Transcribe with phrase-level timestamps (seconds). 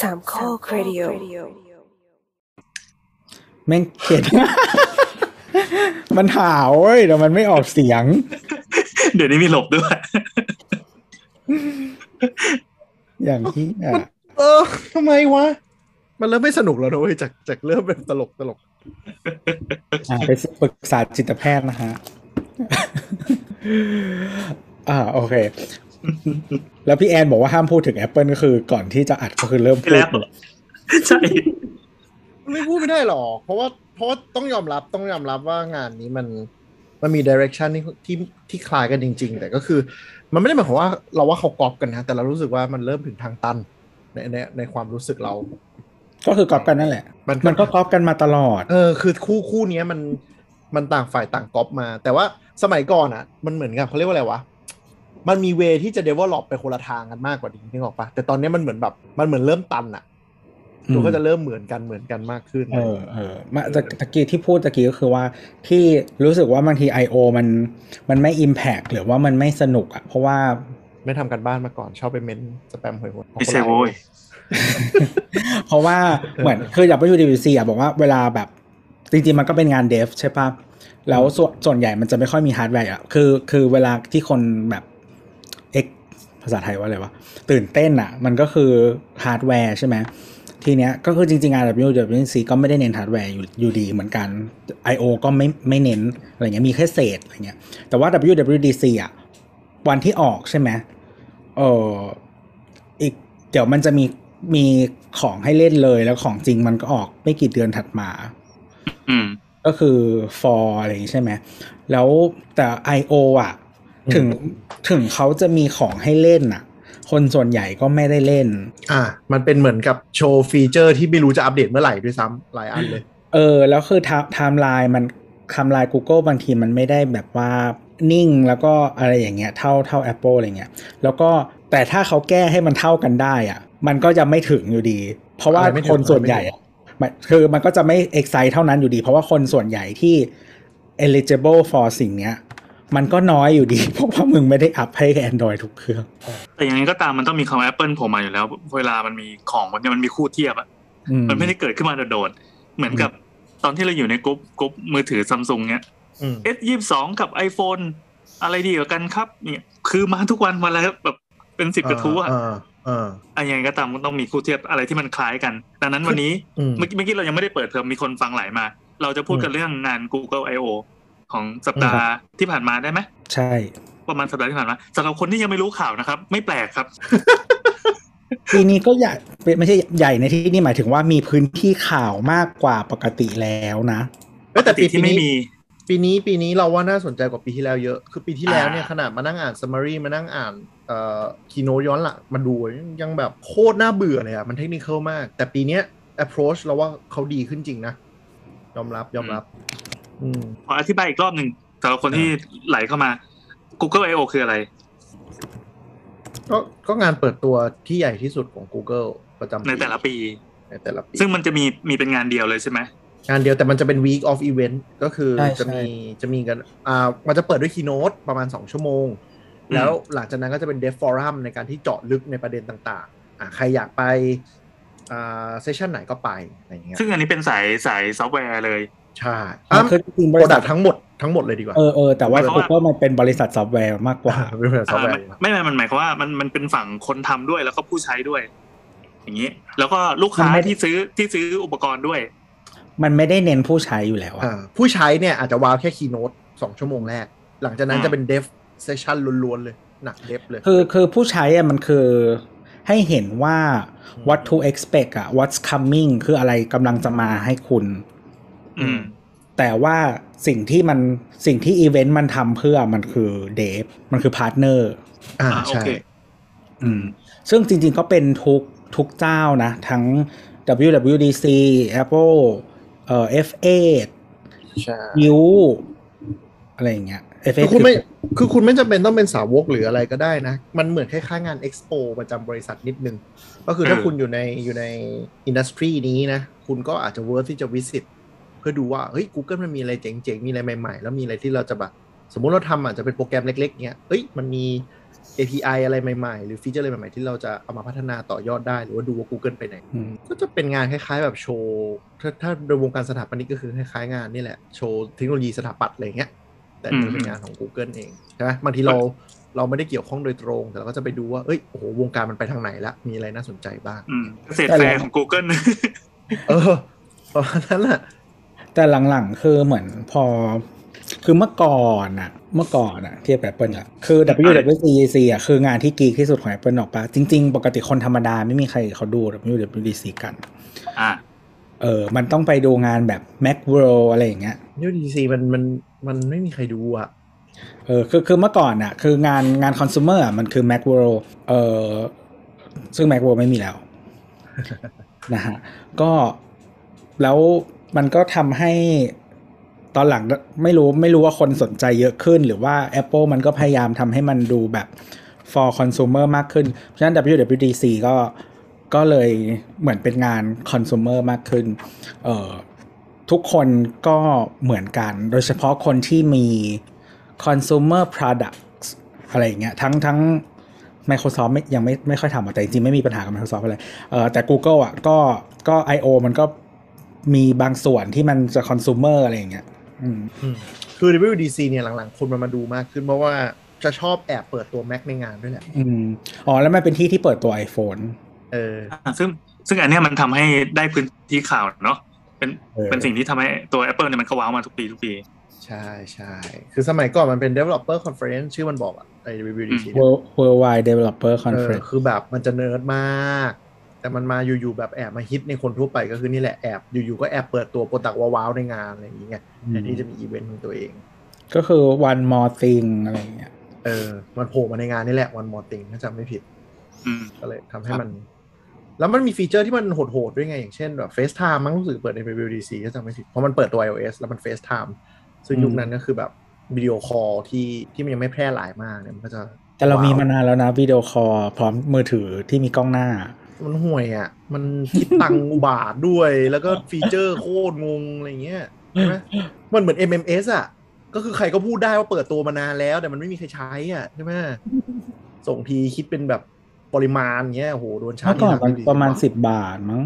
[0.00, 1.02] สามข้อครดิโอ
[3.66, 4.24] แม่งเขียน
[6.16, 8.04] มันหาวเว้ยแต่มันไม่ออกเสียง
[9.14, 9.94] เดี๋ยวนี้มีหลบด้วย
[13.24, 13.94] อย่างที่อะ
[14.38, 14.62] เออ
[14.94, 15.44] ทำไมวะ
[16.20, 18.58] มันเริ่มไม่สนุกแล้วนะเว้ยจากจากเริ่มเป็นตลกตลก
[20.10, 21.92] อะไปปรึกษาจิตแพทย์นะฮะ
[24.90, 25.34] อ่าโอเค
[26.86, 30.10] แล้วพี่แอนบอกว่าห้ามพูดถึง Apple ก็คือก่อนที่จะอัดก็คือเริ่มไปพูดแล้ว
[31.08, 31.18] ใช่
[32.52, 36.26] ไม่พูดไม่ได้หรอกเพราะว่าเพราะว่าต้องยอมรับต้องยอมรับว่างานนี้มัน
[37.02, 38.16] มันมีดิเรกชันที่ที่
[38.50, 39.78] ที่คล้ายกันจริง ๆ แต่ก็คือ
[40.34, 43.56] มันไม่ได้หมายความว่าเราว่าเขากอบกันนะ แต่เรารู้สึกว่ามันเริ่มถึงทางตัน
[44.14, 45.34] ในในในความรู้สึกเรา
[46.26, 50.00] ก็คือกอบกันนั่นแหละ มันมันก็กอบกันมาตลอด เออ คือคู่คู่เนี้ยมัน
[50.76, 52.24] มันต่างฝ่ายต่างก๊อปมา แต่ว่า
[52.62, 54.38] สมัยก่อนอะ มันเหมือนกับเขาเรียกว่าอะไรวะ
[55.28, 60.04] มันมีเวที่จะ develop ไปคนละทางกันมากกว่านี้นึกออกปะแต่ตอนเนี้ยมันเหมือนแบบมันเหมือนเริ่มตันอะ
[60.88, 65.24] อืมตัวก็จะเริ่มเหมือนกันเหมือนกันมากขึ้น เออเออมาตะตะกี้ที่พูดตะกี้ก็คือว่า
[65.68, 65.84] ที่
[66.24, 67.14] รู้สึกว่าบางที I.O.
[67.36, 67.46] มัน
[68.10, 70.38] มันไม่ Impact หรือว่ามันไม่สนุกอะเพราะว่า
[71.04, 72.40] ไม่ทำกันบ้านมาก่อนชอบไปเม้น
[72.72, 73.90] สแปมหวยหวนไม่ใช่โว้ย
[75.66, 75.98] เพราะว่า
[76.38, 78.48] เหมือนคืออย่าง WWDC อะบอกว่าเวลาแบบ
[79.12, 80.46] จริงๆมันก็เป็นงาน dev ใช่ปะ
[81.10, 87.10] แล้วส่วนส่วนใหญ่มันจะไม่ค่อยมีฮาร์ดแวร์อะคือ คือเวลาที่คนแบบเอ็กภาษาไทยว่าอะไรวะ
[87.50, 88.70] ตื่นเต้นอะ มันก็คือ
[89.24, 89.96] ฮาร์ดแวร์ใช่ไหม
[90.64, 94.28] ทีเนี้ยก็คือจริงๆงาน WWDC ก็ไม่ได้เน้นฮาร์ดแวร์อยู่อยู่ดีเหมือนกัน
[94.94, 96.00] I/O ก็ไม่ไม่เน้น
[96.34, 97.56] อะไรเงี้ยมีแค่เศษอะไรเงี้ย
[97.88, 99.10] แต่ว่า WWDC อะ
[99.88, 100.70] วันที่ออกใช่ไหม
[101.56, 101.94] เออ
[103.02, 103.14] อีก
[103.50, 104.04] เดี๋ยวมันจะมี
[104.54, 104.64] มี
[105.20, 108.08] ของให้เล่นเลยแล้วของจริงมันก็ออกไม่กี่เดือนถัดมา
[109.08, 109.26] อืม
[109.66, 109.98] ก็คือ
[110.40, 111.30] for อะไรอย่างงี้ใช่ไหม
[111.92, 112.08] แล้ว
[112.56, 112.66] แต่
[112.98, 113.14] I.O.
[113.42, 113.52] อะ
[114.14, 114.26] ถึง
[114.88, 116.62] ถึงเขาจะมีของให้เล่นอะ
[117.10, 118.48] คนส่วนใหญ่ก็ไม่ได้เล่น
[118.92, 123.02] อ่า มันเป็นเหมือนกับโชว์ฟีเจอร์ที่ไม่รู้จะอัปเดตเมื่อไหร่ด้วยซ้ำหลายอันเลย
[123.34, 125.04] เออ แล้วคือไทม์ไลน์มัน
[125.50, 127.52] ไทม์ไลน์ Google บางทีมันไม่ได้แบบว่า
[128.12, 130.70] นิ่งแล้วก็อะไรอย่างเงี้ยเท่าเท่า Apple อะไรเงี้ย
[131.02, 131.30] แล้วก็
[131.70, 134.98] แต่ถ้าเขาแก้ให้มันเท่ากันได้อะ มันก็จะไม่ถึงอยู่ดี
[135.38, 136.58] เพราะว่าอะไรไม่ถึงคนส่วนใหญ่อะ
[137.00, 140.16] มันคือมันก็จะไม่ excite เท่านั้นอยู่ดี เพราะว่าคนส่วนใหญ่ที่
[141.04, 142.34] eligible for สิ่งเนี้ย
[142.96, 146.04] มันก็น้อยอยู่ดี เพราะว่ามึงไม่ได้อัพให้ Android ทุกเครื่อง
[146.56, 148.44] แต่อย่างนี้ก็ตามมันต้องมีคำว่า Apple โผล่มาอยู่แล้ว
[148.76, 150.68] เวลามันมีของมันเนี่ยมันมีคู่เทียบอะ
[151.10, 153.10] อืมันไม่ได้เกิดขึ้นมาโดดๆเหมือนกับ
[153.64, 155.82] ตอนที่เราอยู่ในกรุ๊ปกรุ๊ปมือถือซัมซุงเนี้ย
[156.22, 157.82] อืม S ยี่สองกับ iPhone
[158.42, 161.16] อะไรดีกว่ากันครับ เนี่ย คือมาทุกวันวันละแบบ
[161.56, 162.54] เป็นสิบกระทู้อะอ่า
[162.88, 168.64] อ่าอะไรยังไงก็ตามมันต้องมีคู่เทียบอะไรที่มันคล้ายกัน ดังนั้นวันนี้อืมเมื่อกี้เมื่อกี้เรายังไม่ได้เปิดเทอมมีคนฟังหลายมา
[169.02, 170.66] เราจะพูดกันเรื่องงาน Google I/O
[171.32, 172.04] ของสัปดาห์
[172.38, 173.00] ที่ผ่านมาได้ไหม
[173.34, 173.52] ใช่
[174.08, 176.86] ประมาณสัปดาห์ที่ผ่านมาสำหรับคนที่ยังไม่รู้ข่าวนะครับ ไม่แปลกครับ
[178.52, 179.12] ปีนี้ก็ใหญ่
[179.58, 184.00] ไม่ใช่ใหญ่ในที่นี่หมายถึงว่ามีพื้นที่ข่าวมากกว่าปกติแล้วนะ
[184.52, 185.32] เอ้ยแต่ปีที่ไม่นี้มี
[185.88, 190.52] ปีนี้ปีนี้เราว่าน่าสนใจกว่าปีที่แล้วเยอะคือปีที่แล้วเนี่ยอ่าขนาดมานั่งอ่าน summary มานั่งอ่าน
[190.86, 192.54] เอ่อคีโนย้อนหลังมาดู
[193.00, 195.82] ยังแบบโคตรน่าเบื่อเลยอะมันเทคนิคมาก แต่ปีเนี้ย
[196.24, 197.94] approach เราว่าเขาดีขึ้นจริงนะ
[198.76, 199.77] ยอมรับยอมรับอืม
[200.66, 201.48] ขออธิบายอีกรอบหนึ่ง
[201.82, 202.28] สำหรับคนที่
[202.68, 203.10] ไหลเข้ามา
[203.80, 204.54] Google I/O คืออะไร
[206.50, 206.58] ก็
[206.88, 207.56] ก็งานเปิดตัว
[207.86, 209.08] ที่ใหญ่ที่สุดของ Google
[209.40, 210.14] ประจำในแต่ละปี
[210.70, 212.80] ในแต่ละปี ซึ่งมันจะมีมีเป็นงานเดียวเลยใช่ไหม
[213.28, 216.56] งานเดียวแต่มันจะเป็น week of event ก็คือใช่จะมีใช่จะมีกัน
[216.86, 219.06] อ่ามันจะเปิดด้วย keynote ประมาณ 2 ชั่วโมง
[219.74, 224.02] แล้วหลังจากนั้นก็จะเป็น dev forum ในการที่เจาะลึกในประเด็นต่างๆอ่าใครอยากไป
[225.12, 226.30] อ่า session ไหนก็ไป
[226.60, 228.80] อะไรอย่างเงี้ยซึ่งอันนี้เป็นสายสายซอฟต์แวร์เลย
[229.18, 229.36] ใช่
[229.70, 238.42] อะคือจริงๆบโปรริษัดัทกทั้งหมดทั้งหมดเลยดีกว่าเออเออแต่ว่าหมายความว่า Google มันเป็นบริษัทซอฟต์แวร์มากกว่าเป็นบริษัทซอฟต์แวร์อ่าไม่ไม่ไม่มันหมายความว่ามันมันเป็นฝั่งคนทำด้วยแล้วก็ผู้ใช้ด้วย
[239.24, 239.48] อย่างนี้
[239.78, 242.20] แล้วก็ลูกค้ามันไม่ที่ซื้อที่ซื้ออุปกรณ์ด้วย
[243.02, 247.26] มันไม่ได้เน้นผู้ใช้อยู่แล้วอะอ่าผู้ใช้เนี่ยอาจจะว้าวแค่ keynote สองชั่วโมงแรก
[247.62, 248.44] หลังจากนั้นอ่าจะเป็น dev
[248.86, 252.06] session ล้วนๆเลยหนัก dev เลยคือคือผู้ใช้อะมันคือ
[252.88, 253.56] ให้เห็นว่า
[254.28, 258.17] what to expect อะ what's coming คืออะไรกำลังจะมาให้คุณอืม
[259.58, 259.96] แต่ว่า
[260.46, 260.98] สิ่งที่มัน
[261.46, 264.90] สิ่งที่อีเวนต์มันทำเพื่อมันคือ dev มันคือ partner
[265.40, 265.88] อ่าอ่าโอใช่เค
[266.82, 267.02] อืม
[267.50, 268.62] ซึ่งจริงๆก็เป็นทุก
[268.96, 270.02] ทุกเจ้านะ ทั้ง
[270.86, 271.44] WWDC
[272.02, 272.38] Apple
[273.06, 274.06] เอ่อ F8
[274.82, 274.98] ใช่
[275.36, 275.40] U
[276.76, 277.22] อะไรอย่างเงี้ย
[277.58, 277.92] คื F8 อคุณไม่
[278.38, 283.16] คือคุณไม่จำเป็นต้องเป็นสาวกหรืออะไรก็ได้นะ มันเหมือนคล้ายๆงานเอ็กซ์โปประจำบริษัทนิดนึง
[283.66, 284.84] ก็คือถ้าเออคุณอยู่ในอยู่ใน
[285.46, 291.92] industry นี้นะ คุณก็อาจจะ worth ที่จะ visit เพื่อดูว่าเฮ้ย Google มันมีอะไรเจ๋งๆ มีอะไรใหม่ๆ แล้วมีอะไรที่เราจะแบบ
[292.34, 294.64] สมมุติเราทำอาจจะเป็นโปรแกรมเล็กๆเนี้ยเอ้ยมันมี
[295.38, 306.30] API อะไรใหม่ๆ หรือฟีเจอร์อะไรใหม่ๆ ที่เราจะเอามาพัฒนาต่อยอดได้ หรือว่าดูว่า Google ไปไหนอืมก็จะเป็นงานคล้ายๆ แบบโชว์ ถ้าถ้าโดยวงการสถาปนิกก็คือคล้ายๆงานนี่แหละ โชว์เทคโนโลยีสถาปัตย์อะไรเงี้ย
[306.80, 308.96] แต่นี่เป็นงานของ Google เองใช่ไหมบางทีเรา
[309.56, 315.46] เราไม่ได้เกี่ยวข้องโดยตรง แต่เราก็จะไปดูว่า เอ้ย โอ้โห วงการมันไปทางไหนละ มีอะไรน่าสนใจบ้างอืมเกษตรแฟร์ของ Google
[316.48, 316.72] เออ
[317.34, 318.00] ประมาณนั้นแหละ
[318.78, 320.24] แต่หลังๆ คือเหมือนพอ
[321.24, 329.20] คือเมื่อก่อนอะเมื่อก่อนอะเทียบกับ Apple อะคือ WWDC อะคืองานที่กีกที่สุดของ Apple ออกปะจริง ๆ ปกติคนธรรมดาไม่มีใครเขาดู
[329.52, 330.34] WWDC กัน
[331.00, 331.10] อ่า
[331.82, 335.62] เออ มันต้องไปดูงานแบบ Macworld อะไรอย่างเงี้ยยูดีซีมันมัน
[336.06, 337.08] มันไม่มีใครดูอะ
[337.86, 341.52] เออคือคือเมื่อก่อนอะคืองานงานคอน sumer อะมันคือ Macworld เอ
[341.84, 341.86] อ
[342.96, 343.74] ซึ่ง Macworld ไม่มีแล้ว
[345.34, 345.56] นะฮะ
[346.00, 346.10] ก็
[347.22, 347.38] แล้ว
[347.96, 348.72] มันก็ทำให้
[349.96, 350.22] ตอนหลัง
[350.62, 354.86] ไม่รู้ไม่รู้ว่าคนสนใจเยอะขึ้น หรือว่า Apple มันก็พยายามทำให้มันดูแบบ
[355.52, 358.14] for consumer มากขึ้น เพราะฉะนั้น WWDC ก็
[358.94, 359.30] ก็เลย
[359.80, 361.66] เหมือนเป็นงาน consumer มากขึ้น
[362.24, 362.50] เอ่อ
[363.30, 363.68] ทุกคน
[364.08, 364.18] ก็
[364.64, 366.46] เหมือนกัน โดยเฉพาะคนที่มี
[367.44, 368.88] consumer products
[369.30, 370.18] อะไรอย่างเงี้ยทั้งทั้ง
[371.10, 373.76] Microsoft ไม่ยังไม่ไม่ค่อยทำแต่จริงๆ ไม่มีปัญหากับ Microsoft อะไร
[374.10, 375.16] เออแต่ Google อะก็
[375.68, 376.06] ก็ I.O.
[376.26, 376.44] มันก็
[377.34, 379.66] มีบางส่วนที่มันจะ consumer อะไรอย่างเงี้ย
[380.02, 380.56] อืมอืม
[380.98, 383.34] คือ WWDC เนี่ยหลังๆ คนมันมาดูมากขึ้นเพราะว่า
[383.84, 386.02] จะชอบแอบเปิดตัว Mac ในงานด้วยแหละอืม
[386.46, 388.00] อ๋อ แล้วมันเป็นที่ที่เปิดตัว iPhone
[388.52, 389.28] เอออ่าซึ่ง
[389.68, 390.44] ซึ่งอันเนี้ยมันทำให้
[390.76, 391.98] ได้พื้นที่ข่าวเนาะ
[392.38, 395.12] เป็นเออเป็นสิ่งที่ทำให้ตัว Apple เนี่ยมันก็ว้าวมาทุกปีทุกปี
[395.66, 396.34] ใช่ใช่
[396.72, 403.52] คือสมัยก่อนมันเป็น developer conference ชื่อมันบอกอะไอ้ WWDC เนี่ย World Worldwide Developer เออ Conference คือแบบมันจะเนิร์ดมาก
[404.00, 410.90] แต่มันมาอยู่ๆแบบแอบมาฮิตในคนทั่วไปก็คือนี่แหละแอบอยู่ๆก็แอบเปิดตัว product ว้าวๆในงานอะไรอย่างเงี้ยแทนที่จะมีอีเวนต์ของตัวเอง
[411.54, 413.52] ก็คือ one more thing อะไรอย่างเงี้ย
[413.84, 414.08] เออ
[414.38, 416.42] มันโผล่มาในงานนี่แหละ one more thing ถ้าจำไม่ผิด
[417.06, 418.10] อืมก็เลยทำให้ครับมัน
[418.98, 424.90] แล้วมันมีฟีเจอร์ที่มันโหดๆด้วยไง อย่างเช่นแบบ FaceTime มั้งรู้สึกเปิดใน WWDC ก็จำไม่ผิดเพราะมันเปิดตัว iOS แล้วมัน FaceTime
[425.46, 426.30] ซึ่งอืมยุคนั้นก็คือแบบ
[426.76, 429.40] วิดีโอคอลที่ที่มันยังไม่แพร่หลายมากเนี่ยมันก็จะ
[429.78, 433.08] แต่เรามีว้วมานานแล้วนะวิดีโอคอลพร้อมมือถือที่มีกล้องหน้า
[433.64, 434.62] มันห่วยอะ มัน
[434.96, 439.14] คิดตังค์อุบาทว์ด้วย แล้วก็ฟีเจอร์โคตรงงอะไรเงี้ยใช่ไหม
[439.74, 440.66] มันเหมือน MMS อะ
[441.14, 444.32] ก็คือใครก็พูดได้ว่าเปิดตัวมานานแล้ว แต่มันไม่มีใครใช้อะใช่ไหม
[445.48, 446.42] ส่งทีคิดเป็นแบบ
[446.94, 450.02] ปริมาณเงี้ยโอ้โหโดนชาร์จเมื่จอก่อนมันทีประมาณบทสิบบาทมั้ง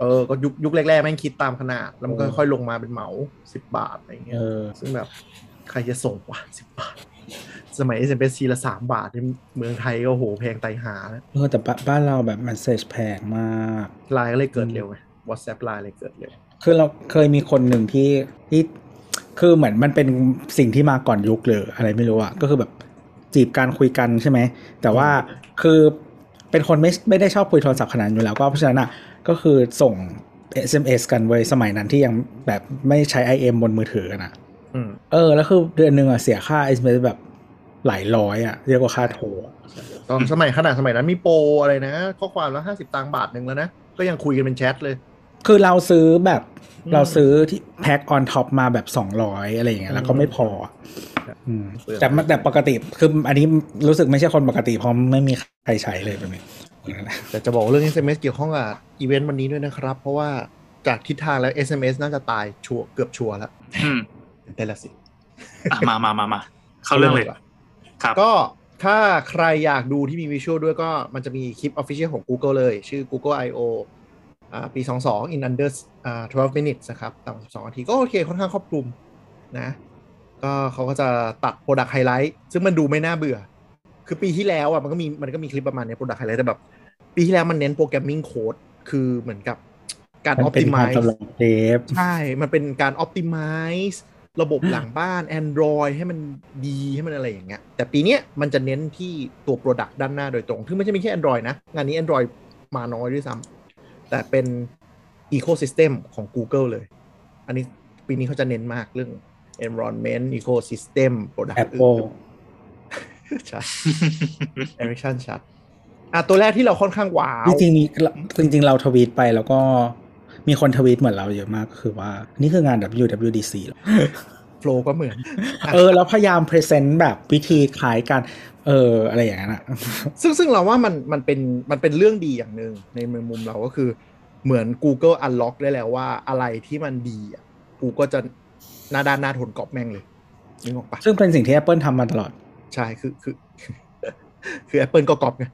[0.00, 3.08] เออ ก็ยุคยุคแรกๆแม่งคิดตามขนาด แล้วมันก็เออค่อยลงมาเป็นเหมา
[3.52, 5.08] สิบบาทอะไรเงี้เอยอซึ่งแบบ
[5.70, 6.96] ใครจะส่งวะสิบบาท
[7.78, 9.18] สมัย SMS ทีละสามบาทใน
[9.56, 13.48] เมืองไทยก็โหแพงไตหาแล้วเออแต่บ้านบ้านเราแบบมันเซจแพงมา
[13.84, 14.96] กไลน์ก็เลยเกิดเร็วไง
[15.28, 16.30] WhatsApp ไลน์เลยเกิดเร็ว
[16.64, 18.08] คือเราเคยมีคนหนึ่งที่
[18.50, 18.62] ที่
[19.40, 20.08] คือเหมือนมันเป็น
[20.58, 22.70] สิ่งที่มาก่อนยุคหรืออะไรไม่รู้อะก็คือแบบ
[23.34, 24.38] จีบการคุยกันใช่ไหม
[24.82, 25.08] แต่ว่า
[25.62, 25.80] คือ
[26.50, 28.88] เป็นคนไม่ไม่ได้ชอบคุยโทรศัพท์ขนาดนั้นอยู่แล้ว ก็เพราะฉะนั้นอะ
[29.28, 29.94] ก็คือส่ง
[30.70, 32.14] SMS กันเว้ยสมัยนั้นที่ยัง
[32.46, 34.45] แบบไม่ใช้ IM บนมือถือกันอะอืม
[35.12, 37.18] เออ แล้วคือเดือนหนึ่งอะเสียค่า SMS แบบ
[37.86, 39.52] หลายร้อยอะเรียกว่าค่าโทรอะ
[40.08, 43.68] ตอนสมัยขนาดสมัยนั้นมีโปรอะไรนะ ข้อความละห้าสิบตังค์บาทหนึ่งแล้วนะ
[43.98, 44.94] ก็ยังคุยกันเป็นแชทเลย
[45.46, 46.42] คือเราซื้อแบบ
[46.86, 50.72] อืมเราซื้อที่แพ็ค on top มาแบบสองร้อยอะไรอย่างเงี้ยแล้วก็ไม่พออะ
[51.48, 53.46] อืมเปลืองแต่มันแต่ปกติคืออันนี้
[53.88, 56.42] รู้สึกไม่ใช่คนปกติเพราะไม่มีใครใช้เลยแบบนี้
[57.30, 58.68] แต่จะบอกเรื่อง SMS เกี่ยวข้องกับ
[59.00, 60.28] อีเวนต์วันนี้ด้วยนะครับ เพราะว่า
[60.86, 63.50] จากทิศทางแล้ว SMS น่าจะตายชัวร์เกือบชัวร์แล้ว
[64.46, 64.88] อืมแต่ละสิ
[65.72, 66.40] อะมามามามา
[66.84, 67.40] เข้าเรื่องเลยดีกว่า
[68.02, 68.30] ครับก็
[68.84, 68.96] ถ้า
[69.30, 73.60] ใครอยากดูที่มีวิชวลด้วยก็มันจะมีคลิป Official ของ Google เลย ชื่อ Google I/O
[74.52, 75.70] อ่าปี 22 in under
[76.06, 78.86] อ่า12 minutes นะครับต่ำ12นาทีก็โอเคค่อนข้างครอบคลุม
[79.58, 79.68] นะ
[80.42, 81.08] ก็เขาก็จะ
[81.44, 83.38] ตัด Product Highlight ซึ่งมันดูไม่น่าเบื่อ
[84.06, 86.60] คือปีที่แล้วอะมันก็มีมันก็มีคลิปประมาณเนี้ย Product Highlight แต่แบบ
[87.14, 88.54] ปีที่แล้วมันเน้นโปรแกรมมิ่งโค้ด
[88.90, 89.56] คือเหมือนกับ
[90.26, 91.44] การมันเป็นการ optimize สำหรับเด
[91.76, 93.98] ฟใช่ มันเป็นการ optimize
[94.42, 96.18] ระบบหลังบ้าน Android ให้มัน
[96.66, 99.12] ดีให้มันอะไรอย่างเงี้ย แต่ปีเนี้ยมันจะเน้นที่
[99.46, 102.26] ตัว Product ด้านหน้าโดยตรงซึ่งไม่ใช่มีแค่ Android นะ งานนี้ Android
[102.76, 104.46] มาน้อยด้วยซ้ำแต่เป็น
[105.36, 106.84] Ecosystem ของ Google เลย
[107.46, 107.64] อันนี้
[108.06, 109.10] ปีนี้เขาจะเน้นมากเรื่อง
[109.66, 111.94] environment ecosystem product Apple
[113.48, 113.60] ใช่
[114.78, 115.40] direction ชัด
[116.14, 117.82] อะตัวแรกที่เราค่อนข้างว้าว จริงๆมี
[118.42, 119.58] จริง ๆ เราทวีตไปแล้วก็
[120.48, 122.10] มีคนทวีตเหมือนเราเยอะมากก็คือว่า
[122.42, 123.78] นี่คืองาน WWDC เหรอ
[124.60, 125.16] flow ก็เหมือน
[125.74, 128.20] เออ แล้วพยายามพรีเซนต์แบบวิธีขายกัน
[128.66, 129.62] เออ อะไรอย่างนั้นอะ
[130.22, 131.38] ซึ่งซึ่งเราว่ามันมันเป็น
[131.70, 132.98] มันเป็นเรื่องดีอย่างหนึ่งใน
[133.28, 133.88] มุมเราก็คือ
[134.44, 137.42] เหมือน Google Unlock ได้แล้วว่าอะไรที่มันดีอะ
[137.80, 138.18] กูก็จะ
[138.90, 140.04] หน้าด้านหน้าทนกรอบแม่งเลย
[140.64, 142.30] นึกออกปะซึ่งเป็นสิ่งที่ Apple ทำมาตลอด
[142.74, 143.34] ใช่คือคือ
[144.68, 145.44] คือ Apple ก็ก๊อปไง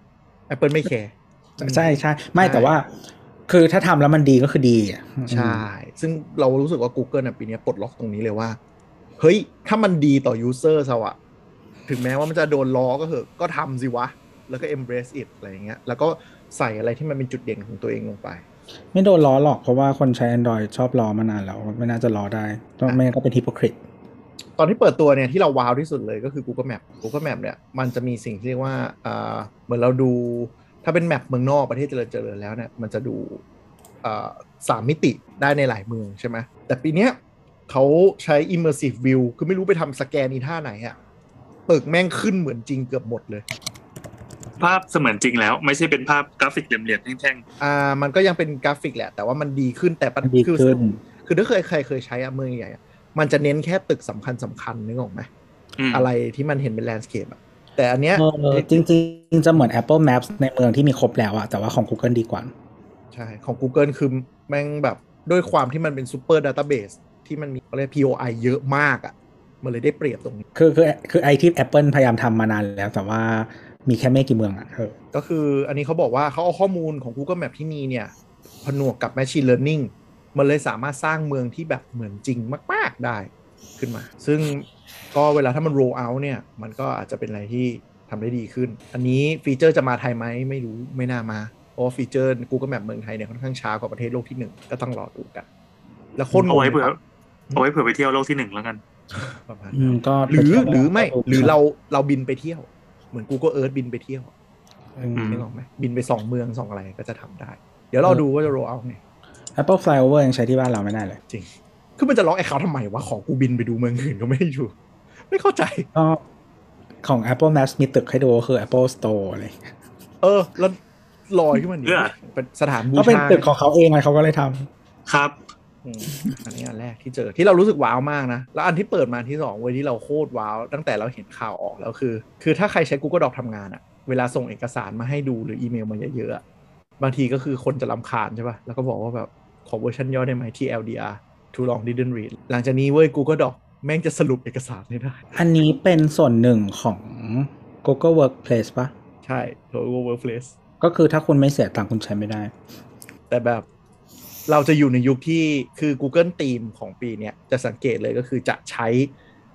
[0.55, 1.11] Apple ไม่แคร์
[1.75, 2.75] ใช่ใช่ไม่ใช่แต่ว่า
[3.53, 5.03] คือถ้าทำแล้วมันดีก็คือดีอะ
[5.35, 5.57] ใช่
[6.01, 8.49] ซึ่งเรารู้สึกว่า Google อะปีนี้ปลดล็อกตรงนี้เลยว่า
[9.21, 9.37] เฮ้ย
[9.69, 11.15] ถ้ามันดีต่อ user เราอะ
[11.89, 14.07] ถึงแม้ว่ามันจะโดนล้อก็เถอะก็ทำสิวะ
[14.51, 16.09] แล้วก็ embrace it อะไรอย่างเงี้ย แล้วก็
[16.59, 18.29] ใส่อะไรที่มันเป็นจุดเด่นของตัวเองลงไป
[18.93, 22.45] ไม่โดนล้อหรอกเพราะว่าคนใช้ Android ชอบล้อมานานแล้ว ไม่น่าจะล้อได้
[22.81, 23.75] ต้องไม่งั้นก็เป็นฮิปโปคริต
[24.59, 28.75] ตอนที่เปิดตัวเนี่ยที่เราว้าวที่สุดเลยก็คือ Google Map Google Map เนี่ยมันจะมีสิ่งที่เรียกว่า
[29.07, 30.13] อ่าเหมือนเราดู
[30.85, 33.17] ถ้าเป็นแมปเมืองนอกประเทศเจริญเจริญแล้วเนี่ยมันจะดู
[34.05, 34.29] อ่า
[34.69, 36.37] สามมิติได้ในหลายเมืองใช่ไหม
[36.67, 37.11] แต่ปีเนี้ย
[37.71, 37.85] เขา
[38.25, 40.97] ใช้ immersive view คือไม่รู้ไปทำสแกนอีท่าไหนอะ
[41.71, 43.43] ตึกแม่งขึ้นเหมือนจริงเกือบหมดเลย
[44.63, 50.81] ภาพเสมือนจริงแล้วไม่ใช่เป็นภาพกราฟิกเหลี่ยมๆแท่งอ่า มันก็ยังเป็นกราฟิกแหละ แต่ว่ามันดีขึ้นแต่ปัญดีคือขึ้น
[51.27, 52.83] คือถ้าเคยใครเคยใช้อะเมืองใหญ่อะ
[53.19, 57.42] มันจะเน้นแค่ตึกสำคัญสำคัญนึกออกไหมๆอืมอะไรที่มันเห็นเป็น landscape อะ
[57.77, 58.97] แต่อันเนี้ยเออจริ
[59.37, 62.43] งๆจะเหมือน Apple Maps ในเมืองที่มีครบแล้วอะแต่ว่าของ Google ดีกว่า
[63.15, 64.11] ใช่ ของ Google คือ
[64.49, 64.97] แม่งแบบ
[65.31, 66.91] ด้วยความที่มันเป็น super database
[67.27, 69.15] ที่มันมีเขาเรียก POI เยอะมากอะ่ะ
[69.63, 73.21] มันเลยได้เปรียบตรงนี้ คือคือคือไอ้ที่ Apple พยายามทำมานานแล้ว แต่ว่า
[73.89, 78.07] มีแค่ไม่กี่เมืองอะเออก็คืออันนี้เขาบอกว่าเขาเอาข้อมูลของ Google Map ที่มีเนี่ย
[78.65, 79.83] ผนวกกับ Machine Learning
[80.39, 82.39] มันเลยสามารถสร้างเมืองที่แบบเหมือนจริง
[82.73, 83.19] มาก ๆได้
[83.81, 84.41] ขึ้นมา ซึ่ง
[85.17, 87.67] ก็เวลาถ้ามัน roll out เนี่ย มันก็อาจจะเป็นอะไรที่
[88.11, 91.41] ทำได้ดีขึ้น อันนี้ฟีเจอร์จะมาไทยไหมไม่รู้ไม่น่ามา
[91.73, 95.45] เพราะว่าฟีเจอร์ Google Map เมืองไทยเนี่ยค่อนข้างช้ากว่าประเทศโลกที่หนึ่งก็ต้องรอดูกัน
[96.17, 96.87] แล้วโคนเอาไว้เผื่อ
[97.51, 98.77] เอาไว้เผื่อไปเที่ยวโลกที่หนึ่งแล้วกัน
[99.49, 101.59] ประมาณอืมก็หรือปเที่ยวหรือไม่ก็หรือเรา
[101.93, 102.61] เราบินไปเที่ยว
[103.11, 104.23] เหมือน Google Earth บินไปเที่ยว
[104.99, 107.51] อืมอืมนึกออกไหมบินไปสองเมืองสองอะไรก็จะทำได้
[107.89, 108.95] เดี๋ยวเราดูว่าจะ roll out ไง
[109.61, 111.45] Apple Flyover ยังใช้ที่บ้านเราไม่ได้เลย จริง
[111.99, 114.69] คือมันจะล็อกไอ้เขาทำไมวะ ของกูบินไปดูเมืองอื่นก็ไม่ได้อยู่
[115.29, 115.63] ไม่เข้าใจ
[115.97, 116.07] ก็
[117.09, 119.77] ของ Apple Maps มีตึกให้ดูก็คือ Apple Store อะไรอย่างเงี้ย
[120.23, 120.71] เออ แล้ว
[121.41, 125.31] ลอยขึ้นมาหนีเออเป็นสถานบูก็เป็นชาตึกของเขาเองไงเขาก็เลยทำครับ
[125.85, 126.01] อืม
[126.45, 136.43] อันนี้อันแรกที่เจอที่เรารู้สึกว้าวมากนะ แล้วอันที่เปิดมาที่สองเว้ยที่เราโคตรว้าว ตั้งแต่เราเห็นข่าวออกแล้วคือ คือถ้าใครใช้ Google Doc ทำงานอะเวลาส่งเอกสารมาให้ดูหรืออีเมลมาเยอะๆอะ
[137.03, 139.29] บางทีก็คือคนจะรำคาญใช่ป่ะแล้วก็บอกว่าแบบ
[139.69, 141.15] ขอเวอร์ชันย่อได้ไหม TLDR
[141.55, 143.55] too long didn't read หลังจากนี้เว้ย Google Doc
[143.85, 146.99] แม่งจะสรุปเอกสารให้ได้ อันนี้เป็นส่วนหนึ่งของ
[147.87, 148.87] Google Workplace ปะ
[149.27, 149.41] ใช่
[149.73, 150.49] Google Workplace
[150.85, 152.43] ก็คือถ้าคุณไม่เสียตังค์คุณใช้ไม่ได้
[153.29, 153.63] แต่แบบ
[154.51, 155.45] เราจะอยู่ในยุคที่
[155.79, 158.89] คือ Google Team ของปีเนี้ยจะสังเกตเลยก็คือจะใช้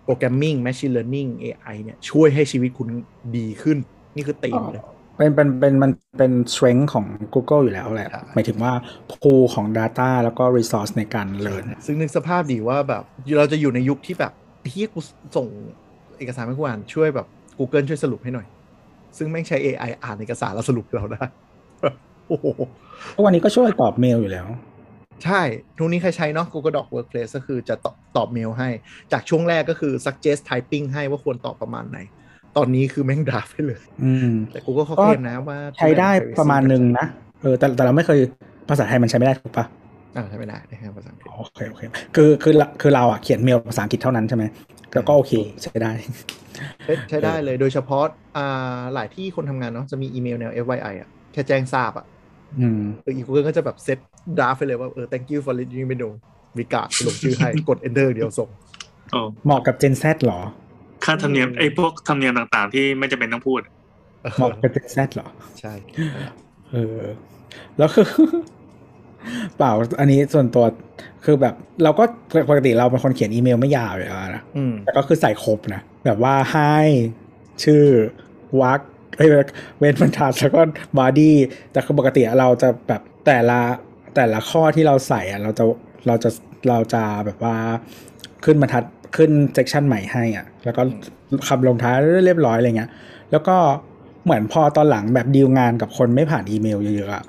[0.03, 2.89] โปรแกรมมิ่ง Machine Learning AI เนี่ยช่วยให้ชีวิตคุณ
[3.37, 3.77] ดีขึ้น
[4.15, 4.83] นี่คือตีมเลย
[5.17, 8.73] เป็นเป็นเป็นมันเป็น strength ของ Google อยู่แล้วแหละใช่หมายถึงว่า
[9.11, 13.03] pool ของ Data แล้วก็ resource ในการเรียนซึ่งนึกสภาพดีว่าแบบ
[13.37, 14.33] เราจะอยู่ในยุคที่แบบ
[14.69, 15.01] เฮียกู
[15.35, 15.47] ส่ง
[16.17, 17.27] เอกสารให้กูอ่านช่วยแบบ
[17.59, 18.47] Google ช่วยสรุปให้หน่อย
[19.17, 21.23] ซึ่งแม่งใช้ AI อ่านเอกสารแล้วสรุปให้เราได้
[22.27, 22.45] โอ้โห
[23.15, 24.47] ทุกวันนี้ก็ช่วยตอบเมลอยู่แล้ว
[25.25, 25.41] ใช่
[25.77, 28.69] ทุกนี้ใครใช้เนาะ Google Doc Workplace ก็คือจะตอบตอบเมลให้
[29.11, 31.97] จากช่วงแรกก็คือ suggest typing ให้ว่าควรตอบประมาณไหน
[32.57, 36.09] ตอนนี้คือแม่งดราฟให้เลย อืม แต่ Google เขาก็เคลมนะว่า ใช้ได้
[36.39, 37.05] ประมาณหนึ่งนะ
[37.41, 38.19] เออ แต่แต่เราไม่เคย
[38.69, 39.65] ภาษาไทยมันใช้ไม่ได้ถูกปะ
[40.15, 41.81] อ่าใช้ไม่ได้นะครับภาษาอังกฤษโอเคโอเค
[42.15, 44.43] คือคือคือเราอะเขียนเมลภาษาอังกฤษเท่านั้นใช่ไหม
[44.93, 45.33] แล้วก็โอเค
[45.63, 45.91] ใช้ได้
[46.83, 48.03] ใช้ใช้ได้เลยโดยเฉพาะ
[48.37, 52.05] อ่าหลายที่คนทำงานเนาะจะมีอีเมลแนว FYI อะแค่แจ้งทราบอะ
[52.59, 53.99] อืมเอออี Google ก็จะแบบเซต
[54.37, 56.13] ดราฟไปเลยว่าเออ thank you for letting me know
[56.57, 58.49] มีการดลงชื่อให้กด enter เดียวส่ง
[59.11, 60.39] โอ้เหมาะกับ Gen Z เหรอ
[61.07, 63.61] ค่าธรรมเนียมไอ้พวกธรรมเนียมต่างๆ ที่ไม่จำเป็นต้องพูด
[64.35, 65.27] เหมาะกับ Gen Z เหรอ
[65.59, 65.73] ใช่
[66.71, 67.01] เออ
[67.77, 68.05] แล้วคือ
[69.57, 70.65] เปล่า อันนี้ส่วนตัว
[71.25, 72.03] คือแบบ เราก็
[72.49, 76.75] ปกติเราเป็นคนเขียนอีเมลไม่ยาวอยู่แล้วนะอืมแต่ก็คือใส่ครบนะ แบบว่าให้
[77.63, 77.83] ชื่อ
[78.61, 78.79] วัก
[79.17, 79.29] เอ้ย
[79.79, 80.61] เว้นบรรทัดแล้วก็
[80.97, 81.35] บอดี้
[81.71, 83.59] แต่คือปกติเราจะแบบแต่ละ
[84.15, 85.63] แต่ละข้อที่เราใส่อะเราจะ
[86.07, 86.29] เราจะ
[86.69, 87.55] เราจะแบบว่า
[88.45, 88.83] ขึ้นบรรทัด
[89.15, 90.81] ขึ้น section ใหม่ให้อะ แล้วก็
[91.47, 91.95] คำลงท้าย
[92.25, 92.89] เรียบร้อยอะไรเงี้ย
[93.31, 93.55] แล้วก็
[94.23, 97.23] เหมือนพอตอนหลังแบบดีลงานกับคนไม่ผ่านอีเมลเยอะๆอะ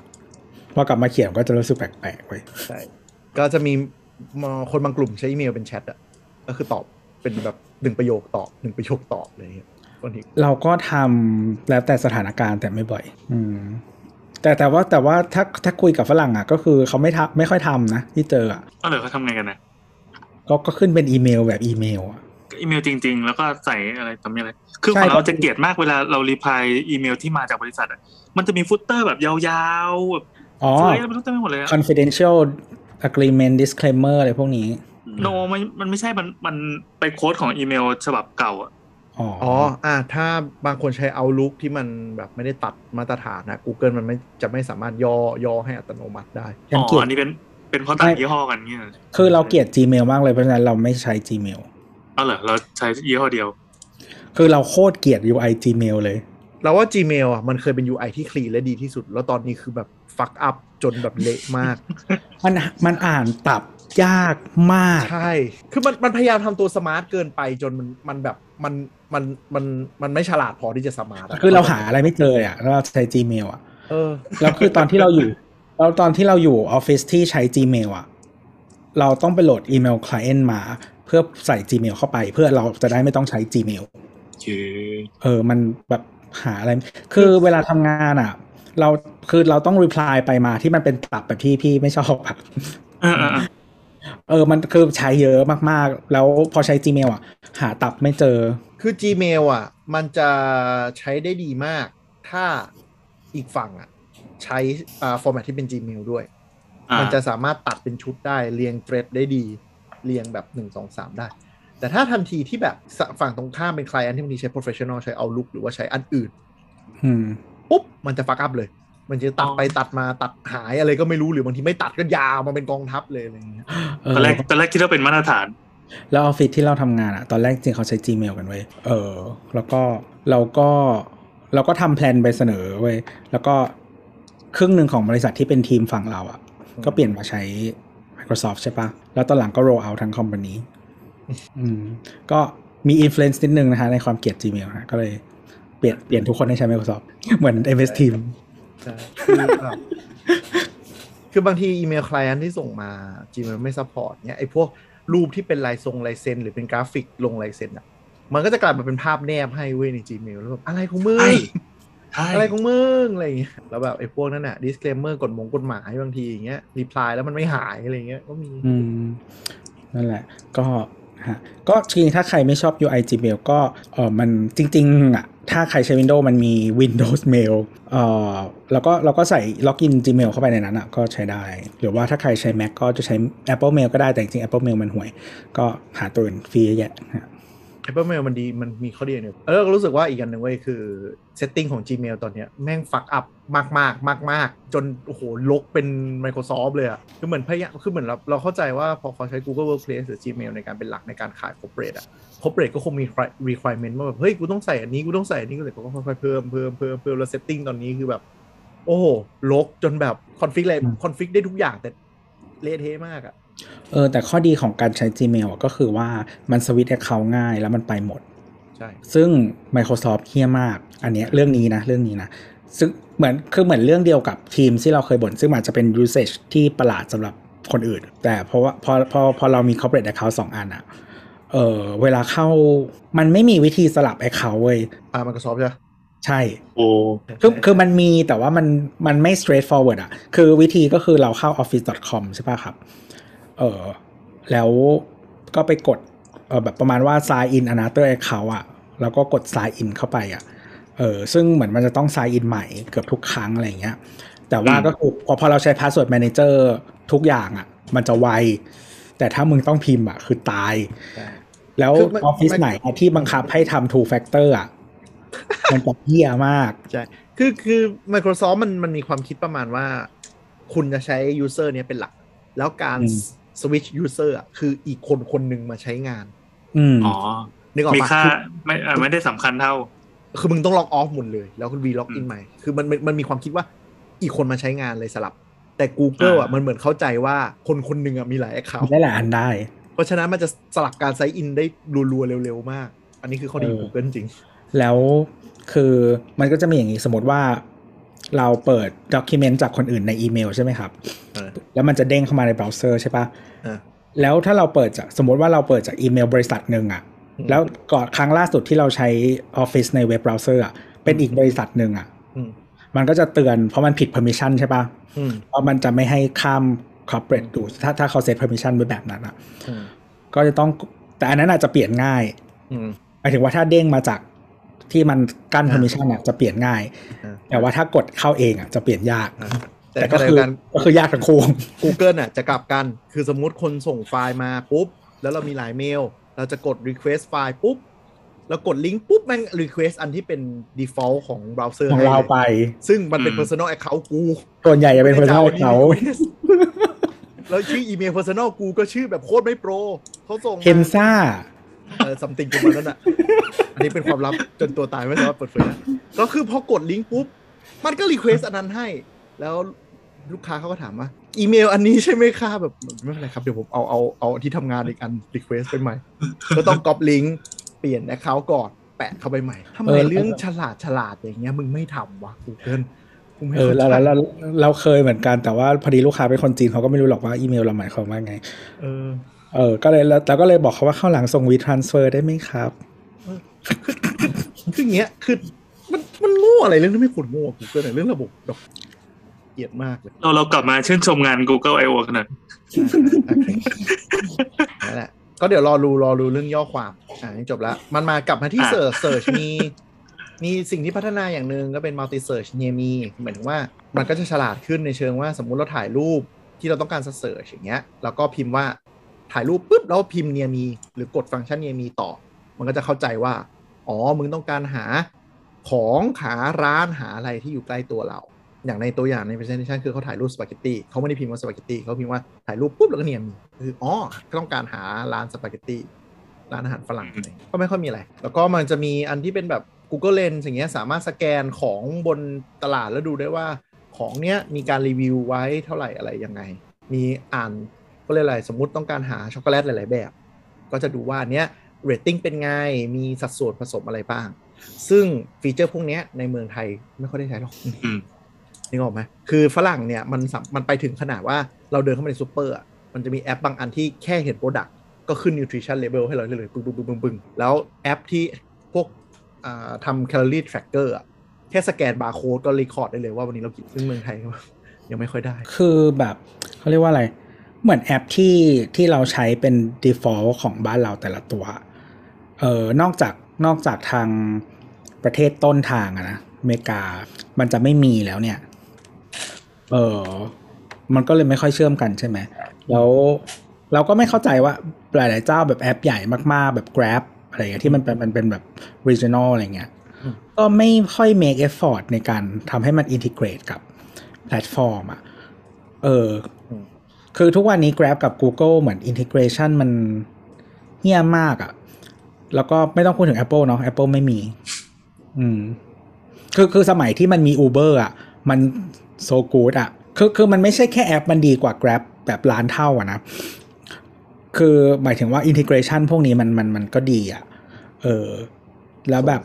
[0.75, 2.79] พอกลับมาเขียนก็จะรู้สึกแปลกๆเว้ยใช่
[3.37, 5.97] ก็จะมีคนบางกลุ่มใช้อีเมลเป็นแชทอะ
[6.47, 6.83] ก็คือตอบ
[7.21, 9.67] เป็นแบบหนึ่งประโยคตอบหนึ่งประโยคตอบอะไรอย่างเงี้ย
[10.03, 13.59] บางทีเราก็ทำแล้วแต่สถานการณ์แต่ไม่บ่อย อืม
[14.41, 19.57] แต่แต่ว่าแต่ว่าถ้าถ้าคุยกับฝรั่งอะ ก็คือเขาไม่ทำไม่ค่อยทำนะที่เจออะก็เลยเขาทำไงกันนะ
[20.49, 22.19] ก็ก็ขึ้นเป็นอีเมลแบบอีเมลอะ
[22.61, 24.51] อีเมลจริง ๆ แล้วก็ใส่อะไรทำอะไร
[24.83, 27.99] คือใช่ของก็เราจะเกลียดมากเวลาเรา reply อีเมลที่มาจากบริษัทอะ
[28.37, 29.33] มันจะมี footer แบบยา
[29.91, 30.25] วๆแบบ
[30.63, 32.37] อ๋อเฟ้ยอะไรไม่รู้เต็มไปหมดเลยอะ confidential
[33.07, 34.67] agreement disclaimer อะไรพวกนี้
[35.21, 36.55] no มันมันไม่ใช่มันมัน
[36.99, 38.71] ไป quote ของอีเมลฉบับเก่าอะ
[39.19, 39.53] อ๋ออ๋อ
[39.85, 40.25] อ่าถ้า
[40.65, 41.87] บางคนใช้ Outlook ที่มัน
[42.17, 47.29] แบบไม่ได้ตัดมาตรฐานนะ Google มันไม่จะไม่สามารถย่อย่อให้อัตโนมัติได้ฉันอ๋อเกลียดอันนี้เป็น
[47.71, 48.81] เป็นเพราะต่างยี่ห้อกันเงี้ย
[49.17, 51.59] คือเราเกลียด Gmail มากเลยเพราะฉะนั้นเราไม่ใช้ Gmail
[52.15, 53.47] เอาเหรอเราใช้ยี่ห้อเดียว
[54.37, 56.17] คือเราโคตรเกลียด UI Gmail เลย
[56.63, 61.75] เราว่า Gmail อะมันเคยเป็น UI ที่คลีนและดีที่สุด แล้วตอนนี้คือแบบ fuck up จนแบบเละมาก
[62.43, 62.53] มัน
[62.85, 63.63] มันอ่านตับ
[64.03, 64.35] ยาก
[64.73, 65.31] มาก ใช่
[65.71, 68.73] คือมันมันพยายามทำตัว smart เกินไปจนมันมันแบบมัน
[69.13, 69.23] มัน
[69.55, 69.65] มัน
[70.01, 73.59] มันไม่ฉลาดพอที่จะ smart อะคือเราหาอะไรไม่เจออะแล้วเราใช้ Gmail อะ
[73.89, 74.11] เออ
[74.41, 75.29] แล้วคือตอนที่เราอยู่
[75.79, 78.05] แล้วตอนที่เราอยู่ออฟฟิศที่ใช้ Gmail อะ
[78.99, 80.61] เราต้องไปโหลดอีเมล client มา
[81.05, 83.83] เพื่อใส่ Gmail เข้าไป เพื่อเราจะได้ไม่ต้องใช้ Gmail
[84.43, 84.67] คือ
[85.21, 85.59] เออ มัน
[85.89, 86.03] แบบ
[86.43, 86.71] หาอะไร
[87.13, 88.31] คือเวลาทำงานอะ
[88.79, 88.89] เรา
[89.29, 92.35] คือเราต้อง reply ไปมาที่มันเป็นตับแบบที่พี่ไม่ชอบอะ
[93.01, 93.47] เออเออเออ
[94.29, 97.21] เออ มันคือใช้เยอะมากๆ แล้วพอใช้ Gmail อะ
[97.59, 98.37] หาตับไม่เจอ
[98.81, 100.29] คือ Gmail อะ มันจะ
[100.97, 101.85] ใช้ได้ดีมาก
[102.29, 102.45] ถ้า
[103.35, 103.89] อีกฝั่งอะ
[104.43, 104.59] ใช้
[105.01, 106.23] อ่า format ที่เป็น Gmail ด้วย
[106.91, 109.43] อ่ามันจะสามารถตัดเป็นชุดได้เรียง thread ได้ดี
[110.05, 111.27] เรียงแบบ1 2 3ได้
[111.79, 112.75] แต่ถ้าทันทีที่แบบ
[113.19, 116.29] ฝั่งตรงข้ามเป็น client ที่บางทีใช้ professional ใช้ Outlook หรือว่าใช้อันอื่น
[117.03, 117.25] อืม
[117.69, 118.67] ปุ๊บ มันจะ fuck up เลย
[119.09, 123.65] มันจะตัดไปตัดมาตัดหายอะไรก็ไม่รู้หรือบางทีไม่ตัดก็ยาวมาเป็นกองทัพเลยอะไรอย่างเงี้ย
[124.03, 125.47] เออตอนแรกตอนแรกคิดว่าเป็นมาตรฐาน
[126.11, 129.13] แล้วออฟฟิศที่เราทำงานอะตอนแรกจริงเขาใช้ Gmail กันเว้ย เออ
[129.55, 129.81] แล้วก็
[130.29, 130.69] เราก็
[131.53, 132.97] เราก็ทำแพลนไปเสนอเว้ย
[133.31, 133.55] แล้วก็
[134.57, 136.39] ครึ่งหนึ่งของบริษัทที่เป็นทีมฝั่งเราอะ
[136.85, 137.41] ก็เปลี่ยนมาใช้
[138.17, 140.53] Microsoft ใช่ปะแล้วตอนหลังก็ roll out ทั้งคอมพานี
[141.59, 141.81] อืม
[142.31, 142.39] ก็
[142.87, 145.11] มี influence นิดนึงนะคะในความเกลียด Gmail นะก็เลย
[145.77, 147.03] เปลี่ยนเปลี่ยนทุกคนให้ใช้ Microsoft
[147.39, 148.13] เหมือน MS Team
[148.83, 149.77] ใช่คือแบบ
[151.33, 152.89] คือบางทีอีเมล client ที่ส่งมา
[153.33, 154.67] Gmail ไม่ support เนี่ยไอ้พวก
[155.13, 157.85] รูปที่เป็นลายทรงลายเซ็นหรือเป็นกราฟิกลงลายเซ็นอะ
[158.33, 161.78] มันก็จะกลายมาเป็นภาพแนบให้เว้ยใน Gmail แล้วแบบอะไรของมึงใช่ใช่
[162.33, 169.03] อะไรของมึงอะไรอย่างเงี้ยแล้วแบบไอ้พวกนั้นอะ disclaimer กฎมงกฎหมายบางทีอย่างเงี้ย reply แล้วมันไม่หายอะไรอย่างเงี้ยก็มีอืม
[169.93, 170.23] นั่นแหละ
[170.57, 170.65] ก็
[171.27, 171.37] ฮะ
[171.69, 173.59] ก็จริงๆถ้าใครไม่ชอบ UI Gmail ก็
[173.93, 177.53] เออมันจริงๆอะถ้าใครใช้ Windows มันมี Windows Mail
[177.91, 178.33] เอ่อ
[178.73, 181.43] แล้วก็เราก็ใส่ล็อกอิน Gmail เข้าไปในนั้นอะก็ใช้ได้
[181.79, 183.15] หรือว่าถ้าใครใช้ Mac ก็จะใช้
[183.53, 185.09] Apple Mail ก็ได้แต่จริงๆ Apple Mail มันห่วย
[185.57, 185.65] ก็
[185.99, 186.91] หาตัวอื่นฟรีเยอะแยะ
[187.89, 190.81] ฮะ Apple Mail มันดีมันมีข้อดีอย่างหนึงแล้วเราก็รู้สึกว่าอีกอันหนึ่งเว้ยคือ
[191.39, 193.25] setting ของ Gmail ตอนเนี้ยแม่ง fuck up
[193.55, 195.87] มากมากมากมากๆจนโอ้โหลกเป็น
[196.23, 202.05] Microsoft เลยอะคือเหมือนพยายามคือเหมือนเราเราเข้าใจว่าพอเขาใช้ Google Workplace หรือ Gmail ในการเป็นหลักในการขาย corporate อะ
[202.41, 203.05] corporate ก็คงมี
[203.49, 208.21] requirement ว่าแบบเฮ้ยกูต้องใส่อันนี้กูต้องใส่อันนี้ก็เลยก็ค่อยๆเพิ่มเพิ่มเพิ่มเพิ่มแล้ว setting ตอนนี้คือแบบ
[208.87, 209.05] โอ้โห
[209.51, 211.89] ลกจนแบบ config อะไร config ได้ทุกอย่างแต่
[212.63, 213.35] เละเทะมากอะ
[213.91, 216.07] เออแต่ข้อดีของการใช้ Gmail อะก็คือว่า
[216.51, 218.21] มันสวิตช์ account ง่ายแล้วมันไปหมด
[218.77, 219.29] ใช่ ซึ่ง
[219.75, 222.29] Microsoft เฮี้ยมาก อันเนี้ยเรื่องนี้นะเรื่องนี้นะ
[222.77, 227.33] ซึ่งเหมือนคือเหมือนเรื่องเดียวกับทีมที่เราเคยบ่นซึ่งอาจจะเป็น usage ที่ประหลาดสำหรับ
[227.71, 230.83] คนอื่น แต่เพราะว่าพอพอพอเรามี corporate account สองอันอะ
[231.53, 232.47] เออเวลาเข้า
[233.17, 234.79] มันไม่มีวิธีสลับ account เว้ย
[235.13, 235.75] อ่า Microsoft ใช่ปะ
[236.25, 236.39] ใช่
[236.75, 236.87] โอ้
[237.41, 238.65] คือคือมันมีแต่ว่ามัน
[239.07, 242.75] มันไม่ straightforward อะคือวิธีก็คือเราเข้า office.com ใช่ป่ะครับ
[243.59, 243.83] เออ
[244.51, 244.69] แล้ว
[245.55, 245.99] ก็ไปกด
[246.49, 248.65] เออแบบประมาณว่า sign in another account อะ
[249.01, 250.43] แล้วก็กด sign in เข้าไปอะ
[250.97, 253.95] เออซึ่งเหมือนมันจะต้อง sign in ใหม่เกือบทุกครั้งอะไรอย่างเงี้ย
[254.49, 256.53] แต่ว่าก็คือพอพอเราใช้ password manager
[257.11, 258.27] ทุกอย่างอะมันจะไว
[259.17, 260.75] แต่ถ้ามึงต้องพิมพ์อะคือตาย
[261.15, 261.27] ใช่
[261.79, 264.67] แล้วคือมันออฟฟิศมันไหนอะที่บังคับให้ทำ two factor อะ
[265.71, 267.03] มันจะเหี้ยมากใช่
[267.37, 267.81] คือคือ
[268.13, 269.85] Microsoft มันมันมีความคิดประมาณว่า
[270.73, 272.13] คุณจะใช้ user เนี้ยเป็นหลัก
[272.57, 272.99] แล้วการ
[273.61, 276.25] อืม switch user อะคืออีกคนคนหนึ่งมาใช้งาน
[276.77, 277.15] อืมอ๋อ
[277.75, 279.73] นึกออกมีปะค่าคือไม่เอ่อไม่ได้สำคัญเท่า
[280.39, 283.63] คือมึงต้อง log off หมดเลย แล้วคุณ v ล็อกอินอืมใหม่ คือมันมันมันมีความคิดว่า
[284.21, 285.33] อีกคนมาใช้งานเลยสลับ
[285.77, 289.49] แต่ Google อะอ่ามันมันเหมือนเข้าใจว่าคนคนหนึ่งอะมีหลาย account ได้หลายอันได้
[289.93, 291.65] เพราะฉะนั้นมันจะสลับการ sign in ได้
[292.11, 292.89] รัวๆเร็วๆมาก
[293.21, 294.27] อันนี้คือข้อดีของเออ Google จริง
[294.79, 294.97] แล้ว
[295.73, 295.93] คือ
[296.39, 297.41] มันก็จะมีอย่างนี้สมมติว่า
[298.37, 300.91] เราเปิด document จากคนอื่นในอีเมลใช่ไหมครับ
[301.33, 303.48] เออแล้วมันจะเด้งเข้ามาในเบราว์เซอร์ใช่ปะอ่า
[304.21, 307.01] แล้วถ้าเราเปิดจากสมมติว่าเราเปิดจากอีเมลบริษัทหนึ่งอะ
[307.37, 309.07] อืมแล้วก่อนครั้งล่าสุดที่เราใช้
[309.63, 312.49] Office ในเว็บเบราว์เซอร์อะเป็นอีกบริษัทหนึ่งอะอืม
[312.95, 314.83] มันก็จะเตือนเพราะมันผิด permission ใช่ปะ
[315.17, 316.63] อืมเพราะมันจะไม่ให้ข้าม
[317.09, 319.35] corporate ดูถ้าถ้าเขาเซต permission ไว้แบบนั้นอะ
[319.67, 319.83] อืม
[320.35, 320.69] ก็จะต้อง
[321.17, 322.23] แต่อันนั้นอาจจะเปลี่ยนง่าย
[322.71, 322.87] อืม
[323.19, 324.19] หมายถึงว่าถ้าเด้งมาจาก
[324.91, 325.19] ที่มัน
[325.53, 326.81] กั้นอ่า permission อะจะเปลี่ยนง่าย
[327.23, 329.49] อ่าแต่ว่าถ้ากดเข้าเองอะจะเปลี่ยนยากอ่า
[329.99, 331.39] แต่แต่ก็ก็คือการก็คือยากทั้งคู่
[331.83, 334.87] Google น่ะจะกลับกัน คือสมมุติคนส่งไฟล์มาปุ๊บ
[335.21, 336.01] แล้วเรามีหลายเมล
[336.37, 337.77] เราจะกด request ไฟล์ปุ๊บ
[338.49, 340.41] แล้วกดลิงก์ปุ๊บแม่ง request อันที่เป็น
[340.79, 342.37] default ของเบราว์เซอร์ของเราไป
[342.87, 344.21] ซึ่งมันเป็นอืม personal account กู
[344.65, 345.73] ส่วนใหญ่จะเป็นคนเท่าเขา
[347.49, 349.71] แล้วชื่ออีเมล personal กูก็ชื่อแบบโคตรไม่โปร
[350.25, 351.09] เขาส่งมาเคนซ่า
[351.97, 352.97] เออ something ประมาณนั้นอะ
[353.73, 355.75] อันนี้เป็นความลับจนตัวตายไม่สามารถเปิดเผยได้
[356.19, 357.25] ก็คือพอกดลิงก์ปุ๊บ
[357.85, 358.87] มันก็ request อันนั้นให้
[359.41, 359.55] แล้ว
[360.33, 361.07] ลูกค้าเขาก็ถามว่า
[361.39, 365.95] อีเมลอันนี้ใช่ไหมคะแบบไม่เป็นไรครับ เดี๋ยวผมเอาเอาเอาที่ทำงานอีกอัน request ไปใหม่
[366.57, 367.35] ก็ต้องก๊อปลิงก์
[367.79, 372.83] เปลี่ยน account ก่อนแปะเข้าไปใหม่ทำไมเออเรื่องฉลาดฉลาดอย่างเงี้ยมึงไม่ทำวะ Google
[373.37, 374.25] กูไม่เออเข้าแล้วใจแล้วเรา
[374.61, 378.33] เราเคยเหมือนกันแต่ว่าพอดีลูกค้าเป็นคนจีนเขาก็ไม่รู้หรอกว่าอีเมลเราหมายความว่าไง
[378.81, 379.07] เออ
[379.55, 382.71] เออ ก็เลยแล้วเราก็เลยบอกเขาว่าเข้าหลังส่ง WeTransfer ได้ไหมครับ
[384.73, 385.35] คืออย่างเงี้ยคือ
[385.91, 388.57] มันมันโง่อะไรเรื่องที่ไม่ควรโง่กูเกินเรื่องระบบแบบ
[388.88, 392.27] เกลียดมากเลยเราเรากลับมาชื่นชมงาน Google I/O กันหน่อย
[394.85, 395.09] นั่นแหละ
[395.41, 396.91] ก็เดี๋ยวรอรูรอรูเรื่องย่อความ
[397.21, 399.49] อ่านี่จบแล้วมันมากลับมาที่อะเสิร์ชเสิร์ชมี
[400.43, 402.91] มีสิ่งที่พัฒนาอย่างหนึ่งก็เป็น multi search เนี่ยมี
[403.23, 403.57] หมายถึงว่า
[403.97, 406.21] มันก็จะฉลาดขึ้นในเชิงว่าสมมุติเราถ่ายรูป
[406.59, 408.65] ที่เราต้องการจะเสิร์ชอย่างเงี้ยแล้วก็พิมพ์ว่า
[409.33, 412.09] ถ่ายรูปปุ๊บแล้วพิมพ์เนี่ยมี หรือกดฟังก์ชัน near me ต่อ
[412.57, 413.33] มันก็จะเข้าใจว่า
[413.87, 414.85] อ๋อ มึงต้องการหา
[415.69, 418.19] ของหาร้านหาอะไรที่อยู่ใกล้ตัวเรา
[418.65, 423.33] อย่างในตัวอย่างใน presentation คือเขาถ่ายรูปสปาเกตตี้เขาไม่ได้พิมพ์ว่าสปาเกตตี้เขาพิมพ์ว่าถ่ายรูปปุ๊บแล้วก็ near me
[423.65, 423.93] คืออ๋อ
[424.29, 424.81] ก็ต้องการหา
[425.13, 425.81] ร้านสปาเกตตี้
[426.53, 432.19] ร้านอาหารฝรั่งอะไรก็ไม่ค่อยมีอะไรแล้วก็มันจะมีอันที่เป็นแบบ Google Lens อย่างเงี้ยสามารถสแกนของบน
[432.63, 433.47] ตลาดแล้วดูได้ว่า
[433.97, 436.41] ของเนี้ยมีการรีวิวไว้เท่าไหร่อะไรยังไง
[436.93, 437.51] มีอ่าน
[438.05, 440.11] ก็เรียกอะไรสมมุติต้องการหาช็อกโกแลตหลาย ๆ แบบ
[440.71, 441.45] ก็จะดูว่าอันเนี้ย
[441.85, 442.49] เรตติ้งเป็นไง
[442.95, 444.27] มีสัดส่วนผสมอะไรบ้าง
[444.89, 445.05] ซึ่ง
[445.41, 446.67] ฟีเจอร์พวกเนี้ยในเมืองไทย
[446.99, 447.53] ไม่ค่อยได้ใช้หรอก
[447.85, 447.99] อืม
[448.71, 450.21] นึกออกไหมคือฝรั่งเนี่ยมัน
[450.55, 451.37] มันไปถึงขนาดว่า
[451.71, 454.73] เราเดินเข้ามาในซูเปอร์อะมันจะมีแอปบางอันที่แค่เห็น product
[455.09, 457.53] ก็ขึ้น nutrition level ให้เราได้เลยปึ้งปึ้งปึ้งปึ้งปึ้งแล้ว
[457.83, 458.23] แอปที่
[458.73, 458.87] พวก
[459.45, 461.03] อ่าทำ calorie tracker อะ
[461.49, 464.15] แค่สแกนบาร์โค้ดก็ record ได้เลยว่าวันนี้เรากินซึ่งเมืองไทย
[464.89, 466.15] ยังไม่ค่อยได้ คือแบบ
[466.59, 467.03] เขาเรียกว่าอะไร
[467.63, 468.35] เหมือนแอปที่
[468.75, 471.43] ที่เราใช้เป็น default ของบ้านเราแต่ละตัว
[472.39, 473.13] เออนอกจาก
[473.45, 474.07] นอกจากทาง
[475.03, 476.81] ประเทศต้นทางอะนะอเมริกา
[477.39, 478.37] มันจะไม่มีแล้วเนี่ย
[479.71, 480.01] เออ
[480.95, 482.17] มันก็เลยไม่ค่อยเชื่อมกันใช่ไหม
[482.71, 482.89] แล้ว
[483.73, 484.53] เราก็ไม่เข้าใจว่า
[484.95, 485.99] หลาย ๆ เจ้าแบบแอปใหญ่
[486.33, 488.43] มาก ๆ แบบ Grab อะไรเงี้ยที่มันเป็นมันเป็นแบบ
[488.89, 489.69] regional อะไรเงี้ย
[490.03, 493.59] อืมก็ไม่ค่อย make effort ในการทำให้มัน integrate กับ
[494.25, 495.01] แพลตฟอร์มอะ
[495.83, 496.07] เออ
[496.61, 496.63] ม
[497.17, 499.69] คือทุกวันนี้ Grab กับ Google เหมือน integration มัน
[500.81, 501.51] เฮี้ยมากอะ่ะ
[502.35, 504.19] แล้วก็ไม่ต้องพูดถึง Apple เนาะ Apple ไม่มี
[505.19, 505.39] อืม
[506.35, 507.91] คือคือสมัยที่มันมี Uber อะ
[508.29, 508.39] มัน
[509.03, 512.99] โซกูดอะคือคือมันไม่ใช่แค่แอปมันดีกว่า Grab แบบล้านเท่าอะนะ
[514.37, 517.23] คือหมายถึงว่า integration พวกนี้มันมันมันก็ดีอะ
[517.83, 518.09] เออ
[518.89, 519.21] แล้วแบบ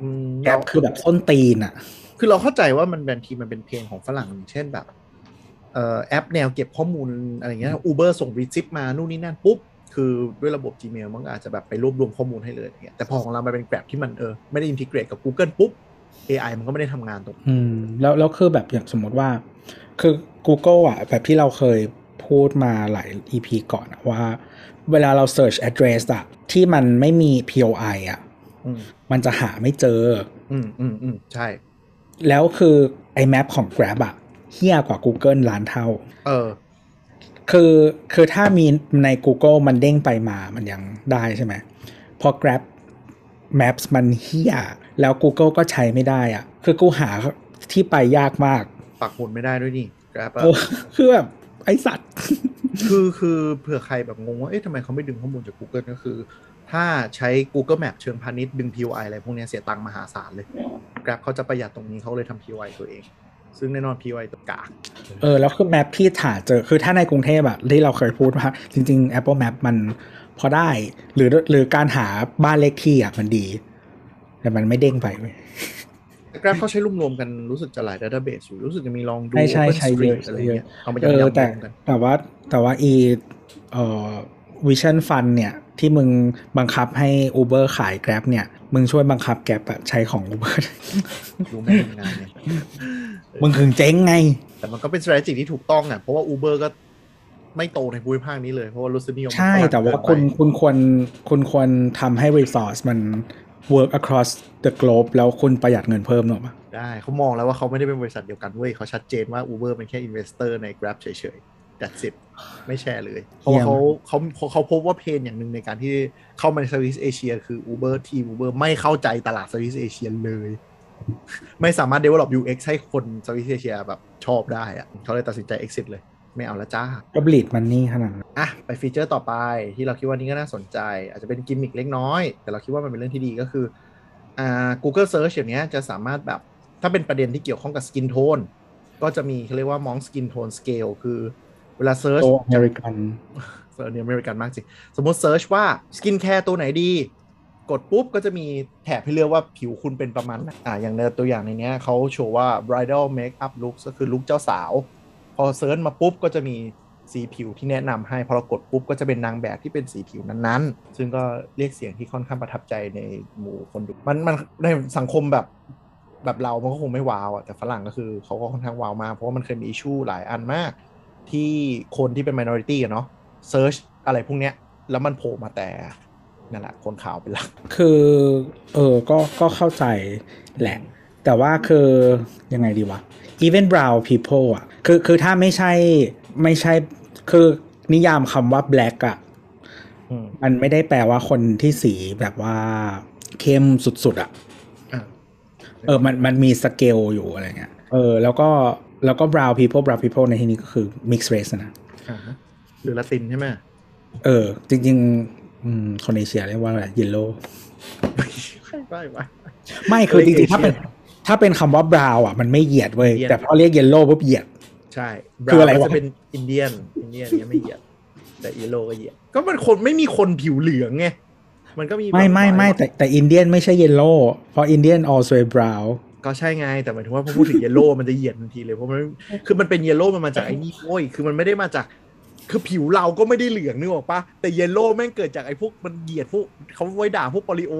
[0.00, 1.72] อืมแอปคือแบบส้นตีนอะ
[2.18, 4.86] คือเราเข้าใจว่ามันบางทีมันเป็นเพลงของฝรั่งอย่างเช่นแบบ
[5.72, 7.08] เอ่อแอปแนวเก็บข้อมูล
[7.40, 9.58] อะไรเงี้ยอูเบอร์ส่งรีซิปมานู่นนี่นั่นปุ๊บ
[9.94, 15.70] คือด้วยระบบ Gmail มันก็อาจจะแบบไปรวบรวมข้อมูลให้เลยอย่างเงี้ยแต่พอของเรามันเป็นแกร็บที่มันเออไม่ได้อินทิเกรตกับ Google ปุ๊บ
[16.28, 19.28] AI มันก็ไม่ได้ทำงานตรงอืมแล้วแล้วคือแบบอย่างสมมติว่า
[20.00, 20.14] คือ
[20.46, 21.78] Google อะ แบบที่เราเคย
[22.26, 24.22] พูดมาหลาย EP ก่อนอะว่า
[24.92, 28.20] เวลาเรา search address อะที่มันไม่มี POI อะ
[28.66, 30.02] อืมมันจะหาไม่เจอ
[30.52, 31.46] อืมอืมอืมใช่
[32.28, 32.76] แล้วคือ
[33.14, 34.14] ไอ้ map ของ Grab อะ
[34.54, 35.86] เฮี้ยกว่า Google ล้านเท่า
[36.26, 36.48] เออ
[37.50, 37.72] คือ
[38.14, 38.66] คือถ้ามี
[39.04, 41.54] ใน Google มันเด้งไปมามันยังได้ใช่ไหม
[42.20, 42.62] พอ Grab
[43.60, 44.54] Maps มันเฮี้ย
[45.00, 47.10] แล้ว Google ก็ใช้ไม่ได้อะ คือกูหา
[47.72, 48.62] ที่ไปยากมาก
[49.02, 50.56] ปักหมุดไม่ได้ด้วยนี่ Grab อะเออ
[50.96, 51.26] คือแบบ
[51.64, 52.08] ไอสัตว์
[52.88, 56.16] คือคือเผื่อใครแบบงงว่าเอ๊ะทำไมเขาไม่ดึงข้อมูลจาก Google ก็คือ
[56.70, 56.84] ถ้า
[57.16, 60.46] ใช้ Google Map เชิงพาณิชย์ดึง POI อะไรพวกเนี้ยเสียตังค์มหาศาลเลย
[61.04, 63.02] Grab เขาจะประหยัดตรงนี้เขาเลยทำ POI ตัวเอง
[63.58, 64.68] ซึ่งแน่นอน POI ตัวกาก
[65.22, 69.76] เออ แล้วคือแมปที่หาเจอคือถ้าในกรุงเทพอะที่เราเคยพูดว่า จริง ๆ Apple Map มัน
[70.38, 70.68] พอได้
[71.14, 72.06] หรือหรือการหา
[72.44, 73.46] บ้านเลขที่อะมันดี
[74.40, 75.34] แต่มันไม่เด้งไปเว้ย
[76.30, 82.12] แต่ Grab เขาใช้รวมๆกันรู้สึกจะหลาย database อยู่รู้สึกจะมีลองดูใช่ใช่ Open ใช่เย Street อะอะไรเยเงี้อะยเอามาเออยำๆแต่รวมกันแต่ว่า
[82.50, 82.92] แต่ว่าอี
[83.72, 84.08] เอ่อ
[84.68, 86.08] วิชั่นฟันเนี่ย ที่มึง
[86.58, 87.08] บังคับให้
[87.40, 90.54] Uber ขาย Grab เนี่ย มึงช่วยบังคับ Grab อะใช้ของ Uber
[91.52, 92.30] ดูไม่ทำงานเนี่ย
[93.42, 94.14] มึงถึงเจ๊งไง
[94.60, 96.68] แต่มันก็เป็น strategy ที่ถูกต้องอะเพราะว่า Uber ก็
[97.56, 100.76] ไม่โตในภูมิภาคนี้เลย เพราะว่ารสนิยมมันใช่ฝรั่งแต่ว่าเกินไปคุณคุณควร
[101.28, 101.68] คุณควร
[102.00, 102.98] ทำให้ resource มัน
[103.74, 104.28] work across
[104.64, 111.38] the globe แล้วคุณประหยัดเงินเพิ่มหรอปะได้เขามองแล้วว่าเขาไม่ได้เป็นบริษัทเดียวกันเว้ยเขาชัดเจนว่า Uber เป็นแค่ investor ใน Grab เฉย
[111.80, 112.14] that's it
[112.66, 115.94] ไม่แชร์เลยเพราะว่าเขาเขาเขาเขาพบว่า pain อย่างหนึ่งในการที่
[116.38, 120.50] เข้ามาในสวิสเอเชียคือ Uber ทีม Uber ไม่เข้าใจตลาดสวิสเอเชียเลย
[121.60, 126.02] ไม่สามารถ develop UX ให้คนสวิสเอเชียแบบชอบได้อะเขาเลยตัดสินใจ exit เลย
[126.36, 129.32] ไม่เอาละจ้าก็ bleed money ขนาดนั้นอะไปฟีเจอร์ต่อไป
[129.76, 130.78] ที่เราคิดว่านี้ก็น่าสนใจ
[131.10, 133.64] อาจจะเป็นกิมมิคเล็กน้อย แต่เราคิดว่ามันเป็นเรื่องที่ดีก็คือ
[134.38, 136.40] อ่า Google Search อย่างเนี้ยจะสามารถแบบ
[136.82, 138.42] ถ้าเป็นประเด็นที่เกี่ยวข้องกับ Skin Tone
[139.02, 141.18] ก็จะมีเขาเรียกว่า Monk Skin Tone Scale คือ
[141.78, 142.94] เวลา Search โตอเมริกัน
[143.74, 144.66] search เนี่ยอเมริกันมากจริง
[144.96, 145.64] สมมติ search ว่า
[145.96, 146.90] สกินแคร์ตัวไหนดี
[147.70, 148.46] กดปุ๊บก็จะมี
[148.84, 154.99] แถบให้เลือกว่าผิวคุณเป็นประมาณไหนอ่าอย่างในตัวอย่างในเนี้ยเขาโชว์ว่า bridal makeup look ก็คือลุคเจ้าสาวพ
[155.42, 156.56] อ search มาปุ๊บก็จะมี
[157.12, 161.22] สีผิวที่แนะนำให้ พอเรากดปุ๊บก็จะเป็นนางแบบที่เป็นสีผิวนั้นๆ ซึ่งก็
[161.56, 163.00] เรียกเสียงที่ค่อนข้างประทับใจใน
[163.38, 164.66] หมู่คนดูมันมันใน
[164.98, 165.46] สังคมแบบ
[166.24, 170.70] แบบเรามันก็คงไม่ว้าวอะแต่ฝรั่งก็คือเขาก็ค่อนข้างว้าวมากเพราะว่ามันเคยมี issue หลายอันมาก
[171.30, 171.50] ที่
[171.98, 173.06] คนที่เป็น minority อะเนาะ
[173.50, 173.74] search
[174.06, 174.54] อะไรพวกเนี้ย
[174.90, 175.68] แล้วมันโผล่มาแต่
[176.52, 178.02] นั่นแหละคนขาวเป็นหลัก คือ
[178.74, 179.84] เออ ก็ ก็เข้าใจ
[180.60, 180.78] แหละ
[181.24, 181.86] แต่ว่าคือ
[182.54, 183.00] ยังไงดีวะ
[183.46, 185.72] even brown people อะคือคือถ้าไม่ใช่
[186.42, 186.72] ไม่ใช่
[187.30, 187.46] คือ
[187.92, 189.16] นิยามคำว่า black อะ
[190.10, 192.56] อืมมันไม่ได้แปลว่าคนที่สีแบบว่า
[193.40, 193.64] เข้ม
[194.04, 194.30] สุดๆอะ
[194.92, 195.02] อะ
[195.86, 198.48] เออมันมันมีสเกลอยู่อะไรเงี้ยเออ แล้วก็
[199.04, 201.72] แล้วก็ brown people brown people ในที่นี้ก็คือ mixed race นะ
[202.10, 202.34] อ่าฮะ
[202.82, 203.46] หรือละตินใช่ไหม
[204.24, 207.28] เออ จริงๆอืมคนเอเชียเรียกว่าอะไร yellow
[208.16, 208.26] ไม่
[208.90, 209.24] ไม่ไม่
[209.88, 210.74] ไม่คือจริงๆเอเชียถ้าเป็น
[211.26, 214.46] ถ้าเป็นคำว่า brown อะมันไม่เหยียดเว้ยเหยียดแต่พอเรียก yellow ปุ๊บเหยียด
[214.94, 215.08] ใช่
[215.52, 216.70] คืออะไรวะก็จะเป็น Indian
[217.00, 217.80] Indian เนี้ยไม่เหยียด
[218.40, 221.06] แต่ yellow ก็เหยียด ก็มันคนไม่มีคนผิวเหลืองไง
[221.78, 224.18] มันก็มีไม่ไม่ไม่แต่แต่ Indian ไม่ใช่ yellow
[224.52, 225.86] เพราะ Indian also brown
[226.24, 228.98] ก็ใช่ไง แต่หมายถึงว่าพอพูดถึง yellow มันจะเหยียดทันทีเลยเพราะมัน
[229.46, 231.84] คือมันเป็น yellow มันมาจากไอ้นี่โว้ยคือมันไม่ได้มาจาก
[232.50, 237.74] คือผิวเราก็ไม่ได้เหลืองนึกออกปะแต่ yellow แม่งเกิดจากไอ้พวกมันเหยียดพวกเขาไว้ด่าพวกปอลิโอ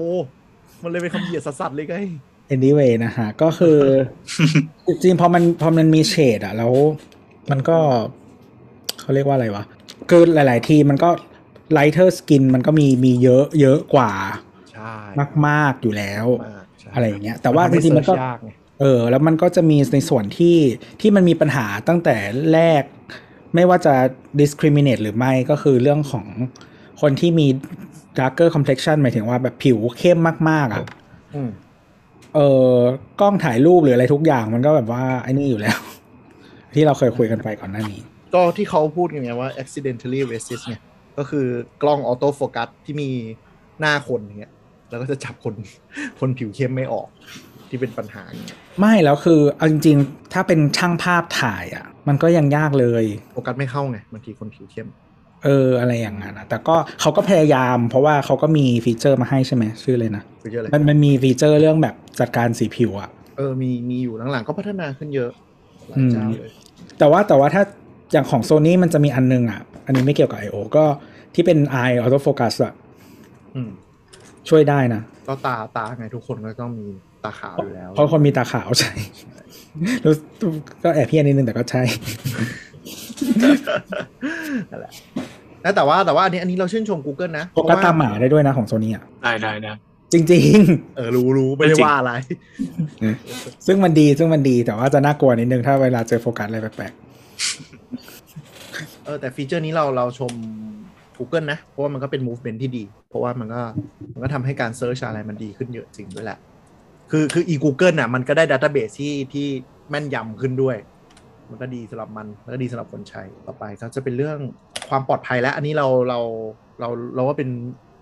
[0.83, 1.95] มันเลยเป็นคำเหยียดสัสๆเลยไง
[2.55, 3.79] anyway นะฮะ ก็คือ
[4.87, 6.73] จริงๆพอมันพอมันมีเฉดอะแล้ว
[7.51, 7.77] มันก็
[9.01, 9.63] เขาเรียกว่าอะไรวะ
[10.09, 11.09] คือหลาย ๆ ทีมันก็
[11.77, 14.11] lighter skin มันก็มีมีเยอะเยอะกว่า
[14.71, 14.93] ใช่
[15.47, 20.57] มาก ๆ อยู่แล้วมากใช่อะไรอย่างเงี้ย แต่ว่าจทำให้ริงๆมันก็เสิร์ชยากไงเออ แล้วมันก็จะมีในส่วนที่
[21.01, 22.15] ที่มันมีปัญหาตั้งแต่
[22.53, 22.83] แรก
[23.55, 23.93] ไม่ว่าจะ
[24.39, 26.25] discriminate หรือไม่ก็คือเรื่องของ
[27.01, 27.47] คนที่มี
[28.19, 30.85] darker complexion หมายถึงว่าแบบผิวเข้มมาก ๆ อะ
[31.35, 31.49] อืม
[32.35, 32.39] เอ
[32.73, 32.75] อ
[33.21, 35.79] กล้องถ่ายรูปหรืออะไรทุกอย่างมันก็แบบว่าไอ้นี่อยู่แล้ว
[36.73, 38.01] ที่เราเคยคุยกันไปก่อนหน้านี้
[38.33, 40.75] ก็ที่เขาพูดกันไงว่า accidentally racist ไง
[41.17, 41.45] ก็คือ
[41.81, 43.09] กล้อง auto focus ที่มี
[43.79, 44.53] หน้าคนอย่างเงี้ย
[44.89, 45.53] แล้วก็จะจับคน
[46.19, 47.07] คนผิวเข้มไม่ออก
[47.69, 54.87] ที่เป็นปัญหาอย่างเงี้ยไม่แล้วคือเอาจริงๆ ถ้าเป็นช่างภาพถ่ายอะ มันก็ยังยากเลยโฟกัสไม่เข้าไงบางทีคนผิวเข้ม
[55.43, 65.31] เอออะไรอย่างนั้นอะแต่ก็เขาก็พยายามเพราะว่าเขาก็มีฟีเจอร์มาให้ใช่ไหมชื่อเลยนะไปเยอะเลยมันมันมีฟีเจอร์เรื่องแบบจัดการสีผิวอะเออมีมีอยู่หลังๆก็พัฒนาขึ้นเยอะ
[65.89, 66.51] หลายเจ้าเลย
[66.99, 67.63] แต่ว่าแต่ว่าถ้า
[68.11, 70.85] อย่างของโซนี่มันจะมีอันนึงอะอันนี้ไม่เกี่ยวกับ I/O ก็
[71.35, 72.73] ที่เป็น Eye Auto Focus อะ
[73.55, 73.69] อืม
[74.49, 76.87] ช่วยได้นะก็ตาตาไงทุกคนก็ต้องมี
[77.23, 78.91] ตาขาวอยู่แล้ว เพราะคนมีตาขาวใช่
[80.03, 80.13] รู้
[80.83, 81.81] ก็แอบเพี้ยนนิดนึงแต่ก็ใช่
[84.71, 84.91] นั่นแหละ
[85.63, 89.73] นะแต่ว่าแต่ว่าอันนี้อันนี้เราชื่นชม Google นะโฟกัสตามหมาได้ด้วยนะของโซนี่อะได้ได้ได้
[90.13, 90.57] จริง
[90.95, 96.93] เออรู้รู้ไม่ได้จริงว่าอะไรๆซึ่งมันดีซึ่งมันดีแต่ว่าจะน่ากลัวนิดนึงถ้าเวลาเจอโฟกัสอะไรแปลก
[99.05, 100.33] เออแต่ฟีเจอร์นี้เราเราชม
[101.17, 103.61] Google นะ เพราะว่ามันก็เป็น movement ที่ดี เพราะว่ามันก็
[104.13, 106.39] มันก็ทำให้การ search อะไรมันดีขึ้นเยอะจริงด้วยแหละ
[107.11, 109.47] คือคืออี Google น่ะมันก็ได้ database ที่ที่
[109.89, 110.77] แม่นยำขึ้นด้วย
[111.49, 114.39] มันก็ดีสำหรับมันแล้วก็ดีสำหรับคนใช้ต่อไปก็จะเป็นเรื่อง
[114.91, 116.19] ความปลอดภัยแล้ว อันนี้เราเรา
[116.79, 117.49] เราเราว่าเป็น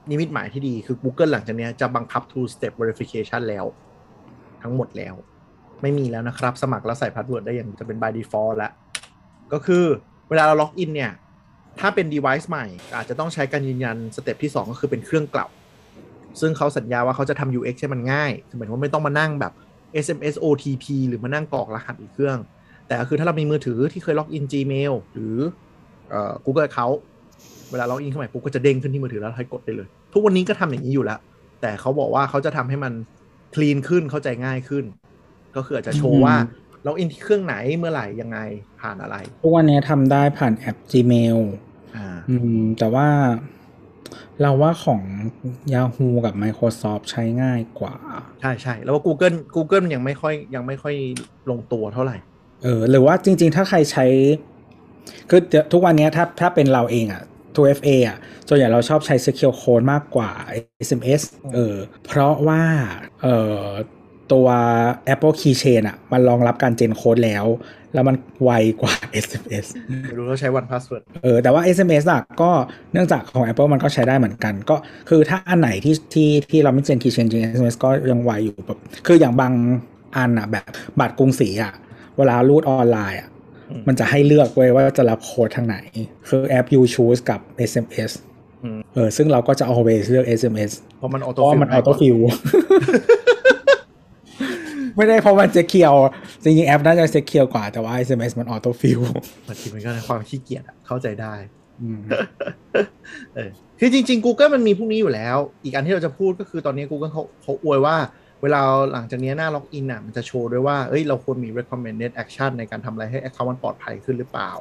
[0.10, 3.66] นิมิตหมายที่ดีคือ Google หลังจากนี้จะบังคับ two step verification แล้ว
[4.62, 5.16] ทั้งหมดแล้ว
[5.82, 8.72] ไม่มีแล้วนะครับ สมัครแล้วใส่ password ได้อย่างจะเป็น by default แล้ว
[9.54, 9.86] ก็คือ
[10.30, 11.12] เวลาเราล็อกอินเนี่ย
[11.80, 15.48] ถ้าเป็น device ใหม่ อาจจะต้องใช้การยืนยัน step ที่ 2 ก็คือเป็นเครื่องเก่า
[16.40, 19.54] ซึ่งเขาสัญญาว่าเขาจะทำ UX ให้มันง่ายหมายถึงว่าไม่ต้องมานั่งแบบ
[20.06, 22.38] SMS OTP หรือมานั่งกรอกรหัสอีกเครื่อง
[22.88, 25.38] แต่ก็คือถ้าเรามีมือถือที่เคยล็อกอิน Gmail หรือ
[26.46, 26.98] Google Account
[27.72, 31.20] เวลาล็อกอินเข้าใหม่ปุ๊บก็จะเด้งขึ้นที่มือถือแล้วให้กดได้เลย ทุกวันนี้ก็ทำอย่างนี้อยู่แล้ว
[31.62, 32.94] แต่เขาบอกว่าเขาจะทำให้มัน
[33.56, 34.86] clean ขึ้นเข้าใจง่ายขึ้น
[35.56, 36.36] ก็คืออาจจะโชว์ว่า
[36.86, 38.40] ล็อกอินที่เครื่องไหนเมื่อไหร่ยังไง
[38.82, 41.38] ผ่านอะไรๆทุกวันนี้ทำได้ผ่านแอป Gmail
[41.96, 43.08] อ่าอืมแต่ว่า
[44.42, 45.02] เราว่าของ
[45.74, 47.96] Yahoo กับ Microsoft ใช้ง่ายกว่า
[48.42, 50.96] ใช่ใช่แล้วว่า Google Google มันยังไม่ค่อยยังไม่ค่อย
[51.50, 52.18] ลงตัวเท่าไหร่
[52.64, 54.06] เออ หรือว่าจริง ๆ ถ้าใครใช้
[55.30, 57.24] คือเดี๋ยวทุกวันเนี้ยถ้าถ้าเป็นเราเองอะ
[57.56, 58.18] 2FA อะ
[58.48, 60.32] ส่วนใหญ่เราชอบใช้ Secure Code มากกว่า
[60.88, 61.22] SMS
[61.54, 62.64] เออเพราะว่า
[63.22, 63.66] เอ่อ
[64.32, 64.48] ตัว
[65.14, 67.46] Apple Keychain อะ มันรองรับการเจนโค้ดแล้ว
[67.94, 68.94] แล้วมันไวกว่า
[69.26, 69.66] SMS
[70.06, 72.52] ไม่รู้เราใช้ one password เออแต่ว่า SMS อะก็
[72.94, 74.76] เนื่องจากของ Apple มันก็ใช้ได้เหมือนกัน ก็
[75.10, 79.54] คือถ้าอันไหนที่ที่ที่เราไม่เจน Keychain จริง SMS ก็ยังไวอยู่แบบคืออย่างบาง
[80.16, 80.66] อันอะแบบ
[81.00, 81.74] บัตรกรุงศรีอะ
[82.18, 83.39] เวลารูดออนไลน์อะอื
[83.80, 85.78] มมันจะให้เลือกเว้ยว่าจะรับโค้ดทางไหน
[86.28, 88.12] คือแอป You Choose กับ SMS
[88.64, 92.18] อืมเออซึ่งเราก็จะ always เลือก SMS เพราะมันออเพโต้ราะว่ามันออโต้ฟิล
[94.96, 95.94] ไม่ได้เพราะมัน secure
[96.44, 99.00] จริงๆ แอปน่าจะ secure กว่าแต่ว่า SMS มัน auto fill
[99.48, 101.34] บางทีมันก็ในความขี้เกียจอะเข้าใจได้
[103.36, 107.96] เออคือจริง ๆ Google มันมีพวกนี้อยู่แล้ว อีกอันที่เราจะพูดก็คือตอนนี้ Google เขาเขาอวยว่า
[108.42, 108.62] เวลา
[108.94, 114.52] หลังจากนี้หน้าล็อกอินอะมันจะโชว์ด้วยว่าเอ้ยเราควรมี recommended action ในการทำอะไรให้ account มันปลอดภัยขึ้นหรือเปล่า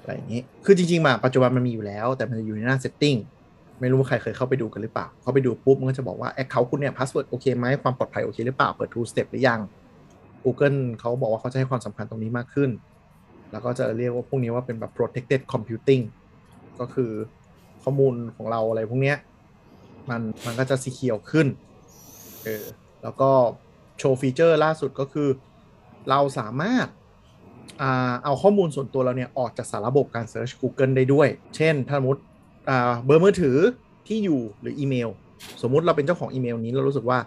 [0.00, 3.18] อะไรอย่างนี้ คือจริงๆมาปัจจุบันมันมีอยู่แล้ว แต่มันจะอยู่ในหน้า setting
[3.80, 9.60] ไม่รู้ว่าใครเคยเข้าไปดูกันหรือเปล่า เข้าไปดูปุ๊บมันก็จะบอกว่า account คุณเนี่ย password โอเคไหมความปลอดภัยโอเคหรือเปล่า เปิด two step หรือยัง
[10.44, 12.70] Google เขาบอกว่าเขาจะให้ความสำคัญตรงนี้มากขึ้น
[13.52, 16.02] แล้วก็จะเรียกว่าพวกนี้ว่าเป็นแบบ protected computing
[16.80, 17.10] ก็คือ
[17.82, 19.16] ข้อมูลของเราอะไรพวกเนี้ย
[20.10, 21.46] มันมันก็จะสีเขียวขึ้น
[22.44, 22.64] เออ
[23.06, 23.30] แล้วก็
[23.98, 25.28] โชว์ฟีเจอร์ล่าสุดก็คือ
[26.08, 26.86] เราสามารถ
[27.82, 27.84] อ
[28.24, 32.20] เอาข้อมูลส่วนตัวเราเนี่ย ออกจากสารระบบการ Search Google ได้ด้วย เช่น ถ้าสมมติ
[33.04, 33.56] เบอร์มือถือ
[34.06, 35.08] ที่อยู่หรืออีเมล
[35.62, 37.18] สมมุติเราเป็นเจ้าของอีเมลนี้เรารู้สึกว่า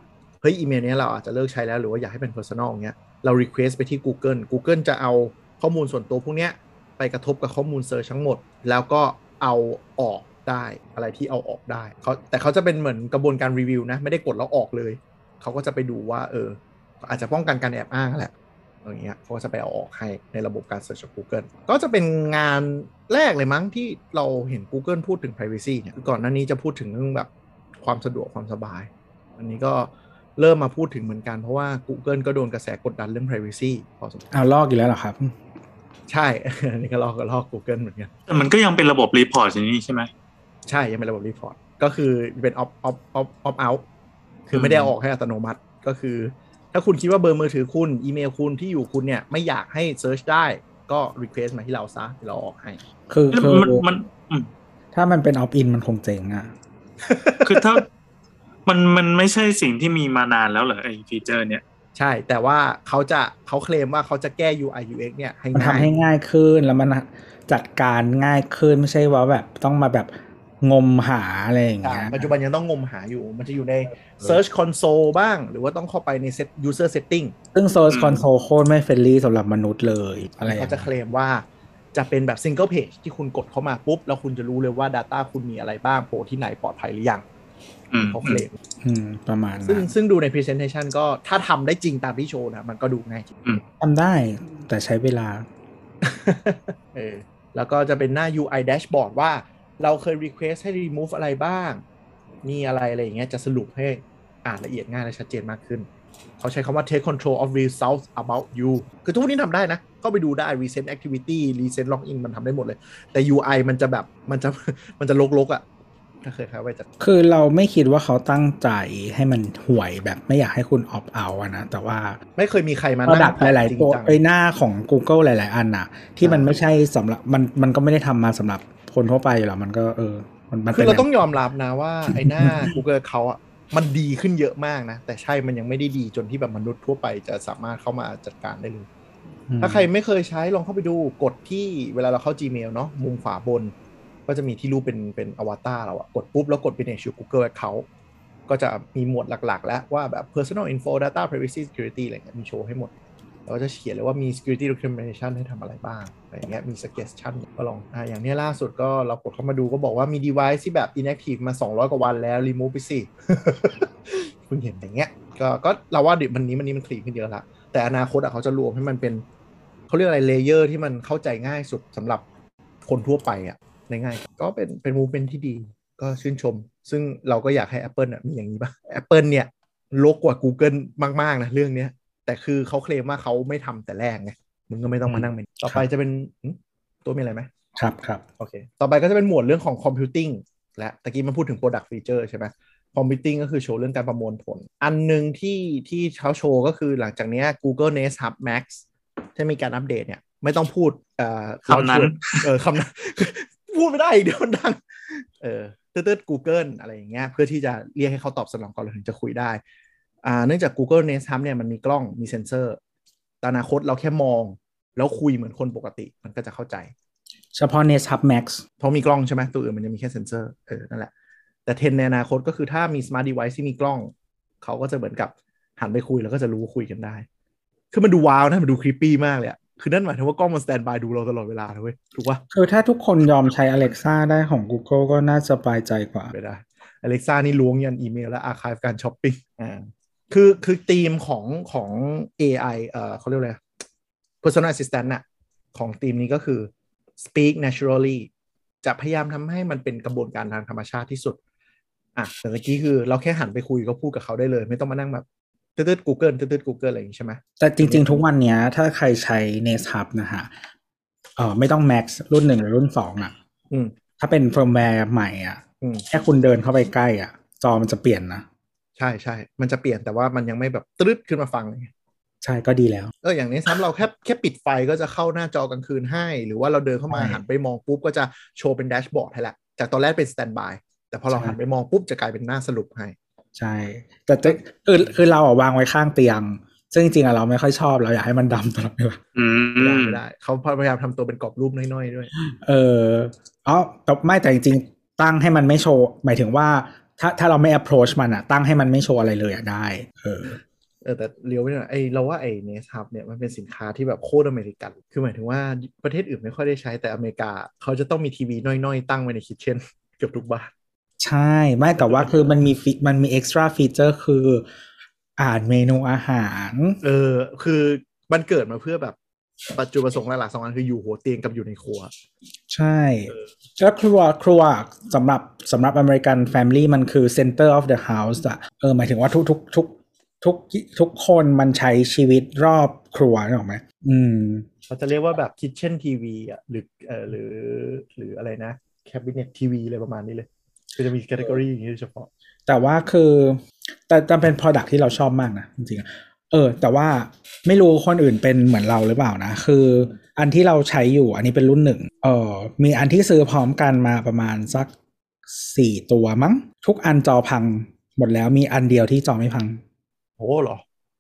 [0.42, 5.12] เฮ้ยอีเมลนี้เราอาจจะเลิกใช้แล้วหรือว่าอยากให้เป็น Personal อย่างเงี้ยเรา Request ไปที่ Google Google จะเอา
[5.62, 6.52] ข้อมูลส่วนตัวพวกเนี้ย
[6.98, 8.38] ไปกระทบกับข้อมูล search ทั้งหมด
[8.70, 9.02] แล้วก็
[9.44, 9.56] เอา
[10.02, 10.64] ออกได้
[10.94, 14.92] อะไรที่เอาออกได้เขาแต่เขาจะเป็นเหมือนกระบวนการรีวิวนะ ไม่ได้กดแล้วออกเลย
[15.42, 16.50] เขาก็จะไปดูว่าเออ
[17.10, 18.34] อาจจะป้องกันการแอบอ้างแหละ
[18.82, 22.06] อย่างเงี้ยเขาก็จะไปเอาออกให้ในระบบการ search ของ Google ก็จะเป็น
[22.38, 22.62] งาน
[23.14, 27.30] แรกเลยมั้งที่เราเห็น Google พูดถึง privacy เนี่ยคือก่อนหน้านี้จะพูดถึงเรื่องแบบ
[27.86, 28.82] ความสะดวกความสบาย
[29.38, 29.74] อันนี้ก็
[30.40, 35.16] เริ่มมาพูดถึงเหมือนกันเพราะว่า Google ก็โดนกระแสกดดันเรื่อง privacy พอสมควรเอาลอกอยู่แล้วเหรอครับ
[36.12, 36.28] ใช่
[36.74, 40.02] อันนี้ก็ลอกก็ลอก Google เหมือนกันแต่มันก็ยังเป็นระบบ report อย่างนี้ใช่ไหม
[40.70, 43.99] ใช่ยังเป็นระบบ report ก็คือเป็น opt opt opt opt out คือไม่ได้เอา
[44.56, 46.18] ออกให้อัตโนมัติก็คือ
[46.74, 50.46] ถ้าคุณคิดว่าเบอร์มือถือคุณอีเมลคุณที่อยู่คุณเนี่ยไม่อยากให้ search ได้
[50.92, 52.72] ก็ request มาที่เราซะเดี๋ยวเราออกให้
[53.14, 53.96] คือคือมันมัน
[54.30, 54.44] อืม
[54.96, 56.46] ถ้ามันเป็นออฟอินมันคงเจ๋งอะ
[57.48, 57.74] คือถ้า
[58.70, 61.64] มันมันไม่ใช่สิ่งที่มีมานานแล้วเหรอไอ้ฟีเจอร์ เนี่ย
[61.98, 62.58] ใช่ แต่ว่า
[62.88, 66.90] เขาจะเขาเคลมว่าเขาจะแก้ UI UX เนี่ยให้มันง่าทำยให้ง่ายขึ้นแล้วมัน
[67.52, 70.08] จัดการง่ายขึ้นไม่ใช่ว่าแบบต้องมาแบบ
[70.72, 73.76] งมหาอะไรอย่างใช่เงี้ยปัจจุบันยังต้องงมหาอยู่ มันจะอยู่ใน
[74.28, 81.28] search console บ้าง หรือว่าต้องเข้าไปใน set user setting ซึ่ง Source อืม Console โคตรไม่เฟรนลี่สำหรับมนุษย์เลย อะไรอย่างเขาเงี้จะยเคลมว่า
[81.98, 87.22] จะเป็นแบบ single page ที่คุณกดเข้ามาปุ๊บ แล้วคุณจะรู้เลยว่า Data คุณมีอะไรบ้างโผล่ที่ไหนปลอดภัยหรือยัง
[87.94, 88.50] อืมเขาเคลม
[88.86, 93.38] อืมประมาณซึ่งนั้นซึ่งดูใน presentation ก็ถ้าทำได้จริงตามที่โชว์นะมันก็ดูง่ายจริง
[93.82, 94.14] ทำได้
[94.68, 95.28] แต่ใช้เวลา
[96.96, 97.16] เออ
[97.56, 99.32] แล้วก็จะเป็นหน้า UI dashboard ว่า
[99.84, 101.72] เราเคย request ให้ remove อะไรบ้าง
[102.50, 103.88] มีอะไรอะไรอย่างเงี้ยจะสรุปให้
[104.46, 105.80] อ่านละเอียดง่ายและชัดเจนมากขึ้น
[106.40, 108.72] เขาใช้คำว่า take control of results about you
[109.06, 112.78] คือทุกนี้ทำได้นะ ก็ไปดูได้ recent activity recent login มันทำได้หมดเลย
[113.12, 114.50] แต่ UI มันจะแบบมันจะ
[115.00, 115.62] มันจะลกๆอะ
[116.24, 118.70] ถ้าเคยเข้าไปจะคือเราไม่คิดว่าเขาตั้งใจ
[119.16, 121.98] ให้มันห่วยแบบไม่อยากให้คุณออฟเอาอะนะแต่ว่า
[122.38, 125.88] ไม่เคยมีใครมาระนั่งดับหลายจริๆงตัวจังไอหน้าของ Google หลาย ๆ อันน่ะ
[126.18, 128.60] ที่มันอ่าไม่ใช่สำหรับมันมันก็ไม่ได้ทำมาสำหรับ
[128.96, 130.16] คนทั่วไปอยู่แล้วมันก็เออ
[130.52, 132.44] มันมันคือป็นเราต้องยอมรับนะว่าไอ้หน้า
[132.76, 133.40] Google เขาอะ
[133.76, 138.88] มันดีขึ้นเยอะมากนะ แต่ใช่มันยังไม่ได้ดีจนที่แบบมนุษย์ทั่วไปจะสามารถเข้ามาจัดการได้เลย
[139.50, 143.64] อืมถ้าใครไม่เคยใช้ลองเข้าไปดูกดที่เวลาเราเข้า Gmail เนาะมุมขวาบน
[144.28, 147.84] ก็จะมีที่รูปเป็นเป็นอวตารเราอะกดปุ๊บแล้วกดเป็น Manage your Google Account
[148.50, 152.90] ก็จะมีหมวดหลัก ๆ แล้วว่าแบบ personal info data privacy security อะไรเงี้ยมีโชว์ให้หมด
[153.50, 163.00] แล้วก็จะเขียนเลยว่ามี security documentation ให้ทำอะไรบ้างอะไรเงี้ยมี suggestion ก็ลองอ่าอย่างนี้ล่าสุดก็เรากดเข้ามาดูก็บอกว่ามี device ที่แบบ inactive มา 200 กว่าวันแล้ว remove ไปสิ
[164.46, 165.10] เพิ่งเห็นอย่างเงี้ย
[165.40, 169.14] ก็ก็เราว่าเดี๋ยววันนี้วันนี้มัน clean ขึ้นเยอะละแต่อนาคตอะเขาจะรวมให้มันเป็น
[169.88, 172.20] เขาเรียกอะไร layer ที่มันเข้าใจง่ายสุดสำหรับ
[172.90, 173.58] คนทั่วไปอะ
[173.90, 175.56] ในง่ายก็เป็นเป็น movement ที่ดี
[176.02, 176.56] ก็ชื่นชม
[176.90, 179.46] ซึ่งเราก็อยากให้ Apple อะมีอย่างนี้บ้าง Apple เนี่ย
[180.04, 180.78] รกกว่า Google
[181.22, 181.90] มาก ๆ นะ เรื่องเนี้ย
[182.30, 184.32] แต่คือเขาเคลมว่าเขาไม่ทำแต่แรกไง
[184.70, 186.10] มึงก็ไม่ต้องมานั่งเป็นต่อไปจะเป็น
[186.42, 186.50] หึ
[187.06, 187.42] ตัวมีอะไรไหม
[187.82, 190.32] ครับครับโอเค ต่อไปก็จะเป็นหมวดเรื่องของ computing
[190.78, 192.46] และตะกี้มันพูดถึง product feature ใช่ไหม
[192.96, 195.60] computing ก็คือโชว์เรื่องการประมวลผล อันหนึ่งที่
[195.90, 198.64] ที่เขาโชว์ก็คือหลังจากเนี้ย Google Nest Hub Max
[199.36, 202.02] ที่มีการอัปเดตเนี่ย ไม่ต้องพูดเอ่อคำนั้น
[202.46, 202.92] เออคำนั้น
[203.78, 204.74] พูดไม่ได้อีกเดี๋ยวมันดัง
[205.44, 205.64] เออ
[205.94, 209.58] ตืดๆ Google อะไรอย่างเงี้ยเพื่อที่จะเรียกให้เขาตอบสนองก่อนเราถึงจะคุยได้อ่า
[210.46, 212.76] เนื่องจาก Google Nest Hub เนี่ยมันมีกล้องมีเซ็นเซอร์
[213.40, 214.44] แต่อนาคตเราแค่มอง
[214.98, 216.76] แล้วคุยเหมือนคนปกติมันก็จะเข้าใจ
[217.58, 218.46] เฉพาะ Nest Hub Max
[218.78, 221.12] เพราะมีกล้องใช่ไหมตัวอื่นมันจะมีแค่เซ็นเซอร์เออนั่นแหละ
[221.64, 224.00] แต่เทรนด์ในอนาคตก็คือถ้ามี smart device ที่มีกล้อง
[224.64, 225.30] เขาก็จะเหมือนกับ
[225.82, 227.16] หันไปคุยแล้วก็จะรู้ว่าคุยกันได้
[227.94, 236.56] คือมันดู wow นะมันดู creepy มากเลยอะคือนั่นหมายถึงว่ากล้องมัน standby ดูเราตลอดเวลาเลยเว้ยถูกปะคือถ้าทุกคนยอมใช้ Alexa ได้ของ Google ก็น่าจะสบายใจกว่าไม่ได้
[237.02, 239.80] Alexa นี่ล้วงยันอีเมลและ archive การช้อปปิ้งอ่า
[240.34, 241.90] คือคือธีมของของ
[242.42, 243.54] AI เอ่อเขาเรียกอะไร
[244.44, 245.24] personal assistant น่ะ
[245.78, 246.60] ของธีมนี้ก็คือ
[247.26, 248.18] speak naturally
[248.86, 251.36] จะพยายามทำให้มันเป็นกระบวนการทางธรรมชาติที่สุด
[252.18, 255.26] อะแต่เมื่อกี้คือเราแค่หันไปคุยก็พูดกับเขาได้เลย ไม่ต้องมานั่งแบบ
[255.76, 260.44] ตืดๆ Google ตืดๆ Google อะไรอย่างนี้ใช่ไหมแต่จริงๆ ทุกวันเนี้ย ถ้าใครใช้ Nest Hub นะฮะ
[261.36, 263.32] เออไม่ต้อง Max รุ่นหนึ่งหรือรุ่นสองอะ
[263.74, 263.86] อืม
[264.20, 267.32] ถ้าเป็นเฟิร์มแวร์ใหม่อะอืมแค่คุณเดินเข้าไปใกล้อะ
[267.64, 268.42] จอมันจะเปลี่ยนนะ
[269.00, 271.80] ใช่ใช่มันจะเปลี่ยนแต่ว่ามันยังไม่แบบตืดขึ้นมาฟังเลย
[272.44, 278.24] ใช่ก็ดีแล้วเอออย่างนี้ซ้ำเราแค่แค่ปิดไฟก็จะเข้าหน้าจอกลางคืนให้ หรือว่าเราเดินเข้ามาใช่หันไปมองปุ๊บก็จะ
[278.58, 280.74] โชว์เป็นแดชบอร์ดให้ละจากตอนแรกเป็นสแตนบาย
[281.10, 283.08] แต่พอเราใช่หันไปมองปุ๊บจะกลายเป็นหน้าสรุปให้
[283.58, 283.74] ใช่
[284.26, 284.50] แต่จะ
[284.86, 286.42] คือคือเราอะวางไว้ข้างเตียง
[286.94, 292.28] ซึ่งจริงๆอะเราไม่ค่อยชอบเราอยากให้มันดำตลอดเวลาอืไม่ได้มไม่ได้เขาพยายามทำตัวเป็นกรอบรูปน้อยๆด้วย
[292.68, 293.06] เออ
[293.68, 296.68] อ๋อแต่ไม่แต่จริงๆตั้งให้มันไม่โชว์ หมายถึงว่า
[297.20, 299.86] ถ้าถ้าเราไม่ approach มันอะตั้งให้มันไม่โชว์อะไรเลยอะได้
[300.22, 300.44] เออ
[301.04, 305.60] เออแต่เลี้ยวไปหน่อยไอเราว่าไอเนสฮับเนี่ยมันเป็นสินค้าที่แบบโคตรอเมริกัน คือหมายถึงว่า
[306.04, 307.52] ประเทศอื่นไม่ค่อยได้ใช้แต่อเมริกา
[307.82, 309.78] เขาจะต้องมีทีวีน้อยๆ ตั้งไว้ในคิทเช่น
[310.18, 310.70] เกือบทุกบ้าน
[311.26, 314.46] ใช่ ไม่แต่ว่าคือมันมีฟีมันมี extra feature คือ
[315.42, 316.74] อ่านเมนูอาหาร
[317.06, 317.82] เออ คือ
[318.34, 319.16] มันเกิดมาเพื่อแบบ
[319.80, 322.00] ปัจจุประสงค์หลักๆสองอันคืออยู่หัวเตียงกับอยู่ในครัว
[322.76, 323.00] ใช่
[323.80, 324.62] แล้วครัวครัว
[325.16, 325.42] สำหรับ
[325.72, 329.86] สำหรับอเมริกันแฟมิลี่มันคือ center of the house อะเออหมายถึงว่าทุกทุกทุก
[330.46, 330.56] ทุก
[331.00, 333.76] ทุกคนมันใช้ชีวิตรอบครัวนึกออกไหม
[334.10, 334.40] อืม
[334.86, 337.52] เขาจะเรียกว่าแบบ kitchen TV อะหรือเออหรือ
[338.16, 338.72] หรืออะไรนะ
[339.10, 340.48] cabinet TV อะไรประมาณนี้เลย
[340.96, 342.26] คือจะมี category อย่างนี้โดยเฉพาะ
[342.68, 343.32] แต่ว่าคือ
[344.08, 346.08] แต่แต่เป็น product ที่เราชอบมากนะจริงๆอะ
[346.52, 347.08] เออ แต่ว่า
[347.68, 349.86] ไม่รู้คนอื่นเป็นเหมือนเราหรือเปล่านะ คือ
[350.40, 352.50] อันที่เราใช้อยู่อันนี้เป็นรุ่นหนึ่งเออ
[352.84, 354.88] มีอันที่ซื้อพร้อมกันมาประมาณสัก
[355.78, 356.54] สี่ตัวมั้ง
[356.86, 357.64] ทุกอันจอพัง
[358.18, 359.66] หมดแล้วมีอันเดียวที่จอไม่พัง
[360.38, 360.78] โอ้เหรอ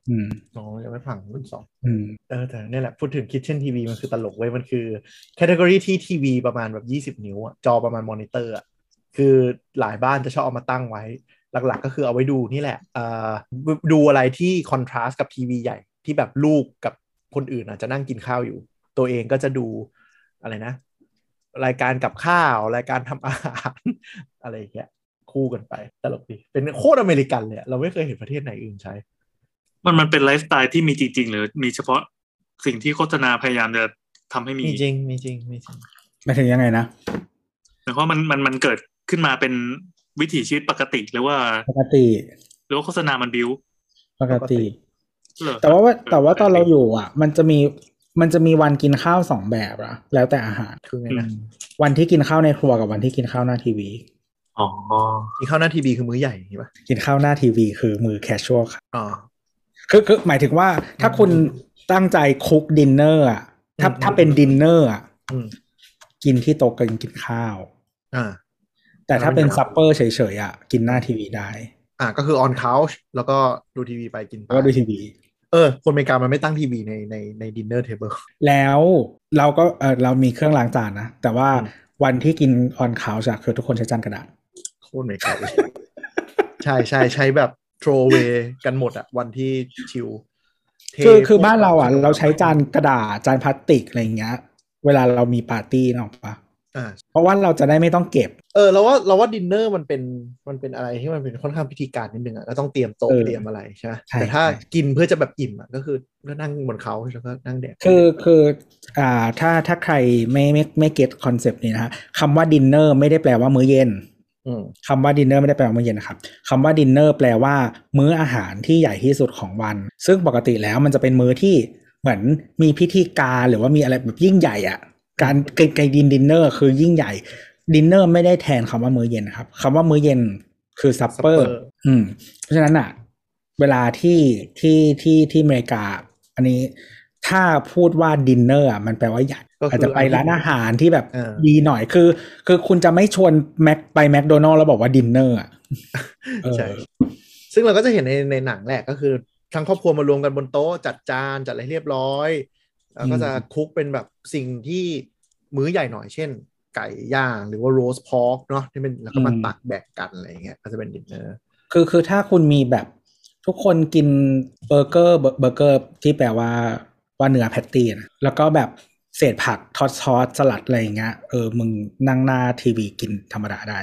[0.09, 4.86] อืมน้องยังไม่ฟังรุ่นสองอืมเออแต่เนี่ยแหละพูดถึง kitchen TV มันคือตลกเว้ยมันคือ
[5.39, 8.65] category ที่ทีวีประมาณแบบ20นิ้วอะจอประมาณมอนิเตอร์อะ
[9.15, 9.36] คือ
[9.80, 11.03] หลายบ้านจะชอบเอามาตั้งไว้
[11.54, 13.32] หลักๆ ก็คือเอาไว้ดูนี่แหละเอ่อ
[13.91, 16.93] ดูอะไรที่คอนทราสต์กับทีวีใหญ่ที่แบบลูกกับ
[17.36, 18.58] คนอื่นอาจจะนั่งกินข้าวอยู่
[18.97, 19.68] ตัวเองก็จะดู
[20.43, 20.74] อะไรนะ
[21.66, 23.80] รายการกับข้าวรายการทำอาหาร
[24.43, 24.89] อะไรอย่างเงี้ย
[25.32, 25.74] คู่กันไป
[26.04, 28.93] ตลกดีเป็นโคตรอเมริกันเลยอะเราไม่เคยเห็นประเทศไหนอื่นใช้
[29.86, 32.02] มันมันเป็นไลฟ์สไตล์ที่มีจริง ๆ หรือมีเฉพาะ
[32.66, 33.84] สิ่งที่โฆษณาพยายามจะ
[34.34, 35.78] ทำให้มีมีจริงมีจริงมีจริง
[36.26, 36.86] หมายถึงยังไงนะ
[37.82, 38.78] หมายความว่ามันมันมันเกิด
[39.10, 39.54] ขึ้นมาเป็น
[40.20, 41.38] วิถีชีวิตปกติหรือว่า
[41.70, 42.05] ปกติ
[42.68, 43.49] หรือว่าโฆษณามันบิว
[44.22, 44.62] ปกติ
[45.43, 47.60] เหรอแต่ว่าว่าแต่ว่าตอนเราอยู่อะ มันจะมี
[48.22, 51.32] มันจะมีวันกินข้าวสองแบบอะแล้วแต่อาหารคือไงอืนะม
[51.82, 53.89] วันที่กินข้าวในครัวกับวันที่กินข้าวหน้าทีวี
[54.60, 54.68] อ๋อ
[55.38, 59.05] กินข้าวหน้าทีวีคือมื้อใหญ่ใช่ปะกินข้าวหน้าทีวีคือมื้อ casual ค่ะอ๋อ
[59.91, 60.70] คือคือหมายถึงว่า
[61.01, 61.30] ถ้าคุณ
[61.91, 63.41] ตั้งใจ cook dinner อะ
[63.82, 65.01] ถ้าอืมถ้าเป็นดินเนอร์อะ
[65.32, 65.47] อืม
[66.24, 67.57] กินที่โต๊ะกินกินข้าว
[68.16, 68.26] อ่า
[69.10, 70.01] แต่ถ้าเป็นอ่า supper เฉ
[70.34, 71.49] ยๆอะกินหน้าทีวีได้
[71.99, 73.38] อ่าก็คือ on couch แล้วก็
[73.76, 74.99] ดูทีวีไปกินไปแล้วก็ดูทีวี
[75.51, 78.14] เออ คนอเมริกามันไม่ตั้งทีวีในในใน dinner table
[78.47, 78.80] แล้ว
[79.38, 81.66] เราก็เออเรามีเครื่องล้างจานนะ แต่ว่าอืม
[82.03, 84.26] วันที่กิน on couch อะคือทุกคนใช้จานกระดาษ
[84.84, 85.51] โคตรอเมริกาเลย
[86.64, 87.49] ใช่ใช่ใช้แบบ
[87.82, 88.32] throw away
[88.66, 89.51] กันหมดอะวันที่
[89.91, 90.07] ชิล
[90.93, 94.36] เทคือคือบ้านเราอะพวกเราใช้จานกระดาษจานพลาสติกอะไรอย่างเงี้ย
[94.86, 96.36] เวลาเรามีปาร์ตี้นึกออกปะอ่า
[97.11, 100.01] เพราะว่าเราจะได้ไม่ต้องเก็บ เออเราว่าเราว่าดินเนอร์มันเป็น
[100.47, 108.41] มันเป็นอะไรที่มันเป็นค่อนข้างพิธีการนิดนึงอะก็ต้องเตรียมโต๊ะเออเตรียมอะไรใช่ไหมใช่แต่ถ้าใช่กินเพื่อจะแบบอิ่มอะก็คือก็นั่งบน couch แล้วก็นั่งแดกคือคือ
[108.99, 109.93] อ่าถ้าถ้าใคร
[110.32, 113.89] ไม่ไม่ไม่ get คอนเซปต์นี้นะฮะคำว่าดินเนอร์ไม่ได้แปลว่ามื้อเย็น
[114.47, 116.17] อืมคำว่าดินเนอร์ไม่ได้แปลว่ามื้อเย็นนะครับ
[116.49, 117.55] คำว่าดินเนอร์แปลว่า
[117.97, 121.55] มื้ออาหารที่ใหญ่ที่สุดของวัน ซึ่งปกติแล้วมันจะเป็นมื้อที่
[122.01, 122.21] เหมือน
[122.61, 124.80] มีพิธีการหรือว่ามีอะไรแบบยิ่งใหญ่อะ
[125.22, 127.11] การไกลไกลดินดินเนอร์คือยิ่งใหญ่
[127.74, 130.20] ดินเนอร์ไม่ได้แทนคำว่ามื้อเย็นนะครับคำว่ามื้อเย็น
[130.80, 131.53] คือ supper supper
[131.86, 132.01] อืม
[132.41, 132.89] เพราะฉะนั้นอะ
[133.59, 134.20] เวลาที่
[134.59, 135.84] ที่ที่ที่อเมริกา
[136.36, 136.59] อันนี้
[137.28, 137.41] ถ้า
[137.74, 142.07] พูดว่าดินเนอร์อะมันแปลว่าใหญ่ก็คืออาจจะไปร้านอาหารที่แบบเออดีหน่อยคือ
[142.47, 145.49] คือคุณจะไม่ชวนแม็กไปแมคโดนัลล์แล้วบอกว่าดินเนอร์อะ
[146.43, 146.67] เออใช่
[147.53, 149.13] ซึ่งเราก็จะเห็นในในหนังแหละก็คือ
[149.53, 152.30] ทั้งครอบครัวมารวมกันบนโต๊ะจัดจานจัดอะไรเรียบร้อย
[152.96, 154.84] แล้วก็จะ cook เป็นแบบสิ่งที่
[155.56, 156.30] มื้อใหญ่หน่อยเช่น
[156.76, 161.38] ไก่ย่างหรือว่า roast pork เนาะที่เป็นแล้วก็มาตักแบ่งกันอะไรอย่างเงี้ยก็จะเป็นดินเนอร์
[161.74, 162.88] คือคือถ้าคุณมีแบบ
[163.46, 164.08] ทุกคนกิน
[164.68, 166.52] เบอร์เกอร์เบอร์เบอร์เกอร์ที่แปลว่า
[167.20, 168.70] ว่าเนื้อ patty นะแล้วก็แบบ
[169.18, 171.70] เศษผักทอดซอสสลัดอะไรอย่างเงี้ยเออมึง
[172.08, 173.80] นั่งหน้าทีวีกินธรรมดาได้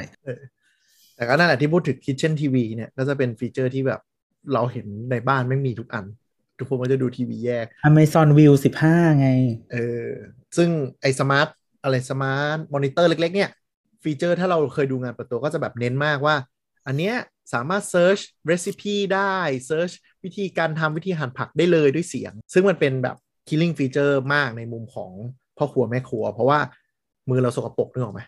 [1.16, 4.00] แต่ก็นั่นแหละที่พูดถึง Kitchen TV เนี่ยก็จะเป็นฟีเจอร์ที่แบบ
[4.52, 6.04] เราเห็นในบ้านไม่มีทุกอัน
[6.58, 8.52] ทุกคนก็จะดูทีวีแยก Amazon View
[8.86, 9.28] 15 ไง
[9.72, 9.76] เอ
[10.06, 10.10] อ
[10.56, 10.68] ซึ่ง
[11.02, 11.48] ไอ้ smart
[11.82, 13.50] อะไร smart monitor เล็ก ๆ เนี่ย
[14.02, 16.36] ฟีเจอร์ถ้าเราเคยดูงานเปิดตัวก็จะแบบเน้นมากว่า
[16.86, 17.14] อันเนี้ย
[17.54, 19.90] สามารถ search recipe ได้ search
[20.24, 23.16] วิธีการทำวิธีหั่นผักได้เลยด้วยเสียง ซึ่งมันเป็นแบบ
[23.48, 25.10] killing feature มากในมุมของ
[25.58, 26.58] พ่อครัวแม่ครัว เพราะว่า
[27.30, 28.22] มือเราสกปรกนึกออกไหม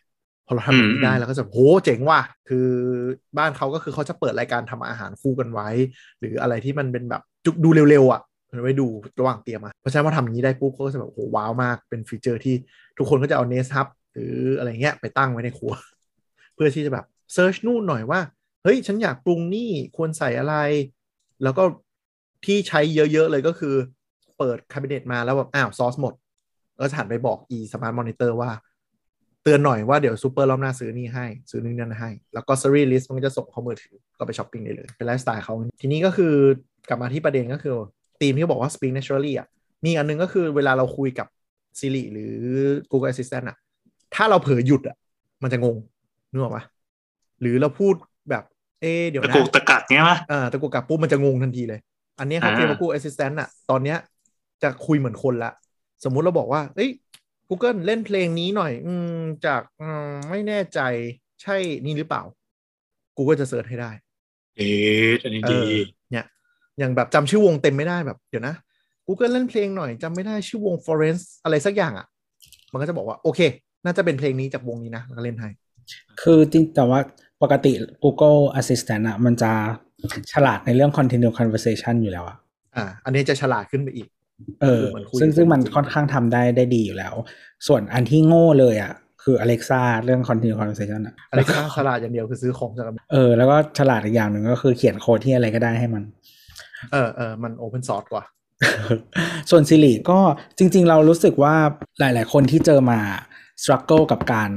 [0.47, 2.69] พอเราทำแบบนี้ได้แล้วก็จะโหเจ๋งว่ะ คือ
[3.39, 5.69] บ้านเขาก็คือเขาจะเปิดรายการทำอาหารคู่กันไว้
[6.19, 8.21] หรืออะไรที่มันเป็นแบบจุก ดูเร็วๆอะ
[8.51, 8.87] มันไว้ดู
[9.21, 12.55] ระหว่างเตรียมอะเพราะฉะนั้นพอทำอย่างนี้ได้ปุ๊บเขาก็จะแบบโหว้าวมากเป็นฟีเจอร์ที่
[12.99, 15.73] ทุกคนก็จะเอา Nest Hub หรืออะไรเงี้ยไปตั้งไว้ในครัว
[16.55, 18.21] เพื่อที่จะแบบ search นู่นหน่อยว่า
[18.63, 20.55] เฮ้ย ฉันอยากปรุงนี่ควรใส่อะไร
[21.43, 21.63] แล้วก็
[22.45, 23.75] ที่ใช้เยอะ ๆ เลยก็คือ
[24.39, 26.15] เปิดคาบิเนตมาแล้วแบบอ้าวซอสหมด
[26.79, 28.51] ก็จะหันไปบอก e smart monitor ว่า
[29.43, 36.35] เตือนหน่อยว่าเดี๋ยวซูเปอร์รอบหน้าซื้อนี่ให้ ซื้อนี่นั่นให้ แล้วก็ series list มันก็จะส่งเข้ามือถือก็ไปช้อปปิ้งได้เลยเป็นไลฟ์สไตล์เขาทีนี้ก็คือ
[36.89, 37.73] กลับมาที่ประเด็นก็คือ
[38.21, 39.47] ธีมที่เขาบอกว่า speak naturally อะ
[39.85, 41.27] มีอันนึงก็คือเวลาเราคุยกับ
[41.79, 42.35] Siri หรือ
[42.91, 43.57] Google Assistant อะ
[44.15, 44.97] ถ้าเราเผลอหยุดอะ
[45.43, 45.77] มันจะงง
[46.33, 46.65] นึกออกปะ
[47.41, 47.95] หรือเราพูด
[48.31, 48.45] แบบ
[48.81, 51.81] เอะเดี๋ยวตะนะกุกตะกัดเงี้ยมั้ยอ่าตะกุกกับปุ๊บมันจะงงทันทีเลย
[52.19, 53.99] อันเนี้ยเขาอ่าเรียกว่า Google Assistant อะ ตอนเนี้ย
[54.63, 55.53] จะคุยเหมือนคนละ
[56.05, 56.91] สมมุติเราบอกว่า เอ้ย
[57.49, 59.17] Google เล่นเพลงนี้หน่อย อืม
[59.47, 60.81] จากอืมไม่แน่ใจ
[61.43, 62.23] ใช่นี่หรือเปล่า
[63.17, 63.91] Google จะเสิร์ชให้ได้
[64.57, 65.55] เอ๊ะอันนี้เอดี
[66.79, 68.55] อเนี่ยอย่างแบบจำชื่อวงเต็มไม่ได้แบบเดี๋ยวนะ
[69.07, 72.07] Google เล่นเพลงหน่อยจำไม่ได้ชื่อวง Florence อะไรสักอย่างอะ
[72.73, 73.41] มันก็จะบอกว่าโอเค
[73.85, 75.51] น่าจะเป็นเพลงนี้จากวงนี้นะแล้วก็เล่นให้
[76.23, 77.01] คือจริงแต่ว่า
[77.43, 77.73] ปกติ
[78.05, 79.53] Google Assistant อะมันจะ
[80.33, 82.37] ฉลาดในเรื่อง continue conversation อยู่แล้วอะ
[82.77, 84.09] อ่า อันนี้จะฉลาดขึ้นไปอีก
[84.63, 87.15] เออคือเหมือนคุยซึ่งซึ่งมันจริงๆค่อนข้างทำได้ได้ดีอยู่แล้ว
[87.67, 96.03] ส่วนอันที่โง่เลยอะคือ Alexa เรื่อง continue conversation อะอะไรก็ฉลาดอย่างเดียวคือซื้อของจากเออแล้วก็ฉลาดอีกอย่างหนึ่งก็คือเขียนโค้ดที่อะไรก็ได้ให้มัน
[96.93, 98.25] เออเออมันโอเพนซอร์สกว่า
[99.51, 100.19] ส่วน Siri ก็
[100.59, 101.55] จริง ๆ เรารู้สึกว่า
[101.99, 103.01] หลาย ๆ คนที่เจอมา
[103.63, 104.51] struggle กับการ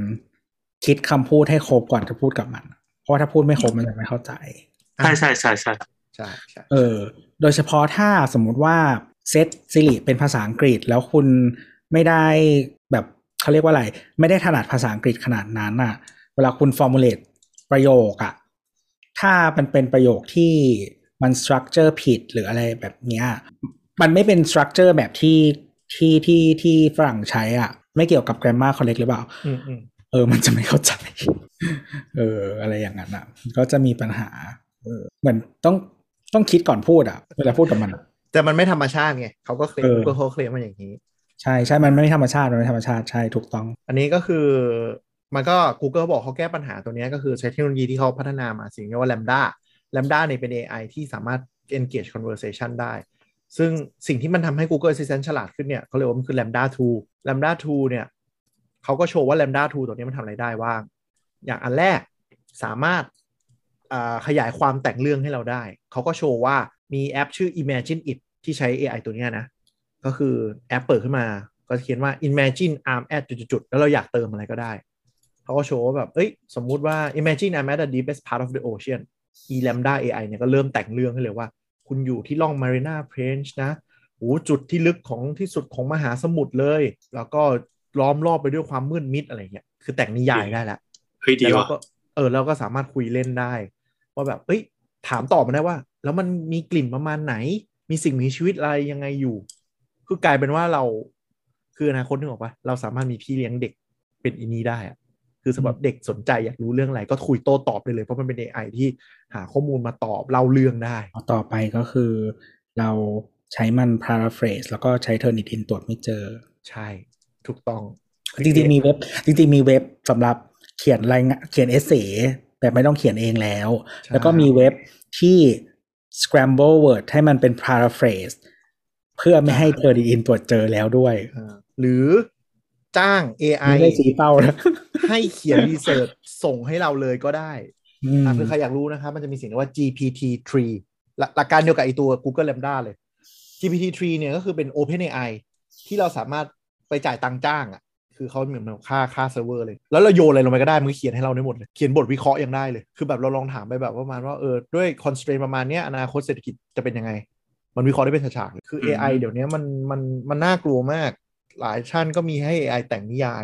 [0.85, 2.65] คิดคำพูดให้ครบก่อนจะพูดกับมัน
[3.01, 4.31] เพราะว่าถ้าพูดไม่ครบมันจะไม่เข้าใจ
[4.97, 5.73] ใช่ใช่ใช่ใช่
[6.15, 6.95] ใช่ใช่เออ
[7.41, 8.77] โดยเฉพาะถ้าสมมุติว่า
[9.29, 11.25] เซต Siri เป็นภาษาอังกฤษแล้วคุณ
[11.93, 12.25] ไม่ได้
[12.91, 13.05] แบบ
[13.41, 13.83] เขาเรียกว่าอะไร
[14.19, 15.93] ไม่ได้ถนัดภาษาอังกฤษขนาดนั้นอะ
[16.35, 17.23] เวลาคุณ formulate
[17.71, 18.33] ประโยคอะ
[19.19, 20.53] ถ้ามันเป็นประโยคที่
[21.23, 23.25] มัน structure ผิดหรืออะไรแบบเนี้ย
[24.01, 25.39] มันไม่เป็น structure แบบที่
[25.95, 29.79] ที่ที่ที่ฝรั่งใช้อะ ไม่เกี่ยวกับ grammar correct หรือเปล่าอืมอืม
[30.11, 30.91] เออ มันจะไม่เข้าใจ
[32.17, 33.25] เออ อะไรอย่างนั้นอะ
[33.57, 34.29] ก็จะมีปัญหา
[34.83, 35.75] เออ เหมือนต้อง
[36.33, 38.01] ต้องคิดก่อนพูดอะ เวลาพูดกับมันอะ
[38.31, 40.93] แต่มันไม่ธรรมชาติไงเขาก็เคลมเออก็เขาเคลมมาอย่างนี้
[41.41, 44.45] ใช่ใช่ มันไม่ธรรมชาติ มันไม่ธรรมชาติ ใช่ ถูกต้อง อันนี้ก็คือ
[45.35, 49.41] มันก็ Google บอกเขาแก้ปัญหาตัวเนี้ยก็คือใช้เทคโนโลยีที่เขาพัฒนามาสิ่งที่เรียกว่า Lambda
[49.95, 51.41] Lambda เนี่ยเป็น AI ที่สามารถ
[51.77, 52.93] engage conversation ได้
[53.57, 53.71] ซึ่ง
[54.07, 56.63] สิ่งที่มันทำให้ Google Assistant ฉลาดขึ้นเนี่ยเขาเรียกว่ามันคือ Lambda
[56.95, 58.05] 2 Lambda 2เนี่ย
[58.83, 60.81] เขาก็โชว์ว่า Lambda 2 ตัวนี้มันทำอะไรได้บ้าง
[61.45, 61.99] อย่างอันแรก
[62.63, 66.57] สามารถาขยายความแต่งเรื่องให้เราได้ เขาก็โชว์ว่า
[66.93, 69.45] มีแอปชื่อ Imagine It ที่ใช้ AI ตัวนี้นะ
[70.05, 70.35] ก็คือ
[70.69, 71.25] แอปเปิดขึ้นมา
[71.69, 74.71] ก็เขียนว่า imagine I'm at จุดๆ แล้วเราอยากเติมอะไรก็ได้
[75.43, 79.01] เขาก็โชว์ว่าแบบ เอ้ย สมมุติว่า Imagine I'm at the deepest part of the ocean
[79.53, 81.47] e lambda AI เนี่ยก็เริ่มแต่งเรื่องให้เลยว่า
[81.87, 83.71] คุณอยู่ที่ล่อง Marina Trench นะ
[84.17, 86.81] โอ้จุดที่ลึกของที่สุดของมหาสมุทรเลย
[87.15, 87.41] แล้วก็
[87.99, 90.79] ล้อมรอบไปด้วยความมืดมิดอะไรเงี้ยคือแต่งนิยายได้แล้ว
[91.21, 91.75] เฮ้ยดีแล้วเราว่ะก็
[92.15, 93.53] เออเราก็สามารถคุยเล่นได้
[94.15, 94.61] ว่าแบบเอ้ย
[95.07, 97.35] ถามตอบมาได้ว่า แล้วมันมีกลิ่นประมาณไหน
[97.89, 99.35] มีสิ่งมีชีวิตอะไรยังไงอยู่
[100.07, 100.83] คือกลายเป็นว่าเรา
[101.77, 103.73] คืออนาคตนึกออกปะเราสามารถมีพี่เลี้ยงเด็ก
[104.21, 104.97] เป็นอีนี้ได้อะ
[105.43, 108.87] คือสำหรับเด็กสนใจอยากรู้เรื่องอะไรก็คุยโต้ตอบได้เลยเพราะมันเป็น AI ที่
[109.35, 110.97] หาข้อมูลมาตอบเล่าเรื่องได้
[111.33, 112.11] ต่อไปก็คือ
[112.79, 112.89] เรา
[113.53, 116.23] ใช้มัน paraphrase แล้วก็ใช้ Turnitin ตรวจไม่เจอ
[116.69, 116.87] ใช่
[117.47, 117.81] ถูกต้อง
[118.43, 120.35] จริงๆมีเว็บ จริงๆมีเว็บสำหรับ
[120.79, 121.93] เขียนรายงานเขียนเอเซ
[122.59, 123.69] แบบไม่ต้องเขียนเองแล้ว
[124.03, 124.73] ใช่แล้วก็มีเว็บ
[125.19, 125.37] ที่
[126.21, 128.35] scramble word ให้มันเป็น paraphrase
[129.17, 132.05] เพื่อไม่ให้ Turnitin ตรวจเจอแล้วด้วยอ่าหรือ
[132.97, 134.55] จ้าง AI ไม่ได้ชี้เป้านะ
[135.09, 136.07] ให้เขียน research
[136.43, 137.51] ส่งให้เราเลยก็ได้
[138.05, 140.51] อืมอะคือใครอยากรู้นะครับมันจะมีสิ่งเรียกว่า GPT-3
[141.19, 142.95] หลักหลักการเดียวกับไอตัว Google Lambda เลย
[143.59, 145.29] GPT-3 เนี่ยก็คือเป็น OpenAI
[145.87, 146.45] ที่เราสามารถ
[146.89, 147.81] ไปจ่ายตังค์จ้างอะ
[148.17, 157.11] คือเขาเหมือนค่าค่าเซิร์ฟเวอร์เลย แล้วเราโยนอะไรลงไปก็ได้ มันก็เขียนให้เราได้หมดเลย เขียนบทวิเคราะห์ยังได้เลย คือแบบเราลองถามไปแบบว่าประมาณว่าเออด้วย constraint ประมาณเนี้ยอนาคตเศรษฐกิจจะเป็นยังไง
[157.75, 161.11] มันวิเคราะห์ได้เป็นฉากๆเลยคือ AI เดี๋ยวนี้มันมันมันน่ากลัวมาก
[161.59, 163.43] หลายชั้นก็มีให้ AI แต่งนิยาย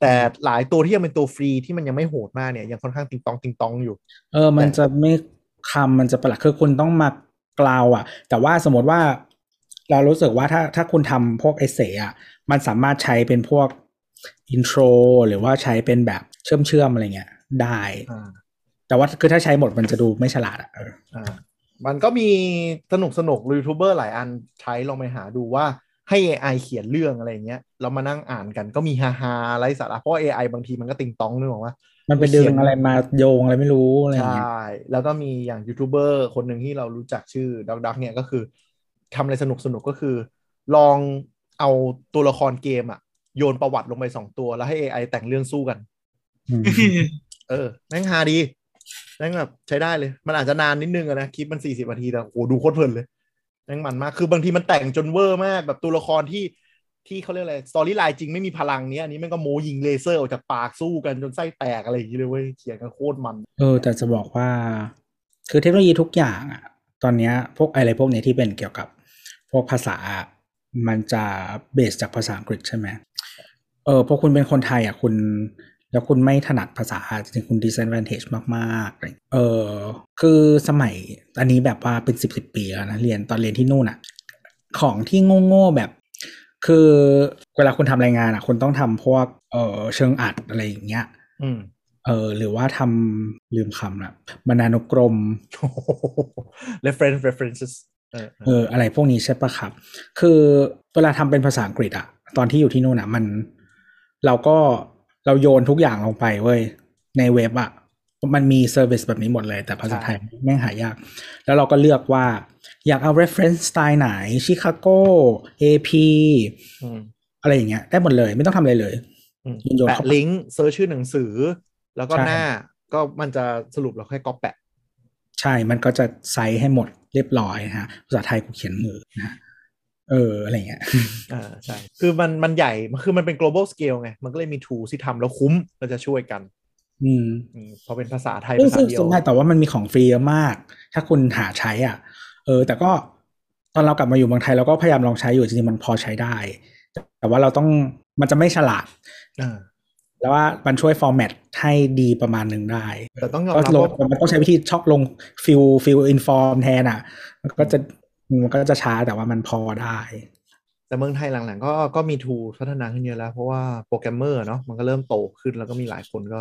[0.00, 0.12] แต่
[0.44, 3.96] หลายตัวที่ยังเป็นตัวฟรีที่มันยังไม่โหดมากเนี่ยยังค่อนข้างติงตองติงตองอยู่
[4.32, 5.12] เออ มันจะไม่
[5.72, 7.08] คำมันจะประหลาดคือคุณต้องมา
[7.60, 9.00] กล่าวอะ แต่ว่าสมมติว่า
[9.90, 12.14] เรารู้สึกว่าถ้าถ้าคุณทำพวกเอเซอะ
[12.50, 13.68] มันสามารถใช้เป็นพวก
[14.50, 14.78] อินโทร
[15.28, 17.30] หรือว่าใช้เป็นแบบเชื่อมเชื่อมๆอะไรเงี้ย
[17.62, 17.80] ได้
[18.10, 18.28] อ่า
[18.88, 21.32] แต่ว่าคือถ้าใช้หมดมันจะดูไม่ฉลาดอะเอออ่า
[21.86, 22.28] มันก็มี
[22.92, 24.28] สนุกสนุกยูทูบเบอร์หลายอัน
[24.60, 25.64] ใช้ลองไปหาดูว่า
[26.10, 31.74] ให้ AI เขียนเรื่องอะไรอย่างเงี้ยเรามานั่งอ่านกันก็มีฮาฮาๆไร้สาระเพราะว่า AI บางทีมันก็ติงตองนึกออกว่า
[32.10, 34.60] มันไปดึงอะไรมาโยงอะไรไม่รู้อะไรใชเงี้ย่
[34.92, 38.42] แล้วก็มีอย่างยูทูบเบอร์คนหนึ่งที่เรารู้จักชื่อดักดักเนี่ยก็คือ
[39.14, 40.16] ทำอะไรสนุกสนุกก็คือ
[40.76, 40.96] ลอง
[41.60, 41.70] เอา
[42.14, 43.00] ตัวละครเกมอะ
[43.38, 45.78] โยนประวัติลงไปสองตัวแล้วให้ AI แต่งเรื่องสู้กัน
[46.50, 46.62] อืม
[47.50, 48.38] เออแม่งฮาดี
[49.16, 53.06] แม่งแบบใช้ได้เลย มันอาจจะนานนิดนึงอะนะคลิปมันสี่สิบนาทีแต่โอ้โหดูโคตรเพลินเลย
[53.70, 56.44] แม่งมันมาก คือบางทีมันแต่งจนเวอร์มากแบบตัวละครที่
[57.08, 64.48] ที่เขาเรียกอะไร storyline จริงไม่มีพลังเนี้ยอันนี้แม่งก็โมยิงเลเซอร์ออกจากปากสู้กันจนไส้แตกอะไรอย่างเงี้ยเลยเว้ยเขียนกันโคตรมัน เออ แต่จะบอกว่า
[65.50, 66.62] คือเทคโนโลยีทุกอย่างอะ
[67.02, 68.88] ตอนเนี้ยพวกอะไรพวกเนี้ยที่เป็นเกี่ยวกับ
[69.50, 69.96] พวกภาษา
[70.88, 71.24] มันจะ
[71.74, 72.86] เบสจากภาษาอังกฤษใช่ไหม
[73.86, 75.14] เออพอคุณเป็นคนไทยอะคุณ
[75.92, 78.26] แล้วคุณไม่ถนัดภาษาจริงๆคุณ disadvantage
[78.56, 79.68] มากๆเลยเออ
[80.20, 80.94] คือสมัย
[81.38, 83.98] อันนี้แบบว่าเป็นสิบสิบปีแล้วนะเรียนตอนเรียนที่นู่นอะ
[84.80, 85.90] ของที่โง่ๆแบบ
[86.66, 86.88] คือ
[87.56, 91.04] เวลาคุณทำรายงานอะคุณต้องทำพวกเออเชิงอัดอะไรอย่างเงี้ย
[91.42, 91.58] อืม
[92.06, 94.12] เออหรือว่าทำลืมคำละ
[94.48, 95.14] บรรณานุกรม
[96.86, 97.72] reference references
[98.12, 99.70] เออเอออะไรพวกนี้ใช่ปะครับ
[100.20, 100.38] คือ
[100.94, 103.24] เวลาทำเป็นภาษาอังกฤษอะตอนที่อยู่ที่นู่นอะมัน
[104.26, 104.56] เราก็
[105.26, 106.60] เราโยนทุกอย่างลงไปเว้ย
[107.18, 107.70] ในเว็บอะ
[108.34, 110.94] มันมี service แบบนี้หมดเลย แต่ภาษาไทยแม่งหายาก
[111.44, 112.26] แล้วเราก็เลือกว่า
[112.88, 114.08] อยากเอา reference สไตล์ไหน
[114.44, 114.86] Chicago
[115.62, 115.90] AP
[116.82, 116.98] อืม
[117.42, 118.94] อะไรอย่างเงี้ย ได้หมดเลย ไม่ต้องทำอะไรเลย
[119.44, 121.32] อืมโยนแปะเข้าไปลิงก์ search ชื่อหนังสือ
[121.96, 122.42] แล้วก็ใช่หน้า
[122.92, 123.44] ก็มันจะ
[123.74, 124.54] สรุปเราแค่ก๊อปแปะ
[125.40, 129.34] ใช่มันก็จะไซส์ให้หมดเรียบร้อยฮะภาษาไทยกูเขียนมือนะ
[130.10, 130.82] เอออะไรเงี้ย
[131.32, 136.40] อ่าใช่คือมันมันใหญ่มันคือมันเป็น global scale ไง มันก็เลยมี tools ที่ทำแล้วคุ้มเราจะช่วยกัน
[137.04, 140.54] อืมอืมพอเป็นภาษาไทยซึ่งภาษาซึ่งเดียส่ววนใหญ่แต่ว่ามันมีของฟรีเยอะมาก
[140.94, 141.96] ถ้าคุณหาใช้อะ
[142.46, 142.90] เออ แต่ก็
[143.74, 146.36] ตอนเรากลับมาอยู่เมืองไทยเราก็พยายามลองใช้อยู่จริงๆมันพอใช้ได้
[147.20, 147.68] แต่ว่าเราต้อง
[148.20, 148.86] มันจะไม่ฉลาด
[149.40, 149.56] อ่า
[150.20, 151.30] แล้วว่ามันช่วย format
[151.60, 152.86] ให้ดีประมาณหนึ่งได้
[153.20, 155.00] แต่ต้องยอมก็รับลงว่ามันต้องใช้วิธีชอบลง
[155.44, 156.98] fill fill in form แทนอะ
[157.42, 157.78] มันก็จะ
[158.42, 159.98] มันก็จะช้าแต่ว่ามันพอได้
[160.88, 166.40] แต่เมืองไทยหลังๆ ก็ก็มี tool พัฒนาขึ้นเยอะแล้ว เพราะว่าโปรแกรมเมอร์เนาะมันก็เริ่มโตขึ้นแล้วก็มีหลายคนก็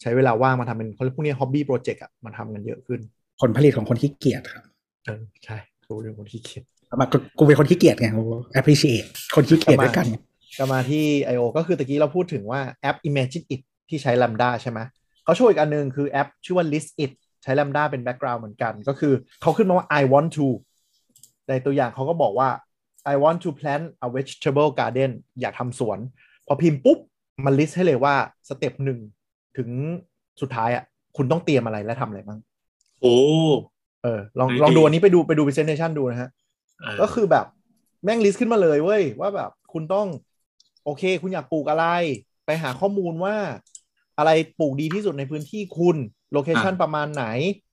[0.00, 3.00] ใช้เวลาว่างมาทำเป็นเขาเรียกพวกนี้ hobby project อะมาทำกันเยอะขึ้น
[3.40, 4.64] ผลผลิตของคนขี้เกียจครับ
[5.06, 5.56] เออใช่
[5.88, 6.64] กูเป็นคนขี้เกียจ
[6.98, 8.22] แบบกูกูเป็นคนขี้เกียจไงกู
[8.58, 10.06] appreciate คนขี้เกียจด้วยกัน
[10.58, 11.04] ก็มาที่
[11.34, 11.42] I.O.
[11.56, 14.78] ก็คือตะกี้เราพูดถึงว่าแอป Imagine It ที่ใช้ Lambda ใช่ไหม
[15.24, 17.10] เขาโชว์อีกอันหนึงคือแอปชื่อว่า List It
[17.42, 19.12] ใช้ Lambda เป็น background เหมือนกัน ก็คือ
[19.42, 20.46] เขาขึ้นมาว่า I want to
[21.50, 22.48] ในตัวอย่างเขาก็บอกว่า
[23.12, 25.98] I want to plant a vegetable garden อยากทำสวน
[26.46, 26.98] พอพิมพ์ปุ๊บ
[27.44, 28.14] มัน list ให้เลยว่า
[28.48, 28.98] step หนึ่ง
[29.56, 29.68] ถึง
[30.40, 30.84] สุดท้ายอะ
[31.16, 32.38] คุณต้องเตรียมอะไรและทำอะไรบ้าง
[33.02, 33.16] โอ้
[34.02, 36.30] เออลองเฮ้ยลองดูดีอันนี้ไปดูไปดู presentation ดูนะฮะ
[36.80, 37.46] เออก็คือแบบ
[38.04, 40.06] แม่ง list ขึ้นมาเลยเว้ย ว่าแบบคุณต้อง
[40.84, 41.86] โอเค คุณอยากปลูกอะไร
[42.46, 43.36] ไปหาข้อมูลว่า
[44.18, 44.30] อะไร
[44.60, 45.96] ปลูกดีที่สุดในพื้นที่คุณ
[46.32, 47.26] location ประมาณไหน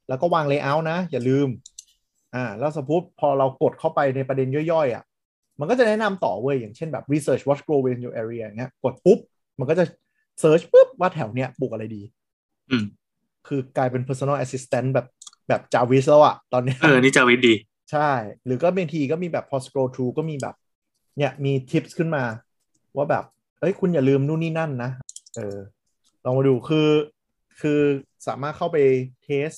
[0.10, 1.48] แล้วก็วาง layer นะ อย่าลืม
[2.38, 5.04] อ่าแล้วสมมติพอเรากดเข้าไปในประเด็นย่อยๆอะ
[5.60, 9.20] มันก็จะแนะนำต่อเว้ยอย่างเช่นแบบ research what grow in your area อย่างเงี้ยกดปุ๊บ
[9.60, 9.86] มันก็จะ
[10.42, 12.02] search ปุ๊บว่าแถวเนี้ยปลูกอะไรดี
[12.72, 12.86] อืม
[13.48, 15.08] คือกลายเป็น personal assistant แบบ
[15.48, 17.56] แบบจาวิสแล้วอะตอนเนี้ยเออ นี่จาวิดดี
[17.92, 18.10] ใช่
[18.46, 20.56] หรือก็บางทีก็มีแบบ พอ scroll through ก็มีแบบ
[21.18, 22.24] เนี่ยมีทิปส์ขึ้นมา
[22.96, 23.24] ว่าแบบ
[23.60, 24.92] เอ้ย คุณอย่าลืมนู่นนี่นั่นนะ
[25.36, 25.58] เออ
[26.24, 26.90] ลองมาดูคือ
[27.62, 27.80] คือ
[28.28, 28.78] สามารถเข้าไป
[29.24, 29.52] เทส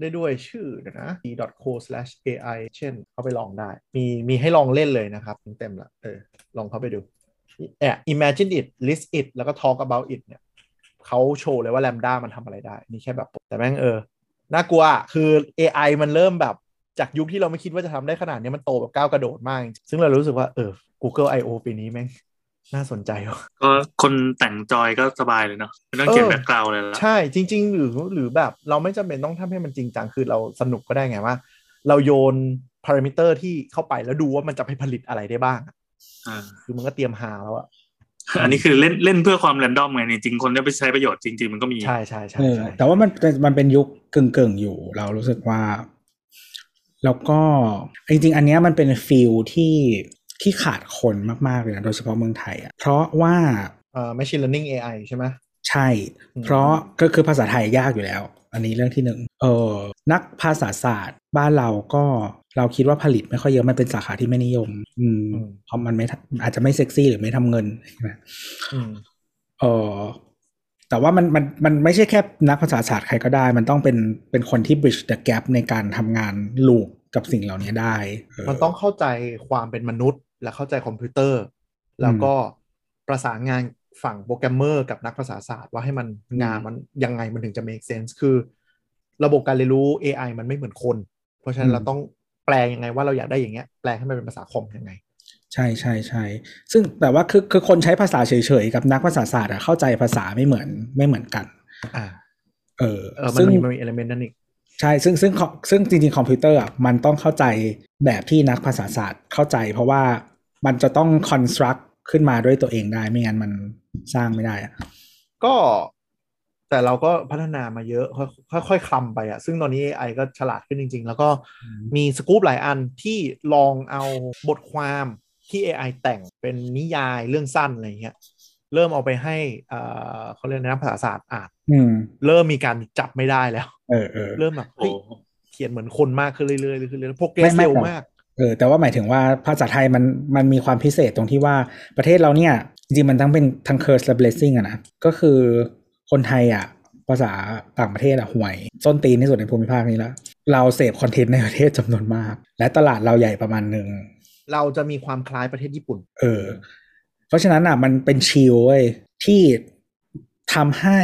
[0.00, 0.66] ได้ด้วยชื่อ
[1.00, 6.18] นะ d.co/ai เช่นเข้าไปลองได้ มีมีให้ลองเล่นเลยนะครับเต็มๆละเออ
[6.56, 7.00] ลองเข้าไปดู
[7.80, 10.40] แอ imagine it list it แล้วก็ talk about it เนี่ย
[11.06, 13.96] เขาโชว์เลยว่า LaMDA มันทำอะไรได้ นี่แค่แบบแต่แม่งเออ
[14.54, 16.54] น่ากลัวคือ AI มันเริ่มแบบ
[16.98, 20.70] จากยุคที่เราไม่คิดว่าจะทำได้ขนาดนี้มันโตแบบก้าวกระโดดมากจริงซึ่งเรารู้สึกว่าเออ
[21.02, 22.08] Google I/O ปีนี้แม่ง
[22.74, 23.70] น่าสนใจว่ะก็
[24.02, 31.34] คนแต่งจอยก็สบายเลยเนาะไม่ต้องเขียนเออ background เลยละใช่จริง ๆ หรือหรือแบบเราไม่จำเป็นต้องทำให้มันจริงจังคือเราสนุกก็ได้ไงว่า
[31.88, 32.34] เราโยน
[32.84, 35.74] พารามิเตอร์ที่เข้าไปแล้วดูว่ามันจะไปผลิตอะไรได้บ้างอะ
[36.28, 37.66] อ่าคือมันก็เตรียมหาแล้วอะ
[38.42, 45.60] อันนี้คือเล่นเล่นเพื่อความ random ไงจริงๆคนได้ไปใช้ประโยชน์จริง ๆ มันก็มีใช่ใช่ใช่เออใช่แต่ว่ามันเป็นมันเป็นยุคกึ่งกึ่งๆอยู่ เรารู้สึกว่า
[47.04, 47.40] แล้วก็
[48.10, 49.74] จริง ๆ อันเนี้ยมันเป็น field ที่
[50.42, 51.16] ที่ขาดคน
[51.48, 53.34] มากๆเลยนะโดยเฉพาะเมืองไทยอะเพราะว่า
[53.94, 55.24] เอ่อ machine learning AI ใช่ไหม
[55.68, 55.88] ใช่
[56.34, 56.70] อืมเพราะ
[57.00, 58.22] ก็คือภาษาไทยยากอยู่แล้ว
[58.52, 59.74] อันนี้เรื่องที่หนึ่งเออ
[60.12, 62.04] นักภาษาศาสตร์ บ้านเราก็
[62.56, 64.68] เราคิดว่าผลิตไม่ค่อยเยอะมันเป็นสาขาที่ไม่นิยม
[65.00, 65.22] อืม
[65.66, 68.10] เพราะมันไม่ทำอาจจะไม่เซ็กซี่หรือไม่ทำเงินใช่ไหม
[68.72, 68.90] อืม
[69.60, 69.94] เออ
[70.88, 73.96] แต่ว่ามันมันมันไม่ใช่แค่นักภาษาศาสตร์ใครก็ได้ มันต้องเป็น
[74.30, 76.34] เป็นคนที่ bridge the gap ในการทำงาน
[76.68, 77.96] ลูกกับสิ่งเหล่านี้ได้
[78.46, 79.04] เมันต้องเข้าใจ
[79.48, 81.42] ความเป็นมนุษย์ และเข้าใจคอมพิวเตอร์
[82.02, 82.32] แล้วก็
[83.08, 83.62] ประสานงาน
[84.02, 86.06] ฝั่งโปรแกรมเมอร์กับนักภาษาศาสตร์ว่าให้มัน
[86.42, 86.74] งานมัน
[87.04, 88.36] ยังไงมันถึงจะ make sense คือ
[89.24, 90.96] ระบบการเรียนรู้ AI มันไม่เหมือนคน
[91.40, 91.98] เพราะฉะนั้นอืมเราต้อง
[92.46, 94.90] แปลยังไงว่าเราอยากได้อย่างเงี้ยแปลให้มันเป็นภาษาคอมยังไง
[95.54, 96.24] ใช่ใช่ใช่
[96.72, 98.32] ซึ่งแต่ว่าคือคือคนใช้ภาษาเฉ
[98.62, 101.46] ยๆกับนักภาษาศาสตร์อะเข้าใจภาษาไม่เหมือนไม่เหมือนกัน
[101.94, 102.00] อ่า
[102.78, 104.32] เออเออมันซึ่งมีมันมี element นั่นอีก
[104.80, 105.32] ใช่ซึ่งซึ่ง
[105.70, 107.44] ซึ่งจริงๆ คอมพิวเตอร์อะมันต้องเข้าใจ
[108.04, 110.02] แบบที่นักภาษาศาสตร์เข้าใจ เพราะว่า
[110.66, 113.52] มันจะต้อง construct ขึ้นมาด้วยตัวเองได้ไม่งั้นมัน
[114.14, 114.72] สร้างไม่ได้อะ
[115.44, 115.54] ก็
[116.70, 118.06] แต่เราก็พัฒนามาเยอะ
[118.52, 121.28] ค่อยค่อยๆคลำไปอะซึ่งตอนนี้ AI ก็ฉลาดขึ้นจริง ๆ แล้วก็
[121.96, 123.18] มีสกู๊ปหลายอันที่
[123.54, 124.02] ลองเอา
[124.48, 125.06] บทความ
[125.50, 128.14] ที่ AI แต่งเป็นนิยายเรื่องสั้นอะไรเงี้ย
[128.74, 129.36] เริ่มเอาไปให้
[129.68, 129.80] เอ่
[130.20, 131.55] อเขาเรียกนักภาษาศาสตร์อ่านอืม
[132.26, 135.18] เริ่มมีการจับไม่ได้แล้ว เออเออเริ่มแบบโอ้เฮ้ย
[135.52, 138.02] เขียนเหมือนคนมากขึ้นเรื่อยๆขึ้นเรื่อยๆโปรเกรไม่สไม่เร็วหรอกมาก
[138.36, 140.04] เออแต่ว่าหมายถึงว่าภาษาไทยมัน
[140.36, 141.54] มันมีความพิเศษตรงที่ว่า
[141.96, 142.52] ประเทศเราเนี่ย
[142.86, 145.38] จริงๆมันทั้งเป็นทั้ง curse และ blessing อะนะก็คือ
[146.10, 146.64] คนไทยอะ
[147.08, 147.32] ภาษา
[147.78, 148.54] ต่างประเทศอะห่วย
[148.84, 150.12] ส้นตีนที่สุดในภูมิภาคนี้แล้ว
[150.52, 153.86] เราเสพคอนเทนต์ในประเทศจำนวนมาก และตลาดเราใหญ่ประมาณหนึ่ง
[154.52, 156.44] เราจะมีความคล้ายประเทศญี่ปุ่น เออ
[157.28, 158.84] เพราะฉะนั้นอะมันเป็นชิลเว้ย
[159.24, 159.40] ที่
[160.54, 161.00] ทำให้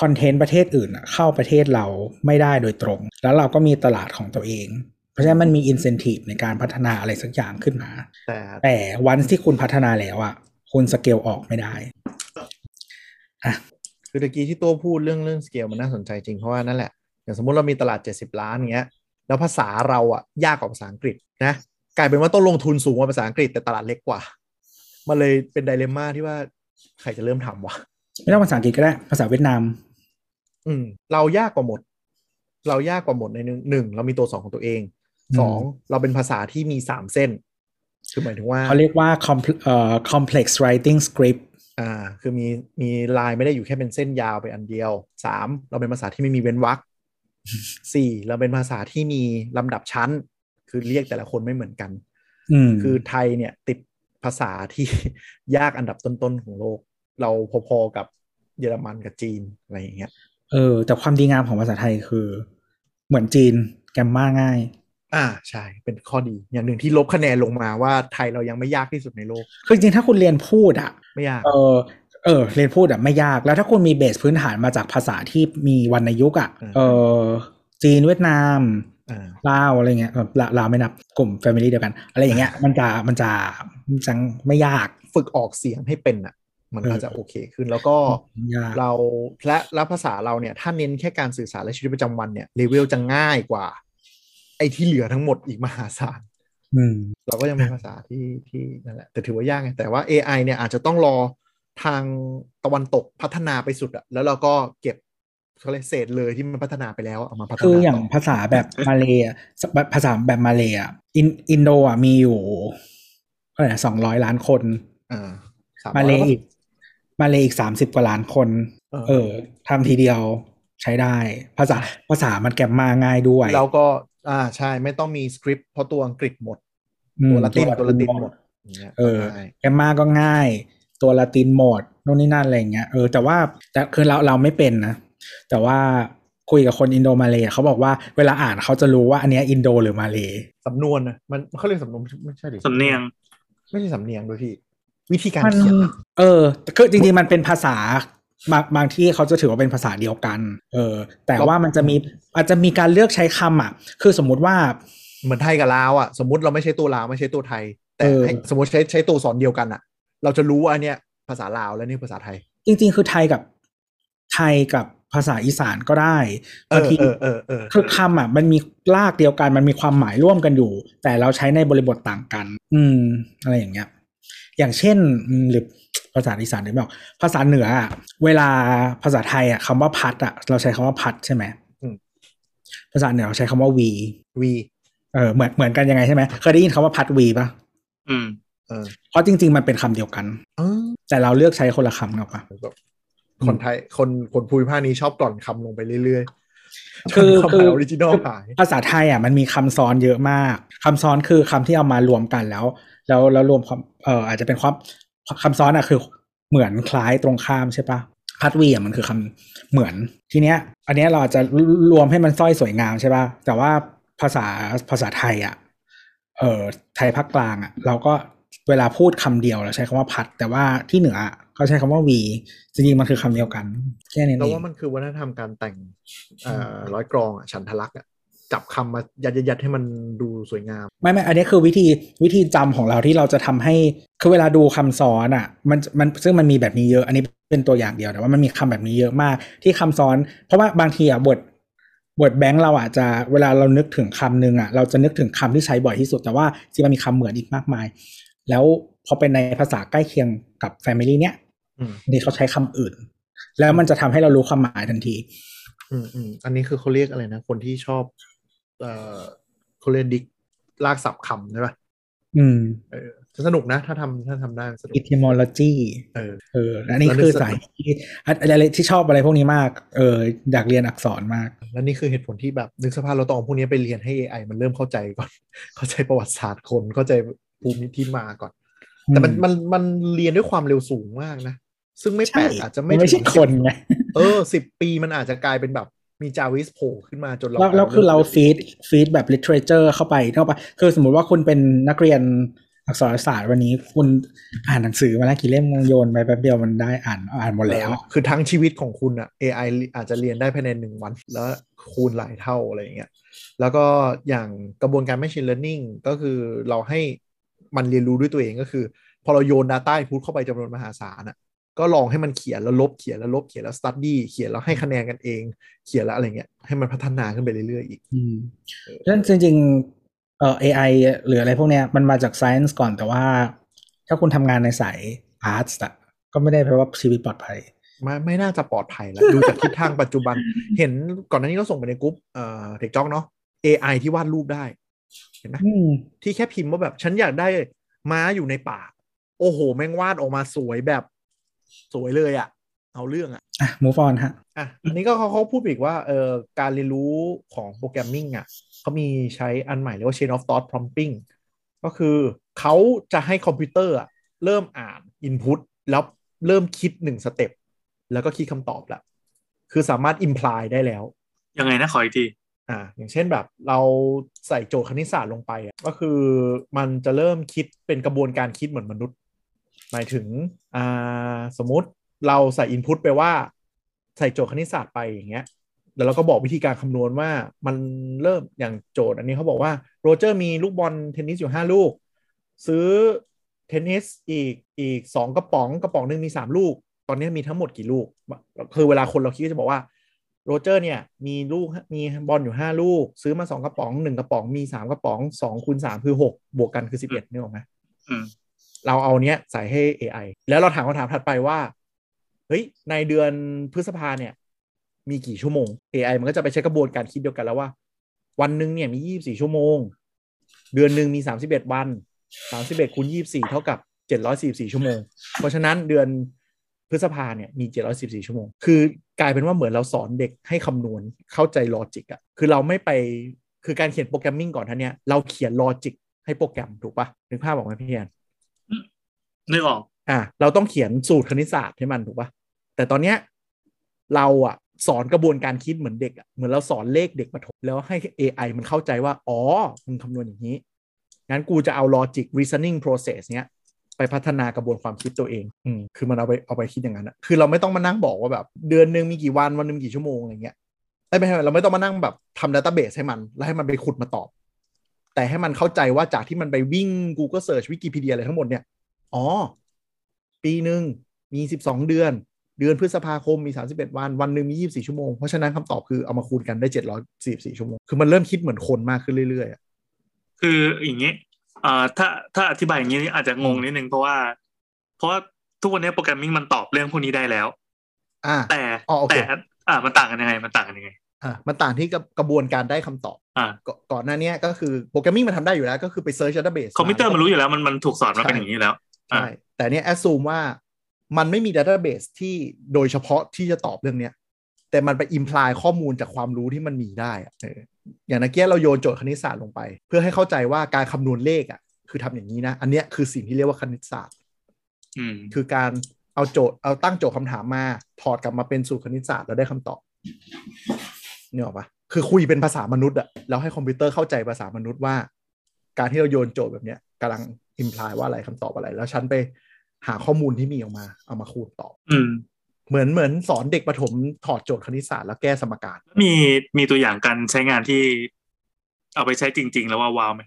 [0.00, 1.86] คอนเทนต์ประเทศอื่นอะเข้าประเทศเรา
[2.26, 4.68] ไม่ได้โดยตรง แล้วเราก็มีตลาดของตัวเอง
[5.12, 7.90] เพราะฉะนั้นมันมีอินเซนティブในการพัฒนาอะไรสักอย่างขึ้นมา
[8.28, 8.76] แต่ แต่
[9.06, 10.34] วันที่คุณพัฒนาแล้วอ่ะ
[10.72, 11.74] คุณสเกลออกไม่ได้
[14.10, 16.90] คือตะกี้ที่ตัวพูดเรื่องเรื่องสเกลมันน่าสนใจจริงเพราะว่านั่นแหละ
[17.24, 18.86] อย่างสมมติเรามีตลาด 70 ล้านเงี้ย
[19.26, 21.54] แล้วภาษาเราอ่ะยากกว่าภาษาอังกฤษนะ
[21.98, 24.20] กลายเป็นว่าต้องลงทุนสูงกว่าภาษาอังกฤษแต่ตลาดเล็กกว่า
[25.08, 26.36] มันเลยเป็นไดเลม่าที่ว่า
[27.00, 27.74] ใครจะเริ่มทำวะ
[28.23, 29.61] ไม่ต้องภาษาอังกฤษก็ได้ ภาษาเวียดนาม
[30.67, 31.79] อืม เรายากกว่าหมด
[32.69, 34.81] เรายากกว่าหมดในหนึ่งหนึ่งเรามีตัวสองของตัวเอง
[35.29, 35.59] อืมสอง
[35.89, 37.29] เราเป็นภาษาที่มีสามเส้น
[38.11, 41.41] คือหมายถึงว่าเขาเรียกว่า compl- เอ่อ complex writing script
[41.79, 41.91] อ่า
[42.21, 42.47] คือมี
[42.81, 44.91] มีลายไม่ได้อยู่แค่เป็นเส้นยาวไปอันเดียว
[45.25, 46.79] สามเราเป็นภาษาที่ไม่มีเว้นวรรค
[47.93, 49.23] สี่เราเป็นภาษาที่มี
[49.57, 50.09] ลำดับชั้น
[50.69, 51.91] คือเรียกแต่ละคนไม่เหมือนกัน
[52.51, 53.77] อืมคือไทยเนี่ยติด
[54.23, 54.85] ภาษาที่
[55.57, 56.79] ยากอันดับต้นๆของโลก
[57.21, 57.31] เรา
[57.67, 58.05] พอๆกับ
[58.59, 60.11] เยอรมันกับจีนอะไรอย่างเงี้ย
[60.51, 62.27] เออ แต่ความดีงามของภาษาไทยคือ
[63.07, 63.53] เหมือนจีน
[63.93, 64.59] แกมมาง่าย
[65.15, 71.75] อ่าใช่ เป็นข้อดีอย่างหนึ่งที่ลบคะแนนลงมาว่าไทยเรายังไม่ยากที่สุดในโลก คือจริงๆถ้าคุณเรียนพูดอะ ไม่ยาก เออ
[72.25, 76.79] เออเรียนพูดอะไม่ยากแล้วถ้าคุณมีเบสพื้นฐานมาจากภาษาที่มีวรรณยุกต์อะอืมเอ
[77.19, 77.21] อ
[77.83, 78.59] จีนเวียดนาม
[79.11, 83.29] อ่าลาวอะไรเงี้ยแบบลาลาวไม่นับกลุ่มแฟมิลี่เดียวกัน อะไรอย่างเงี้ยมันจะมันจะ
[83.89, 84.13] มันจะ
[84.47, 86.33] ไม่ยากฝึกออกเสียงให้เป็นอะ
[86.75, 87.97] มันก็เออจะโอเคขึ้นแล้วก็
[88.55, 88.91] ยากเรา
[89.45, 93.65] และแล้วภาษาเราเนี่ยถ้าเน้นแค่การสื่อสารและชีวิตประจำวันเนี่ยเลเวลจะง่ายกว่า
[94.57, 96.19] ไอ้ที่เหลือทั้งหมดอีกมหาศาล
[96.75, 96.95] อืม
[97.27, 101.15] เราก็ยังเป็นภาษาที่ที่นั่นแหละแต่ถือว่ายากไงแต่ว่า AI เนี่ยอาจจะต้องรอ
[101.83, 102.03] ทาง
[102.65, 104.95] ตะวันตกพัฒนาไปสุดอะแล้วเราก็เก็บ
[105.59, 109.35] เขาเรียกเศษเลยที่มันพัฒนาไปแล้วเอามาพัฒนาคืออย่างต่ภาษาแบบมาเลยอะ
[109.73, 112.39] แบบภาษาแบบมาเลยอะอินอินโดอะมีอยู่
[113.51, 114.61] เท่าไหร่สองร้อยล้านคน
[115.11, 115.31] อ่า
[115.83, 116.39] สมาเลยร้อีก
[117.21, 118.47] มาเลยอีกสามสิบกว่าล้านคน
[118.91, 119.27] เออเออ
[119.67, 120.19] ทำทีเดียว
[120.81, 121.15] ใช้ได้
[121.57, 121.77] ภาษา
[122.09, 123.85] ภาษามันแกมมาง่ายด้วย แล้วก็
[124.29, 126.57] อ่าใช่ไม่ต้องมีสคริปต์เพราะตัวอังกฤษหมด
[127.19, 128.31] อืมตัวละตินตัวละตินหมด
[128.65, 130.47] ย่างงี้ยเออได้แกมมาก็ง่าย
[131.01, 133.37] ตัวละตินหมดนู่นนี่นั่นอะไรอย่างเงี้ยเออแต่ว่า
[133.73, 134.95] แต่คือเราเราไม่เป็นนะ
[135.49, 135.77] แต่ว่า
[136.51, 140.33] คุยกับคนอินโดมาเลยเขาบอกว่าเวลาอ่านเขาจะรู้ว่าอันเนี้ยอินโดหรือมาเลย
[140.67, 142.99] สำนวนนะมันเขาเรียกสำนวนไม่ใช่ดิสำเนียง
[143.71, 144.53] ไม่ใช่สำเนียงด้วยพี่
[145.13, 146.41] วิธีการมันเขียนอะเออ
[146.77, 147.75] คือจริงๆมันเป็นภาษา
[148.51, 150.39] บางบางที่เขาจะถือว่าเป็นภาษาเดียวกัน
[150.73, 150.95] เออ
[151.27, 151.95] แต่ว่ามันจะมี
[152.35, 154.55] อาจจะมีการเลือกใช้คำอะ คือสมมุติว่า
[155.23, 157.63] เหมือนไทยกับลาวอะ สมมติเราไม่ใช้ตัวลาวไม่ใช้ตัวไทย
[157.97, 159.81] แต่เออให้สมมติใช้ใช้ตัวสอนเดียวกันอะ
[160.23, 160.97] เราจะรู้ว่าอันเนี้ย
[161.29, 163.41] ภาษาลาวและนี่ภาษาไทย จริง ๆ คือไทยกับ
[164.33, 166.17] ไทยกับภาษาอีสานก็ได้
[166.69, 168.57] เอบางอทีเออเออเออคือคำอะ มันมี
[168.95, 170.71] รากเดียวกันมันมีความหมายร่วมกันอยู่
[171.03, 172.99] แต่เราใช้ในบริบทต่างกัน อืม
[173.43, 173.87] อะไรอย่างเงี้ย
[174.61, 174.97] อย่างเช่น
[175.29, 175.65] อืมหรือ
[176.15, 176.89] ภาษาอีสานหรือเปล่า
[177.21, 177.87] ภาษาเหนืออะ
[178.23, 178.49] เวลา
[179.03, 181.43] ภาษาไทยอะคำว่าพัดอะเราใช้คำว่าพัดใช่ไหม
[182.93, 183.89] ภาษาเหนือเราใช้คำว่าวี
[184.41, 184.51] วี
[185.13, 187.47] เออเหมือนเหมือนกันยังไงใช่ไหมเคยได้ยินคำว่าพัดวีปะ
[188.09, 188.25] อืม
[188.67, 190.25] เออเพราะจริง ๆ มันเป็นคำเดียวกัน
[190.57, 192.73] เออแต่เราเลือกใช้คนละคำเนาะปะแบบ
[193.47, 202.65] คนไทยคนคนภูมิภาคนี้ชอบกล่อนคำลงไปเรื่อยๆคือจนคืคำอหาออริจินอลหายภาษาไทยอะมันมีคำซ้อนเยอะมากคำซ้อนคือคำที่เอามารวมกันแล้ว
[203.07, 204.73] แล้วแล้วรวมความเอ่ออาจจะเป็นความ
[205.43, 205.99] คำซ้อนอะคือ
[206.49, 207.99] เหมือนคล้ายตรงข้ามใช่ปะ
[208.41, 209.93] พัดวีอะมันคือคำเหมือน
[210.31, 211.41] ทีเนี้ย อันเนี้ยเราอาจจะ
[211.91, 213.71] รวมให้มันสร้อยสวยงามใช่ปะแต่ว่า
[214.21, 214.45] ภาษา
[214.89, 215.55] ภาษาไทยอะ
[216.39, 216.61] เออ
[216.95, 218.13] ไทยภาคกลางอะเราก็
[218.69, 222.19] เวลาพูดคำเดียวเราใช้คำว่าพัด แต่ว่าที่เหนืออะเขาใช้คำว่าวี
[222.73, 223.65] จริงๆมันคือคำเดียวกัน
[224.11, 225.75] แค่นี้เราเองว่ามันคือวัฒนธรรมการแต่ง
[226.43, 228.05] เอ่อร้อยกรองอะฉันทลักษณ์อะ
[228.53, 229.83] จับคำมายัดยัดๆให้มัน
[230.21, 231.85] ดูสวยงาม ไม่ไม่อันนี้คือวิธี
[232.23, 233.75] วิธีจำของเราที่เราจะทำให้
[234.21, 241.37] คือเวลาดูคำซ้อนอะมันมันซึ่งมันมีแบบนี้เยอะ อันนี้เป็นตัวอย่างเดียวแต่ว่ามันมีคำแบบนี้เยอะมากที่คำซ้อน เพราะว่าบางทีอะบท
[242.21, 247.85] บทแบงค์เราอะจะเวลาเรานึกถึงคำหนึ่งอะเราจะนึกถึงคำที่ใช้บ่อยที่สุด แต่ว่าจริงๆมันมีคำเหมือนอีกมากมาย
[248.49, 248.63] แล้ว
[249.05, 250.27] พอเป็นในภาษาใกล้เคียง
[250.63, 251.33] กับ Family เนี้ย
[251.79, 252.93] อืมนี่เขาใช้คำอื่น
[253.59, 255.15] แล้วมันจะทำให้เรารู้ความหมายทันที
[255.91, 258.03] อืมอืมอันนี้คือเขาเรียกอะไรนะ คนที่ชอบ
[258.81, 259.19] เอ่อ
[259.79, 260.23] เขาเรียกดิก
[260.85, 261.73] ลากศัพท์คำใช่ปะ
[262.37, 262.59] อืม
[262.91, 263.11] เออ
[263.47, 265.71] สนุกนะ ถ้าทำถ้าทำได้สนุก etymology
[266.15, 267.89] เออ เออ อันนี้แล้วนึกคือสสายที่
[268.25, 270.17] อะอะไรที่ชอบอะไรพวกนี้มาก เออ
[270.51, 275.29] อยากเรียนอักษรมาก และนี่คือเหตุผลที่แบบนึกสภาพเราต้องเอาพวกนี้ไปเรียนให้ AI มันเริ่มเข้าใจก่อน
[275.77, 277.13] เข้าใจประวัติศาสตร์คน เข้าใจ
[277.61, 278.51] ภูมิที่มาก่อน
[279.07, 279.83] แต่มันมันมัน
[280.15, 281.55] เรียนด้วยความเร็วสูงมากนะ
[282.01, 283.69] ซึ่งไม่แปลกใช่อาจจะมัไม่นไม่ใช่ถึงคนไง
[284.15, 285.87] เออสิบปีมันอาจจะกลายเป็นแบบ
[286.21, 288.55] มีจาวิสโผล่ขึ้นมาจนเราแล้วแล้วคือเราฟีด
[288.89, 291.59] ฟีดแบบ literature เข้าไปเข้าไปคือสมมุติว่าคุณเป็น
[291.89, 292.21] นักเรียน
[292.87, 294.07] อักษรศาสตร์วันนี้คุณ
[294.67, 301.47] อ่านหนังสือมาแล้วกี่เล่มโยนไปแป๊บเดียวมันได้อ่านอ่านหมดแล้วเออคือทั้งชีวิตของคุณอะ AI อาจจะเรียนได้ภายในหนึ่งวัน แล้ว
[301.91, 303.09] คูณหลายเท่าอะไรอย่างเงี้ย
[303.59, 303.85] แล้วก็
[304.29, 304.47] อย่าง
[304.81, 306.37] กระบวนการ machine learning ก็คือ
[306.69, 306.99] เราให้
[307.75, 308.83] มันเรียนรู้ด้วยตัวเองก็คือ
[309.25, 311.37] พอเราโยน Data input เข้าไปจำนวนมหาศาลอะ
[311.79, 315.41] ก็ลองให้มันเขียนแล้วลบเขียนแล้วลบเขียนแล้ว study เขียนแล้วให้คะแนนกันเอง
[315.87, 318.33] เขียนแล้วอะไรเงี้ยให้มันพัฒนาขึ้นไปเรื่อยๆอีกอืม
[318.99, 320.91] เพราะฉะนั้นจริงๆเอ่อ AI
[321.27, 323.23] หรืออะไรพวกเนี้ยมันมาจาก science ก่อนแต่ว่า
[324.07, 324.99] ถ้าคุณทำงานในสาย
[325.55, 325.93] arts อะ
[326.33, 327.59] ก็ไม่ได้แปลว่าชีวิตปลอดภัย
[328.03, 330.35] ไม่ไม่น่าจะปลอดภัยแล้วดูจากทิศทางปัจจุบัน
[330.77, 330.91] เห็น
[331.31, 333.25] ก่อนหน้านี้เราส่งไปในกลุ่มเอ่อเทคจ็อกเนาะ
[333.65, 334.63] AI ที่วาดรูปได้
[335.39, 335.87] เห็นไหมอืม
[336.23, 337.47] ที่แค่พิมพ์ว่าแบบฉันอยากได้
[338.11, 338.79] ม้าอยู่ในป่า
[339.39, 341.03] โอ้โห แม่งวาดออกมาสวยแบบ
[341.93, 342.47] สวยเลยอะ
[342.95, 347.13] เอาเรื่องอะอะ move on ฮะอะอันนี้ก็เขาเขาพูดอีกว่าเอ่อการเรียนรู้
[347.53, 348.45] ของ programming อะ
[348.79, 351.13] เขามีใช้อันใหม่เรียกว่า chain of thought prompting
[351.83, 352.17] ก็คือ
[352.59, 352.75] เขา
[353.13, 354.07] จะให้คอมพิวเตอร์อะ
[354.45, 355.59] เริ่มอ่าน input
[355.89, 356.03] แล้ว
[356.47, 357.51] เริ่มคิดหนึ่ง step
[358.11, 359.01] แล้วก็คิดคำตอบแล้ว
[359.71, 361.03] คือสามารถ imply ได้แล้ว
[361.59, 362.25] ยังไงนะขออีกที
[362.69, 363.79] อ่าอย่างเช่นแบบเรา
[364.47, 366.19] ใส่โจทย์คณิตศาสตร์ลงไปอะก็คือ
[366.77, 369.17] มันจะเริ่มคิดเป็นกระบวนการคิดเหมือนมนุษย์
[369.91, 370.25] หมายถึง
[370.75, 371.87] อ่าสมมติ
[372.27, 373.31] เราใส่ input ไปว่า
[374.17, 375.45] ใส่โจทย์คณิตศาสตร์ไปอย่างเงี้ย
[375.95, 377.29] แล้วเราก็บอกวิธีการคำนวณว่า
[377.65, 377.75] มัน
[378.23, 379.71] เริ่มอย่างโจทย์ อันนี้เขาบอกว่า
[380.01, 381.91] โรเจอร์มีลูกบอลเทนนิสอยู่ห้าลูก
[382.67, 382.87] ซื้อ
[383.69, 386.73] เทนนิสอีกอีกสองกระป๋องกระป๋องหนึ่งมีสามลูก
[387.07, 388.05] ตอนนี้มีทั้งหมดกี่ลูก
[388.75, 389.79] คือเวลาคนเราคิดก็จะบอกว่า
[390.45, 397.59] โรเจอร์เนี่ยมีลูกมีบอลอยู่ห้าลูก ซื้อมาสองกระป๋องหนึ่งกระป๋องมีสามกระป๋องสองคูณสามคือหกบวกกันคือสิบเอ็ดนึกออไหม
[398.09, 398.23] อืม
[398.87, 401.59] เราเอาเนี้ยใส่ให้ AI แล้วเราถามคำถามถัดไปว่า
[402.47, 403.31] เฮ้ย ในเดือน
[403.73, 404.33] พฤษภาเนี่ย
[405.09, 407.69] มีกี่ชั่วโมง AI มันก็จะไปใช้กระบวนการคิดเดียวกันแล้วว่า
[408.41, 409.77] วันหนึ่งเนี่ยมี 24 ชั่วโมง
[410.75, 411.87] เดือนหนึ่งมี 31 วัน
[412.41, 413.77] 31คูณ24 เท่ากับ
[414.09, 414.99] 744 ชั่วโมง
[415.37, 416.07] เพราะฉะนั้นเดือน
[416.89, 417.65] พฤษภาเนี่ยมี
[417.95, 418.81] 744ชั่วโมง คือ
[419.19, 421.01] กลายเป็นว่าเหมือนเราสอนเด็กให้คำนวณ
[421.33, 422.89] เข้าใจ logic อะคือเราไม่ไป
[423.65, 425.93] คือการเขียน programming ก่อนหน้าเนี่ยเราเขียน logic
[426.25, 428.07] ให้โปรแกรมถูกปะนึกภาพออกไหมพี่แอน
[429.51, 432.27] นึกออกอะเราต้องเขียนสูตรคณิตศาสตร์ให้มันถูกปะ
[432.75, 433.17] แต่ตอนเนี้ย
[434.15, 434.55] เราอะ
[434.87, 439.39] สอนกระบวนการคิดเหมือนเด็กอะเหมือนเราสอนเลขเด็กประถมแล้วให้ AI มันเข้าใจว่า อ๋อ
[439.85, 440.55] มึงคำนวณอย่างนี้
[441.29, 443.47] งั้นกูจะเอา logic reasoning process เนี้ย
[443.97, 450.55] ไปพัฒนากระบวนความคิดตัวเอง อืมคือมันเอาไปเอาไปคิดอย่างนั้นอะคือเราไม่ต้องมานั่งบอกว่าแบบ เดือนหนึ่งมีกี่วันวันหนึ่งกี่ชั่วโมงอะไรเงี้ย
[451.07, 454.27] เอ้ไม่ใช่เราไม่ต้องมานั่งแบบทำดัตต้าเบสให้มัน แล้วให้มันไปขุดมาตอบ
[455.15, 458.63] แต่ให้มันเข้าใจว่าจากที่มันไปวิ่ง Google Search วิกิพีเดียอะไรทั้งหมดเนี่ย
[459.15, 459.25] อ๋อ
[460.43, 460.81] ปีหนึ่ง
[461.33, 462.11] มี12เดือน
[462.59, 466.67] เดือนพฤษภาคมมี31วัน วันหนึ่งมี24ชั่วโมง เพราะฉะนั้นคำตอบคือเอามาคูณกันได้
[467.13, 469.61] 744ชั่วโมง คือมันเริ่มคิดเหมือนคนมากขึ้นเรื่อยๆอะ
[470.41, 471.11] คืออย่างนี้
[471.61, 474.15] เอ่อถ้าถ้าอธิบายอย่างนี้อาจจะงงนิดนึงเพราะว่า
[474.97, 475.17] เพราะว่า
[475.61, 477.47] ทุกวันนี้ programming มันตอบเรื่องพวกนี้ได้แล้ว
[478.27, 479.19] อ่า แต่อ๋อโอเคแต่
[479.69, 480.89] อ่ามันต่างกันยังไง มันต่างกันยังไง
[481.23, 488.73] อ่ามันต่างที่กับกระบวนการได้คำตอบอ่าก่อนก่อนหน้าเนี้ยก็คือ programming มันทำได้อยู่แล้ว ก็คือไป search database คอมพิวเตอร์มันรู้อยู่แล้วมันมันถูกสอนมาเป็นอย่างนี้แล้ว
[489.11, 490.39] ใช่แต่เนี้ย assume ว่า
[491.17, 492.35] มันไม่มี database ที่
[492.73, 494.13] โดยเฉพาะที่จะตอบเรื่องเนี้ย
[494.71, 497.59] แต่มันไปอิมพลายข้อมูลจากความรู้ที่มันมีได้อะเออ
[498.07, 501.59] อย่างนักเกี้ยเราโยนโจทย์คณิตศาสตร์ลงไป เพื่อให้เข้าใจว่าการคำนวณเลขอะ
[501.89, 504.15] คือทำอย่างนี้นะ อันเนี้ยคือสิ่งที่เรียกว่าคณิตศาสตร์
[504.97, 505.71] อืมคือการ
[506.15, 507.63] เอาโจทย์เอาตั้งโจทย์คำถามมา
[508.01, 509.79] ถอดกลับมาเป็นสูตรคณิตศาสตร์แล้วได้คำตอบ
[511.33, 514.95] นี่ออกปะคือคุยเป็นภาษามนุษย์อะแล้วให้คอมพิวเตอร์เข้าใจภาษามนุษย์ว่า
[515.79, 517.21] การที่เราโยนโจทย์แบบเนี้ยกำลัง
[517.59, 519.15] อิมพลายว่าอะไรคำตอบอะไร แล้วฉันไป
[519.87, 522.09] หาข้อมูลที่มีออกมา เอามาคูณตอบอืม
[522.69, 523.93] เหมือนเหมือนสอนเด็กประถม
[524.25, 526.11] ถอดโจทย์คณิตศาสตร์แล้วแก้สมการ มี
[526.57, 527.81] มีตัวอย่างการใช้งานที่
[528.95, 530.21] เอาไปใช้จริง ๆ แล้วว่าว้าวไหม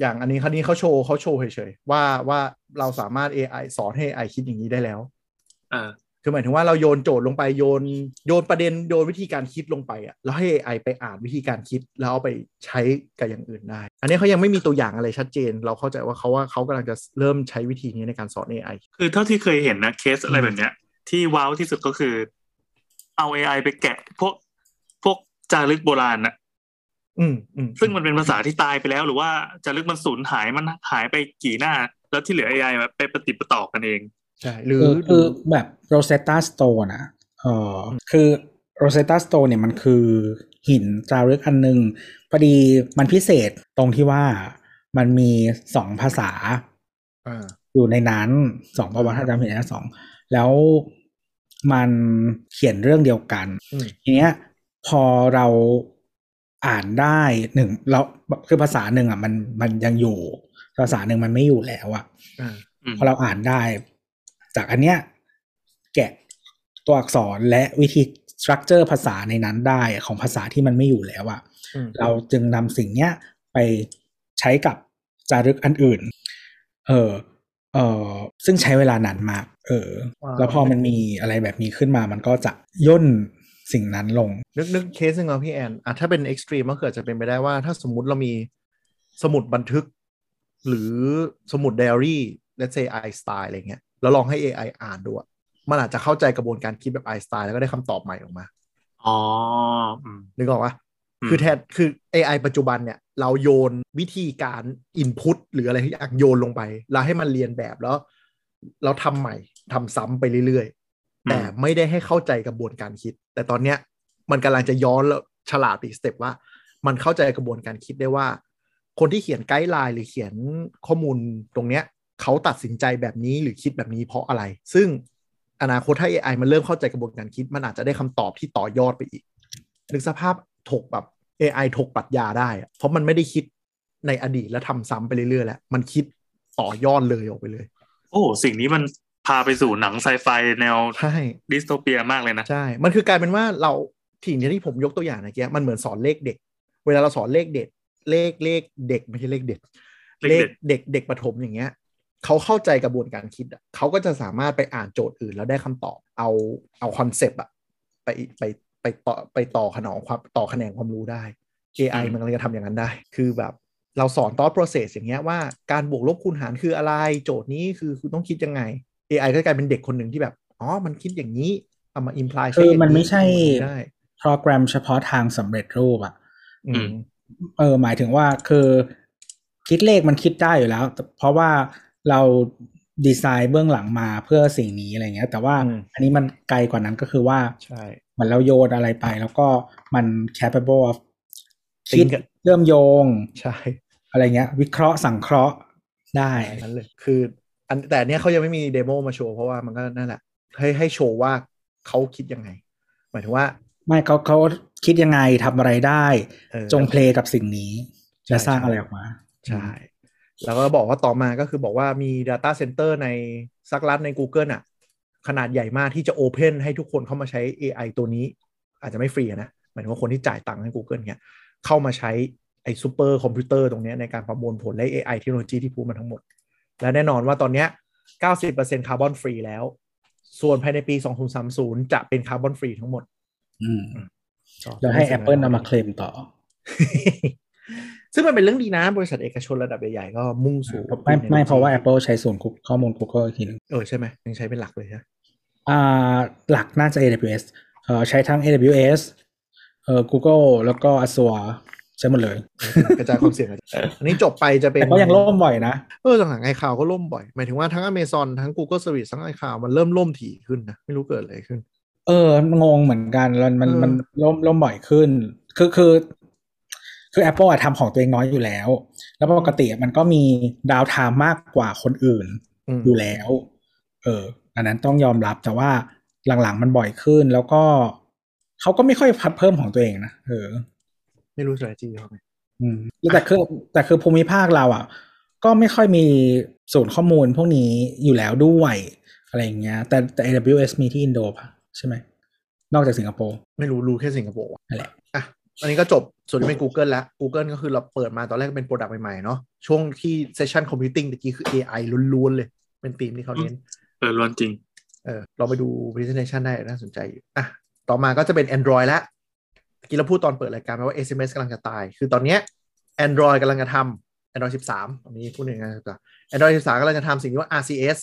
[0.00, 2.40] อย่างอันนี้คันนี้เขาโชว์เขาโชว์เฉยๆว่าว่า
[2.78, 5.00] เราสามารถ AI สอนให้ AI คิดอย่างนี้ได้แล้ว
[5.70, 5.90] เออ
[6.26, 7.82] คือหมายถึงว่าเราโยนโจทย์ลงไปโยน
[8.26, 12.28] โยนประเด็นโยนวิธีการคิดลงไปอะแล้วให้ AI ไปอ่านวิธีการคิดแล้วเอาไป
[12.64, 12.80] ใช้
[13.18, 20.72] กับอย่างอื่นได้ อันนี้เขายังไม่มีตัวอย่างอะไรชัดเจน เราเข้าใจว่าเขาว่าเขากำลังจะเริ่มใช้วิธีนี้ในการสอน AI คือเท่าที่เคยเห็นนะเคสอะไรแบบเนี้ย
[21.10, 22.14] ที่ว้าวที่สุดก็คือ
[23.16, 24.34] เอา AI ไปแกะพวก
[25.04, 25.18] พวก
[25.52, 26.34] จารึกโบราณน่ะ
[27.20, 29.30] อืมอืมซึ่งมันเป็นภาษาที่ตายไปแล้ว หรือว่า
[29.64, 31.72] จารึกมันสูญหายมันหายไปกี่หน้า
[32.10, 34.00] แล้วที่เหลือ AI แบบไปปฏิดประต่อกันเอง
[34.42, 37.04] ใช่หรือคือคือแบบ Rosetta Stone อะ
[37.40, 37.76] เออ
[38.10, 38.28] คือ
[38.82, 40.04] Rosetta Stone เนี่ยมันคือ
[40.68, 41.78] หินจารึกอันหนึ่ง
[42.30, 42.54] พอดี
[42.98, 44.24] มันพิเศษตรงที่ว่า
[44.96, 45.30] มันมี
[45.74, 46.30] สองภาษา
[47.26, 48.28] อ่าอยู่ในนั้น
[48.78, 49.84] สองประวัติถ้าจำผิดนะสอง
[50.32, 50.50] แล้ว
[51.72, 51.90] มัน
[52.52, 54.32] เขียนเรื่องเดียวกันอืมทีเนี้ย
[54.86, 55.02] พอ
[55.34, 55.46] เรา
[56.66, 57.20] อ่านได้
[57.54, 58.00] หนึ่งเรา
[58.48, 60.18] คือภาษาหนึ่งอะ มันมันยังอยู่
[60.78, 62.04] ภาษาหนึ่งมันไม่อยู่แล้วอะ
[62.40, 63.60] อ่าอืมพอเราอ่านได้
[64.56, 64.98] จากอันเนี้ย
[65.94, 66.10] แกะ
[66.86, 68.02] ตัวอักษรและวิธี
[68.42, 71.40] สตรัคเจอร์ภาษาในนั้นได้ของภาษาที่มันไม่อยู่แล้วอะ
[71.74, 73.12] อืมเราจึงนำสิ่งเนี้ย
[73.52, 73.58] ไป
[74.40, 74.76] ใช้กับ
[75.30, 76.00] จารึกอันอื่น
[76.88, 77.10] เออ
[77.74, 78.08] เออ
[78.44, 79.88] ซึ่งใช้เวลานานมาก เออ
[80.24, 82.52] ว้าวแล้วพอมันมีอะไรแบบนี้ขึ้นมามันก็จะ
[82.86, 83.04] ย่น
[83.72, 88.32] สิ่งนั้นลง นึกนึกเคสหนึ่งเอาพี่แอนอะถ้าเป็น extreme ก็เกิดจะเป็นไปได้ว่า ถ้าสมมุติเรามี
[89.22, 89.84] สมุดบันทึก
[90.68, 90.92] หรือ
[91.52, 92.22] สมุดไดอารี่
[92.60, 95.26] let's say ไอน์สไตน์อะไรเงี้ย แล้วลองให้ AI อ่านดูอะ
[95.70, 98.44] มันอาจจะเข้าใจกระบวนการคิดแบบไอน์สไตน์แล้วก็ได้คำตอบใหม่ออกมา
[99.04, 99.18] อ๋อ
[100.04, 100.72] อืมนึกออกปะ
[101.22, 104.62] อืมคือแทนคือ AI ปัจจุบันเนี่ย เราโยนวิธีการ
[105.02, 107.96] input หรืออะไรที่อยากโยนลงไป แล้วให้มันเรียนแบบแล้ว
[108.84, 109.34] เราทำใหม่
[109.72, 113.78] ทำซ้ำไปเรื่อยๆ แต่ไม่ได้ให้เข้าใจกระบวนการคิด แต่ตอนเนี้ย
[114.30, 115.20] มันกำลังจะย้อนแล้ว
[115.50, 116.32] ฉลาดอีก step ว่า
[116.86, 118.26] มันเข้าใจกระบวนการคิดได้ว่า
[119.00, 120.34] คนที่เขียน guideline หรือเขียน
[120.86, 121.16] ข้อมูล
[121.54, 121.84] ตรงเนี้ย
[122.22, 124.42] เขาตัดสินใจแบบนี้หรือคิดแบบนี้เพราะอะไร
[124.74, 124.88] ซึ่ง
[125.62, 129.22] อนาคตถ้า AI มันเริ่มเข้าใจกระบวนการคิด มันอาจจะได้คำตอบที่ต่อยอดไปอีก
[129.92, 130.34] นึกสภาพ
[130.70, 131.04] ถกแบบ
[131.40, 133.44] AI ถกปรัชญาได้อะเพราะมันไม่ได้คิด
[134.06, 136.04] ในอดีตแล้วทำซ้ำไปเรื่อยๆแล้ว มันคิด
[136.60, 137.64] ต่อยอดเลยออกไปเลย
[138.10, 138.82] โอ้ สิ่งนี้มัน
[139.26, 140.28] พาไปสู่หนังไซไฟ
[140.60, 141.16] แนวใช่
[141.52, 143.72] ดิสโทเปียมากเลยนะ ใช่ มันคือกลายเป็นว่าเรา
[144.24, 146.36] ทีนี้ที่ผมยกตัวอย่างเมื่อกี้มันเหมือนสอนเลขเด็ก
[146.86, 147.68] เวลาเราสอนเลขเด็ด
[148.10, 149.60] เลขเลขเด็กไม่ใช่เลขเด็ด
[150.28, 151.70] เลขเด็ดเด็กเด็กประถมอย่างเงี้ย
[152.24, 156.30] เขาเข้าใจกระบวนการคิดอะเขาก็จะสามารถไปอ่านโจทย์อื่นแล้วได้คำตอบเอา
[156.80, 157.48] เอาคอนเซปต์อะ
[158.04, 158.08] ไป
[158.38, 158.42] ไป
[158.82, 161.22] ไปต่อไปต่อขนองความต่อแขนงความรู้ได้
[161.78, 163.52] AI มันกำลังจะทำอย่างนั้นได้ คือแบบ
[163.98, 165.38] เราสอน thought process อย่างเงี้ยว่า
[165.72, 166.92] การบวกลบคูณหารคืออะไร
[167.24, 168.60] โจทย์นี้คือคุณต้องคิดยังไง
[169.10, 171.50] AI ก็กลายเป็นเด็กคนหนึ่งที่แบบ อ๋อ มันคิดอย่างนี้
[171.92, 173.22] เอามา imply คือใช้ย่างมันไม่ใช่
[173.64, 173.76] ได้
[174.20, 176.14] โปรแกรมเฉพาะทางสำเร็จรูปอะ
[176.68, 176.88] อืม
[177.58, 178.66] เออ หมายถึงว่าคือ
[179.68, 181.50] คิดเลขมันคิดได้อยู่แล้วแต่เพราะว่า
[182.10, 182.20] เรา
[183.06, 187.82] ดีไซน์เบื้องหลังมาเพื่อสิ่งนี้อะไรเงี้ย แต่ว่าอืมอันนี้มันไกลกว่านั้นก็คือว่าใช่
[188.12, 189.46] เหมือนเราโยนอะไรไป แล้วก็
[189.94, 190.06] มัน
[190.38, 190.96] capable of
[191.90, 192.10] คิด Think
[192.42, 193.04] เชื่อมโยง
[193.40, 193.54] ใช่
[194.12, 195.56] อะไรเงี้ย วิเคราะห์สังเคราะห์
[196.18, 197.20] ได้อย่างนั้นเลยคือ
[197.68, 200.20] อันแต่อันเนี้ยเขายังไม่มีเดโมมาโชว์เพราะว่ามันก็นั่นแหละ
[200.58, 201.32] ให้ให้โชว์ว่า
[201.88, 202.48] เขาคิดยังไง
[203.10, 203.46] หมายถึงว่า
[203.86, 204.38] ไม่เขาเขา
[204.86, 206.06] คิดยังไงทำอะไรได้
[206.52, 207.72] เออจง play กับสิ่งนี้
[208.26, 209.04] ใช่และสร้างใช่อะไรออกมา
[209.46, 209.66] ใช่
[210.44, 213.08] แล้วก็บอกว่าต่อมาก็คือบอกว่ามี Data Center ใน
[213.70, 214.62] ซักรัฐใน Google อะ
[215.28, 218.24] ขนาดใหญ่มากที่จะ Open ให้ทุกคนเข้ามาใช้ AI ตัวนี้
[218.82, 221.20] อาจจะไม่ฟรีอะนะหมายถึงว่าคนที่จ่ายตังค์ให้ Google เนี่ย
[221.66, 222.10] เข้ามาใช้
[222.64, 226.20] ไอ้ซูเปอร์คอมพิวเตอร์ตรงเนี้ยในการประมวลผลและ AI เทคโนโลยีที่พูดมาทั้งหมด
[226.80, 227.68] และแน่นอนว่าตอนเนี้ย
[228.24, 229.64] 90% carbon free แล้ว
[230.40, 230.94] ส่วนภายในปี
[231.44, 233.02] 2030 จะเป็น carbon free ทั้งหมด
[233.62, 233.84] อืม
[234.80, 236.10] แล้วให้ Apple นำมาเคลมต่อ
[238.16, 245.00] ซึ่งมันเป็นเรื่องดีนะ บริษัทเอกชนระดับใหญ่ๆก็มุ่งสู่ไม่ไม่เพราะว่า Apple ใช้ศูนย์ข้อมูล Google อีกทีหนึงเออใช่ไหมยังใช้เป็นหลักเลยใช่
[245.68, 246.16] อ่า
[246.50, 247.42] หลักน่าจะ AWS
[247.84, 249.00] เอ่อใช้ทั้ง AWS
[249.84, 251.44] เอ่อ Google แล้วก็ Azure
[251.98, 252.36] ใช้หมดเลย
[252.98, 253.48] กระจายความเสี่ยง
[253.98, 261.58] อันนี้จบไปจะเป็นแต่ก็ยังล่มบ่อยนะ เออหลังๆไอคาวก็ล่มบ่อย หมายถึงว่าทั้ง Amazon ทั้ง Google Service ทั้งไอคาวมันเริ่มล่มถี่ขึ้นนะ ไม่รู้เกิดอะไรขึ้น
[262.08, 262.30] เออ
[262.62, 263.92] งงเหมือนกันแล้วมันเออมัน
[264.22, 265.10] ล่มล่มบ่อยขึ้น
[265.58, 265.92] คือคือ
[267.18, 268.68] คือ Apple อะทำของตัวเองน้อยอยู่แล้ว
[269.16, 270.22] แล้วปกติมันก็มี
[270.70, 272.26] downtime มากกว่าคนอื่น
[272.68, 273.28] อืมอยู่แล้ว
[274.02, 274.22] เออ
[274.56, 275.70] อันนั้นต้องยอมรับแต่ว่า
[276.42, 277.62] หลังๆมันบ่อยขึ้นแล้วก็
[278.60, 280.46] เขาก็ไม่ค่อยพัดเพิ่มของตัวเองนะเออ
[281.34, 282.16] ไม่รู้ strategy เขาไหม
[282.60, 282.78] อืม
[283.12, 283.40] แต่คือ
[283.72, 284.84] แต่คือภูมิภาคเราอะ
[285.44, 286.04] ก็ไม่ค่อยมี
[286.74, 287.70] ศูนย์ข้อมูลพวกนี้
[288.04, 288.76] อยู่แล้วด้วย
[289.30, 291.46] อะไรอย่างเงี้ย แต่แต่ AWS มีที่อินโดปะ
[291.76, 291.94] ใช่ไหม
[292.74, 294.90] นอกจากสิงคโปร์ไม่รู้รู้แค่สิงคโปร์ว่ะนั่นแหละ
[295.60, 301.80] อะอันนี้ก็จบส่วนที่เป็น Google แล้ว Google ก็คือเราเปิดมาตอนแรกเป็นโปรดักต์ใหม่ๆเนาะช่วงที่ Session Computing ตะกี้คือ AI
[302.12, 302.48] ล้วนๆเลย
[302.80, 303.54] เป็นธีมที่เขาเน้น
[304.00, 304.52] เออร้อนจริง
[305.04, 307.44] เออเราไปดู presentation ได้น่าสนใจอยู่อะ
[307.88, 309.02] ต่อมาก็จะเป็น Android แล้ว
[309.78, 312.38] เมื่อกี้เราพูดตอนเปิดรายการไปว่า SMS กำลังจะตาย คือตอนเนี้ย
[313.06, 315.94] Android กำลังจะทำ Android 13ตอนนี้พูดอย่างไรก็
[316.32, 317.98] Android 13กำลังจะทำสิ่งที่ว่า RCS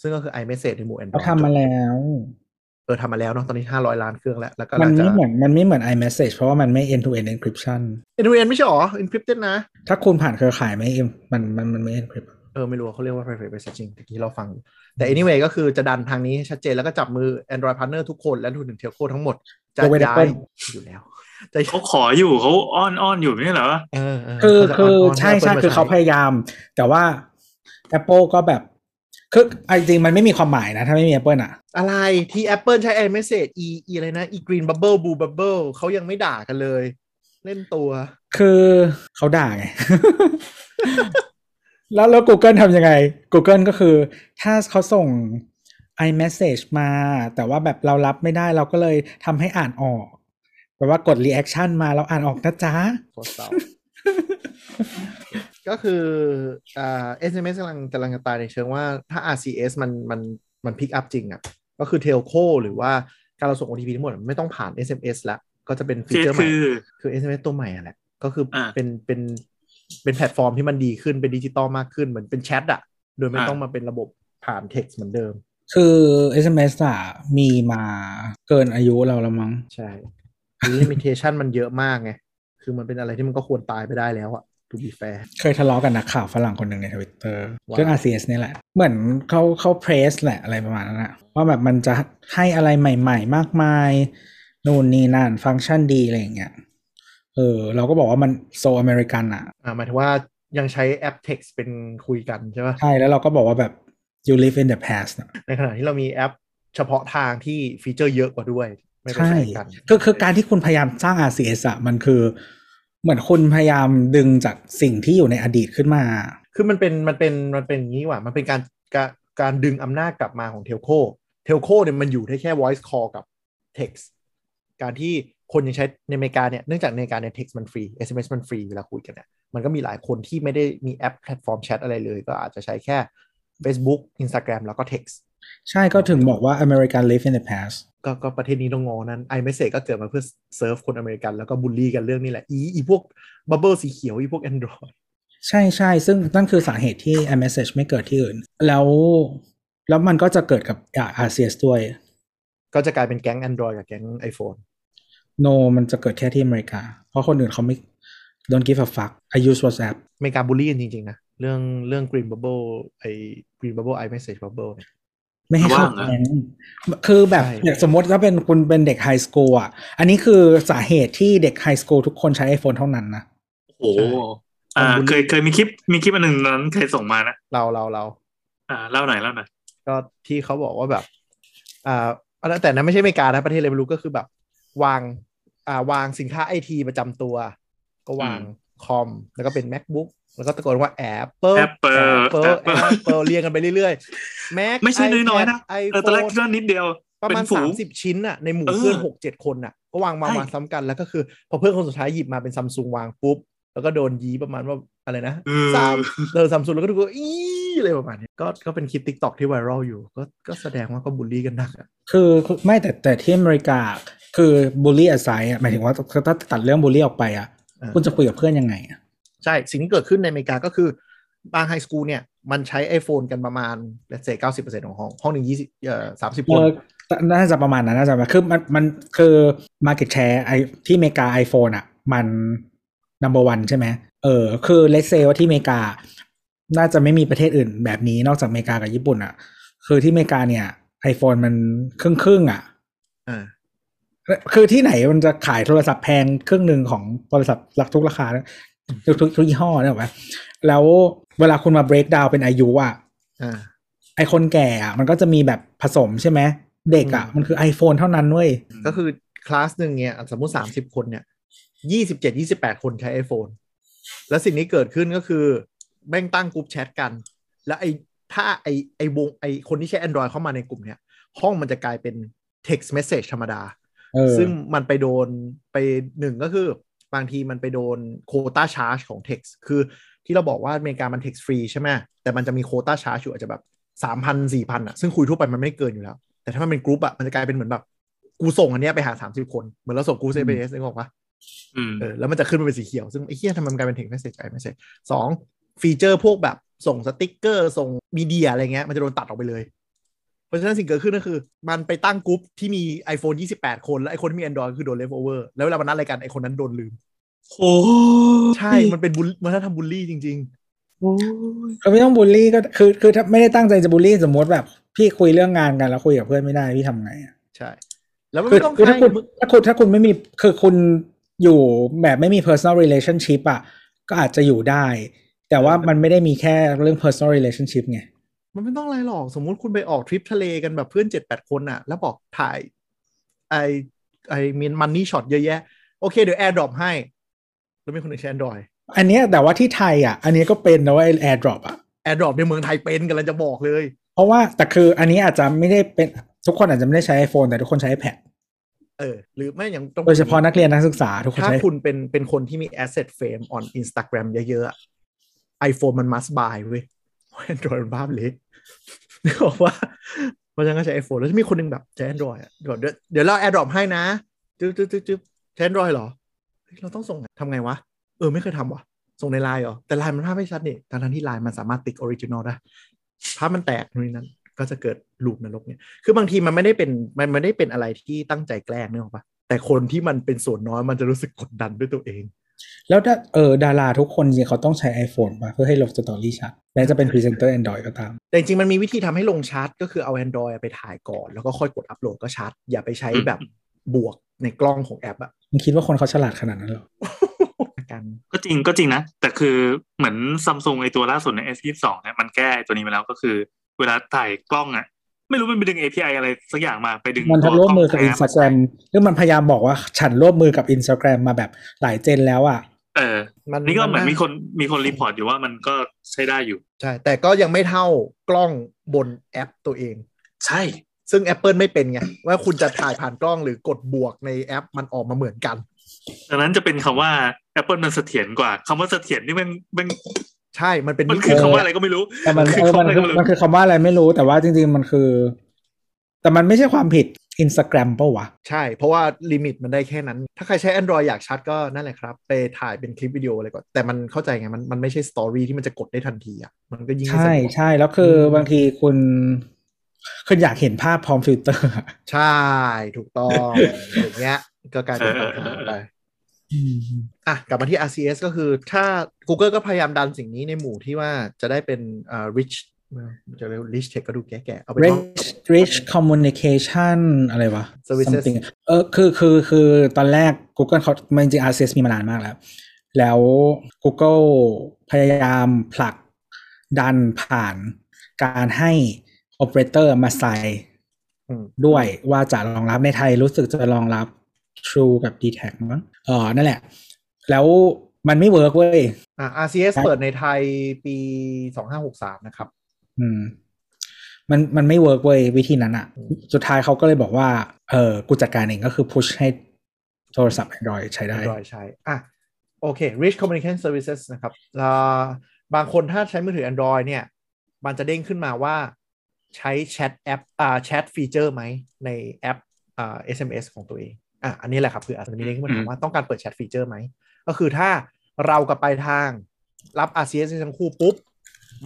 [0.00, 7.80] ซึ่งก็คือ iMessage ในหมู่เขา Android ทำมาแล้วเออทำมาแล้วเนาะตอนนี้500ล้านเครื่องแล้ว แล้วก็มันจะไม่เหมือนมันไม่เหมือน iMessage เพราะว่ามันไม่ end to end encryption
[8.18, 9.56] End-to-end ไม่ใช่หรอ encrypted นะ
[9.88, 10.88] ถ้าคุณผ่านเครือข่ายไม่
[11.32, 14.62] มันมันมันไม่ encrypt เออ ไม่รู้ว่าเขาเรียกว่า private messaging ตะกี้เราฟังอยู่
[14.96, 19.36] แต่ anyway ก็คือจะดันทางนี้ให้ชัดเจนแล้วก็จับมือ Android partner ทุกคนและรวมถึงเทลโคทั้งหมด
[19.76, 20.32] จะยกเว้นย้าย Apple
[20.72, 21.00] อยู่แล้ว
[21.52, 26.30] จะเขาขออยู่เขาอ้อนอ้อนอยู่ไม่ใช่เหรอเออเออคือเขาจะคืออนๆใช่ห้ใช่ Apple คือเขามพยายาม
[26.76, 27.02] แต่ว่า
[27.98, 28.62] Apple ก็แบบ
[29.32, 31.94] คือเอาจริงๆมันไม่มีความหมายนะ ถ้าไม่มี Apple อะ อะไร
[32.32, 36.82] ที่ Apple ใช้ iMessage e e อะไรนะ e green bubble blue bubble เขายังไม่ด่ากันเลย
[37.44, 37.90] เล่นตัว
[38.36, 38.62] คือ
[39.16, 39.64] เขาด่าไง
[41.94, 42.92] แล้วแล้ว Google ทำยังไง
[43.32, 43.94] Google ก็คือ
[44.42, 45.06] ถ้าเขาส่ง
[46.08, 46.90] iMessage มา
[47.34, 50.06] แต่ว่าแบบเรารับไม่ได้เราก็เลยทำให้อ่านออก
[50.76, 52.74] แปลว่ากด reaction มาเราอ่านออกนะจ๊ะ
[53.12, 53.48] โคตรเศร้า
[55.70, 56.02] ก็คือ
[56.78, 60.20] อ่า SMS กำลังกำลังจะตายในเชิงว่าถ้า RCS มันมัน
[60.66, 61.40] มันพิกอัพจริงอะ
[61.80, 62.92] ก็คือเทลโคหรือว่า
[63.38, 69.20] การเราส่ง OTP ทั้งหมดไม่ต้องผ่าน SMS แล้วก็จะเป็นฟีที่เจอร์ใหม่คือคือ SMS ตัวใหม่อะแหละ ก็คืออาเป็นเป็น
[70.04, 72.80] เป็นแพลตฟอร์มที่มันดีขึ้นเป็นดิจิตอลมากขึ้นเหมือนเป็นแชทอะ
[73.18, 74.08] โดยไม่อ่าต้องมาเป็นระบบ
[74.44, 75.32] ผ่าน text เหมือนเดิม
[75.74, 75.96] คือ
[76.44, 76.96] SMS อะ
[77.38, 77.82] มีมา
[78.48, 79.88] เกินอายุเราแล้วมั้ง ใช่
[80.78, 82.10] limitation มันเยอะมากไง
[82.62, 88.94] คือมันเป็นอะไรที่มันก็ควรตายไปได้แล้วอะ to be fair เคยทะเลาะกันนักข่าวฝรั่งคนหนึ่งในทวิตเตอร์ว่าเรื่อง RCS นี่แหละ เหมือน
[89.30, 91.94] เขาเขา praise แหละอะไรประมาณนั้นอะว่าแบบมันจะ
[92.34, 93.90] ให้อะไรใหม่ ๆ มากมาย
[94.66, 96.52] นู่นนี่นั่นฟังก์ชันดีอะไรอย่างเงี้ย
[97.36, 100.10] เออเราก็บอกว่ามัน so Ameri can อะอ่าหมายถึงว่า
[100.58, 101.70] ยังใช้แอป text เป็น
[102.06, 103.72] คุยกันใช่ปะใช่แล้วเราก็บอกว่าแบบ
[104.28, 106.32] you live in the past นะในขณะที่เรามีแอป
[106.76, 108.68] เฉพาะทางที่ฟีเจอร์เยอะกว่าด้วย
[109.02, 112.20] ไม่ไปใช่ใช้กันคือคือการที่คุณพยายามสร้าง RCS อะมันคือ
[113.02, 116.04] เหมือนคุณพยายามดึงจากสิ่งที่อยู่ในอดีตขึ้นมา
[116.54, 118.60] คือมันเป็นมันเป็นมันเป็นอย่างนี้ว่ะมันเป็นการ
[118.94, 119.08] การ
[119.40, 120.90] การดึงอำนาจกลับมาของ telco
[121.44, 123.24] telco เนี่ยมันอยู่ได้แค่ voice call กับ
[123.78, 124.04] text
[124.82, 125.14] การที่
[125.52, 132.98] คนยังใช้ในอเมริกาเนี่ยเนื่องจากในอเมริกาเนี่ย text มันฟรี SMS มันฟรีเวลาคุยกันเนี่ยมันก็มีหลายคนที่ไม่ได้มีแอปแพลตฟอร์มแชทอะไรเลย ก็อาจจะใช้แค่
[133.64, 135.14] Facebook Instagram แล้วก็ text
[135.70, 140.24] ใช่ก็ถึงบอกว่า American live in the past ก็ก็ประเทศนี้ต้องงอนั้น iMessage ก็เกิดมาเพื่อ
[140.56, 143.02] เซิร์ฟคนอเมริกันแล้วก็บูลลี่กันเรื่องนี้แหละ อีอีพวก
[143.50, 144.92] bubble สีเขียว อีพวก Android
[145.48, 148.36] ใช่ใช่ซึ่งนั่นคือสาเหตุที่ iMessage ไม่เกิดที่อื่น
[148.66, 148.84] แล้ว
[149.88, 150.76] แล้วมันก็จะเกิดกับ
[151.26, 151.80] RCS ด้วย
[152.74, 154.58] ก็จะกลายเป็นแก๊ง Android กับแก๊ง iPhone
[155.44, 157.76] No มันจะเกิดแค่ที่อเมริกา เพราะคนอื่นเขาไม่
[158.50, 162.62] don't give a fuck I use WhatsApp อเมริกาบูลลี่กันจริง ๆ นะ เรื่องเรื่อง Green Bubble
[163.00, 163.10] ไอ้
[163.60, 164.90] Green Bubble iMessage Bubble เนี่ย
[165.50, 166.22] ไม่ให้เข้าว่างนะแก๊ง
[167.06, 170.40] คือแบบใช่อย่างสมมติถ้าเป็นคุณเป็นเด็กไฮสคูลอะ อันนี้คือ
[170.70, 173.22] สาเหตุที่เด็กไฮสคูลทุกคนใช้ iPhone เท่านั้นนะ
[173.80, 174.00] โอ้โห
[174.76, 178.04] อ่า เคยเคยมีคลิปมีคลิปอันหนึ่งนั้นใครส่งมานะ เราเราเรา
[178.70, 179.46] อ่าเล่าหน่อยเล่าหน่อย
[179.86, 179.94] ก็
[180.26, 181.04] ที่เขาบอกว่าแบบ
[181.86, 182.08] อ่า
[182.42, 184.26] อันนั้นแต่นั้นไม่ใช่อเมริกานะประเทศอะไรไม่รู้ก็คือแบบ
[184.84, 185.00] วาง
[185.68, 187.34] อ่าวางสินค้าไอทีประจำตัว
[188.06, 188.38] ก็วาง
[188.84, 196.86] คอม แล้วก็เป็น macbook แล้วก็ตะโกนว่า Apple Apple Apple Apple Apple เรียงกันไปเรื่อยๆ Mac ไม่ใช่น้อยๆนะไอเออตอนแรกคิดว่านิดเดียว
[197.22, 203.38] ประมาณเป็นฝูงสามสิบชิ้นอะในหมู่เออเพื่อนหกเจ็ดคนอะก็วางวางใช่วางซ้ำกันแล้วก็คือ พอเพื่อนคนสุดท้ายหยิบมาเป็นซัมซุงวางปุ๊บ
[203.74, 204.76] แล้วก็โดนยีประมาณว่า
[205.06, 205.96] อะไรนะเออสาม
[206.34, 207.26] เออซัมซุงแล้วก็ดูก็อี
[207.78, 213.80] อะไรประมาณนี้ก็ก็เป็นคลิปติ๊กต็อกที่ไวรัลอยู่ ก็ก็แสดงว่าก็บูลลี่กันหนักอะคือคือไม่แต่แต่ที่อเมริกา
[214.36, 214.52] คือ
[214.82, 215.94] บูลลี่อ s ไซอะหมายถึงว่า
[216.26, 217.46] ถ้าตัดเรื่องบูลลี่ออกไปอะ
[217.82, 218.98] อ่าคุณจะคุยกับเพื่อนยังไงอะ
[219.44, 220.88] ใช่สิ่งที่เกิดขึ้นในอเมริกาก็คือ
[221.54, 223.74] บางไฮสคูลเนี่ยมันใช้ iPhone กันประมาณ
[224.08, 226.62] เลเซเก้าสิบเปอร์เซ็นต์ของห้องห้องหนึ่งยี่สิบเอ่อสามสิบเอคน
[227.10, 228.84] อน่าจะประมาณนั้นน่าจะคือมันมัน
[229.18, 229.34] คือ
[229.86, 230.50] market share ไอ
[230.86, 232.26] ที่อเมริกา iPhone อะ มัน
[233.22, 233.86] number one ใช่ไหม
[234.24, 235.80] เออ คือเล s เซว่าที่อเมริกา
[236.78, 239.32] น่าจะไม่มีประเทศอื่นแบบนี้นอกจากอเมริกากับญี่ปุ่นอะ
[239.86, 240.66] คือที่อเมริกาเนี่ย
[241.12, 241.54] iPhone มัน
[242.00, 242.60] ครึ่งครึ่งๆอะ
[243.28, 243.42] อ่า
[244.52, 248.46] คือที่ไหนมันจะขายโทรศัพท์แพงครึ่งหนึ่งของโทรศัพท์หลักทุกราคานะ
[249.06, 250.06] ทุกทุกทุกยี่ห้อเนี่ยหรอไหม
[250.66, 250.84] แล้ว
[251.40, 252.94] เวลาคุณมา break down เป็นอายุอะ
[253.42, 253.58] อ่า
[254.16, 256.40] ไอคนแก่อะมันก็จะมีแบบผสมใช่ไหม
[256.92, 258.50] เด็กอะอืมมันคือ iPhone เท่านั้นเว้ย
[258.86, 259.08] ก็คือ
[259.46, 261.24] คลาสหนึ่งเนี่ย สมมุติสามสิบคนเนี่ย
[261.92, 263.50] ยี่สิบเจ็ดยี่สิบแปดคนใช้ iPhone
[264.28, 265.44] แล้วสิ่งนี้เกิดขึ้นก็คือ
[266.08, 267.12] แม่งตั้งกลุ่มแชทกัน
[267.66, 267.90] แล้วไอ้
[268.32, 270.98] ถ้าไอ้ไอ้วงไอ้คนที่ใช้ Android เข้ามาในกลุ่มเนี่ย
[271.40, 272.14] ห้องมันจะกลายเป็น
[272.68, 273.62] text message ธรรมดา
[274.14, 275.28] เออซึ่งมันไปโดน
[275.72, 275.76] ไป
[276.20, 276.66] หนึ่งก็คือ
[277.14, 279.80] บางทีมันไปโดนโควตาชาร์จของ text คือ
[280.26, 281.88] ที่เราบอกว่าอเมริกามัน text free ใช่ไหม
[282.22, 283.62] แต่มันจะมีโควตาชาร์จอยู่อาจจะแบบ
[284.04, 287.82] สามพันสี่พันอะซึ่งคุยทั่วไปมันไม่เกินอยู่แล้ว แต่ถ้ามันเป็นกรุ๊ปอะมันจะกลายเป็นเหมือนแบบ
[288.40, 291.06] กูส่งอันเนี้ยไปหาสามสิบคน เหมือนเราส่งกูเซเบสนึกออกปะ
[291.76, 294.72] อืมเออแล้วมันจะขึ้นมาเป็นสีเขียว ซึ่งไอ้เหี้ยทำไมมันกลายเป็น text message ไอ้ไม่ใช่
[295.10, 295.26] สอง
[295.82, 296.56] ฟีเจอร์พวกแบบ
[296.86, 299.62] ส่งสติกเกอร์ส่งมีเดียอะไรเงี้ยมันจะโดนตัดออกไปเลย
[300.50, 302.82] เพราะฉะนั้นสิ่งเกิดขึ้นก็คือ มันไปตั้งกรุ๊ปที่มี
[303.14, 306.92] iPhone 28 คน แล้วไอ้คนที่มี Android คือโดน left over แล้วเวลามันนัดอะไรกันไอ้คนนั้นโดนลืม
[307.58, 307.72] โอ้
[308.58, 310.38] ใช่มันเป็นบุลมันถ้าทำบูลลี่จริง
[311.00, 311.12] โอ้
[311.68, 314.64] ยก็ไม่ต้องบูลลี่ก็คือคือถ้าไม่ได้ตั้งใจจะบูลลี่สมมติแบบ
[314.96, 317.70] พี่คุยเรื่องงานกันแล้วคุยกับเพื่อนไม่ได้พี่ทำไงอะๆใช่
[318.32, 320.10] แล้วมันคือไม่ต้องคือถ้าให้คุณมึงถ้าคุณถ้าคุณไม่มี
[320.42, 320.74] คือคุณ
[321.42, 321.60] อยู่
[322.02, 323.60] แบบไม่มี personal relationship อะ
[324.08, 324.86] ก็อาจจะอยู่ได้
[325.50, 328.00] แต่ว่ามันไม่ได้มีแค่เรื่อง personal relationship ไง
[328.54, 332.58] มันไม่ต้องอะไรหรอก สมมุติคุณไปออกทริปทะเลกันแบบเพื่อนเจ็ดแปดคนอะแล้วบอกถ่าย
[333.50, 333.56] ไอ
[334.28, 335.60] ไอมี many shot เยอะแยะ
[336.00, 336.92] โอเค เดี๋ยว AirDrop ให้
[337.82, 338.62] แล้วมีคนอื่นใช้ Android
[338.96, 346.08] อันเนี้ยแต่ว่าที่ไทยอะ อันนี้ก็เป็นนะว่า airdrop อะ AirDrop ในเมืองไทยเป็นกันแล้วจะบอกเลย เพราะว่าแต่คืออันนี้อาจจะไม่ได้เป็น
[346.46, 348.16] ทุกคนอาจจะไม่ได้ใช้ iPhone แต่ทุกคนใช้ iPad
[348.98, 354.76] เออหรือไม่อย่างต้องโดยเฉพาะนักเรียนนักศึกษาทุกคนถ้าใช้คุณเป็นเป็นคนที่มี asset frame on Instagram เยอะๆอะ
[355.70, 356.82] iPhone มัน must buy เว้ย
[357.52, 358.32] Android มันภาพเละ
[359.24, 359.72] นึกออกว่า
[360.52, 364.02] เพราะฉะนั้นก็ใช้ iPhone แล้วจะมีคนหนึ่งแบบใช้ Android อะเดี๋ยวเดี๋ยวเดี๋ยวเรา AirDrop ให้นะ
[364.58, 365.20] จึ๊บจึ๊บจึ๊บจึ๊บ
[365.56, 366.06] ใช้ Android เหรอ
[366.82, 367.76] เราต้องส่งไงทำไงวะ
[368.18, 368.82] เออไม่เคยทำวะ
[369.20, 372.54] ส่งในไลน์เหรอ แต่ไลน์มันภาพไม่ชัดนี่ทั้งทั้งที่ไลน์มันสามารถติ๊ก original ได้
[373.38, 374.28] ภาพมันแตกนู่นนนั้น
[374.58, 382.22] ก็จะเกิด loop นรกเนี่ย คือบางทีมันไม่ได้เป็นมันไม่ได้เป็นอะไรที่ตั้งใจแกล้งนึกออกปะแต่คนที่มันเป็นส่วนน้อยมันจะรู้สึกกดดันด้วยตัวเอง
[382.88, 393.38] แล้วถ้าเออดาราทุกคนจริงๆเขาต้องใช้ iPhone ป่ะเพื่อให้ลงสตอรี่ชัดแม้จะเป็นพรีเซนเตอร์ Android ก็ตาม แต่จริงๆมันมีวิธีทำให้ลงชาร์ตก็คือเอา Android ไปถ่ายก่อน แล้วก็ค่อยกดอัปโหลดก็ชัด อย่าไปใช้แบบ
[393.94, 396.86] บวกในกล้องของแอปอะมึงคิดว่าคนเขาฉลาดขนาดนั้นเหรอ
[397.92, 399.56] กันก็จริงก็จริงนะ แต่คือ
[399.98, 403.36] เหมือนซัมซุงไอตัวล่าสุดใน S22 เนี่ยมันแก้ตัวนี้มาแล้วก็คือ
[403.78, 404.86] เวลาถ่ายกล้องอะ
[405.30, 408.52] ไม่รู้มันไปดึง API อะไรสักอย่างมาไปดึงมันทัตัดร่วมมือกับล้ง Instagram
[408.90, 411.50] หรือมันพยายามบอกว่าฉันร่วมมือกับ Instagram มาแบบ
[411.82, 412.60] หลาย gen แล้วอะ
[412.96, 413.18] เออ
[413.52, 414.30] มันนี่ก็เหมือนามีคน
[414.60, 415.74] มีคน report อยู่ว่ามันก็
[416.12, 417.86] ใช้ได้อยู่ ใช่ แต่ก็ยังไม่เท่า
[418.30, 418.50] กล้อง
[418.94, 419.94] บนแอปตัวเอง
[420.46, 420.62] ใช่
[421.10, 425.56] ซึ่ง Apple ไม่เป็นไง ว่าคุณจะถ่ายผ่านกล้องหรือกดบวกในแอปมันออกมาเหมือนกัน
[426.28, 427.10] ดังนั้นจะเป็นคำว่า
[427.60, 429.48] Apple มันเสถียรกว่าคำว่าเสถียรนี่มัน
[429.78, 429.86] มัน
[430.56, 435.08] ใช่มันเป็นมันมิคือติคำว่าอะไรก็ไม่รู้แต่มันคือเออมันคำอะไรคืก็อไม่รู้มันคือคำว่าอะไรไม่รู้แต่ว่าจริง ๆ มันคือ
[436.22, 437.06] แต่มันไม่ใช่ความผิด
[437.44, 439.02] Instagram ปะวะ ใช่ เพราะว่า
[439.32, 448.96] limit มันได้แค่นั้น ถ้าใครใช้ Android อยากชัดก็นั่นแหละครับ ไปถ่ายเป็นคลิปวิดีโออะไรก่อน แต่มันเข้าใจไง มันมันไม่ใช่สตอรี่ที่มันจะกดได้ทันทีอะ มันก็ยิ่งไม่ใช่สะดวกใช่ แล้วคืออมบางทีคุณ
[450.28, 452.36] คุณอยากเห็นภาพพร้อมฟิลเตอร์อะใช่
[452.96, 453.50] ถูกต้อง
[454.02, 454.38] อย่างเงี้ย
[454.74, 455.74] ก็กลายเป็นปัญหาไป
[457.28, 458.84] อะกลับมาที่ RCS ก็คือถ้า
[459.28, 461.10] Google ก็พยายามดันสิ่งนี้ในหมู่ที่ว่า
[461.40, 462.56] จะได้เป็นอ่า rich
[463.40, 465.00] จะเรียก rich tech ก็ดูแก่ๆเอาไป rich
[465.54, 466.98] rich communication
[467.30, 468.36] อะไรวะ Services something
[468.66, 472.36] เออคือคือคือตอนแรก Google เขามันจริงๆ RCS มีมานานมากแล้ว
[472.98, 473.18] แล้ว
[473.84, 474.26] Google
[474.90, 475.94] พยายามผลัก
[476.78, 477.56] ดันผ่าน
[478.24, 478.72] การให้
[479.44, 480.34] operator มาใส่
[481.28, 484.06] อืมด้วยว่าจะรองรับในไทยรู้สึกจะรองรับ
[484.68, 485.40] True กับ d t แท
[485.72, 486.60] มั้งเออนั่นแหละ
[487.30, 487.46] แล้ว
[488.08, 488.80] มันไม่ work เว้ย
[489.18, 490.40] อ่า RCS ใช่เปิดในไทย
[490.84, 490.96] ปี
[491.56, 492.48] สองห้าหกสามนะครับ
[492.98, 493.20] อืม
[494.30, 497.28] มันมันไม่ work เว้ยวิธีนั้นอะอืมสุดท้ายเขาก็เลยบอกว่า
[497.70, 499.28] เออกูจัดการเองก็คือ push ให้
[500.14, 501.96] โทรศัพท์ Android ใช้ได้ Android ใช้ อะ
[502.62, 505.00] โอเค Rich Communication Services นะครับอ่า
[505.54, 507.04] บางคนถ้าใช้มือถือ Android เนี่ย
[507.66, 508.56] มันจะเด้งขึ้นมาว่า
[509.36, 511.42] ใช้ chat app อ่า chat feature ไหม
[511.84, 512.38] ในแอป
[512.78, 513.92] อ่า SMS ของตัวเอง
[514.24, 516.76] อะอันนี้แหละครับคืออาจจะมีเด้งขึ้นมาถามว่าต้องการเปิด chat feature ไหม
[517.28, 517.68] ก็คือถ้า
[518.26, 519.08] เรากับปลายทาง
[519.78, 520.94] รับ RCS ทั้งคู่ปุ๊บ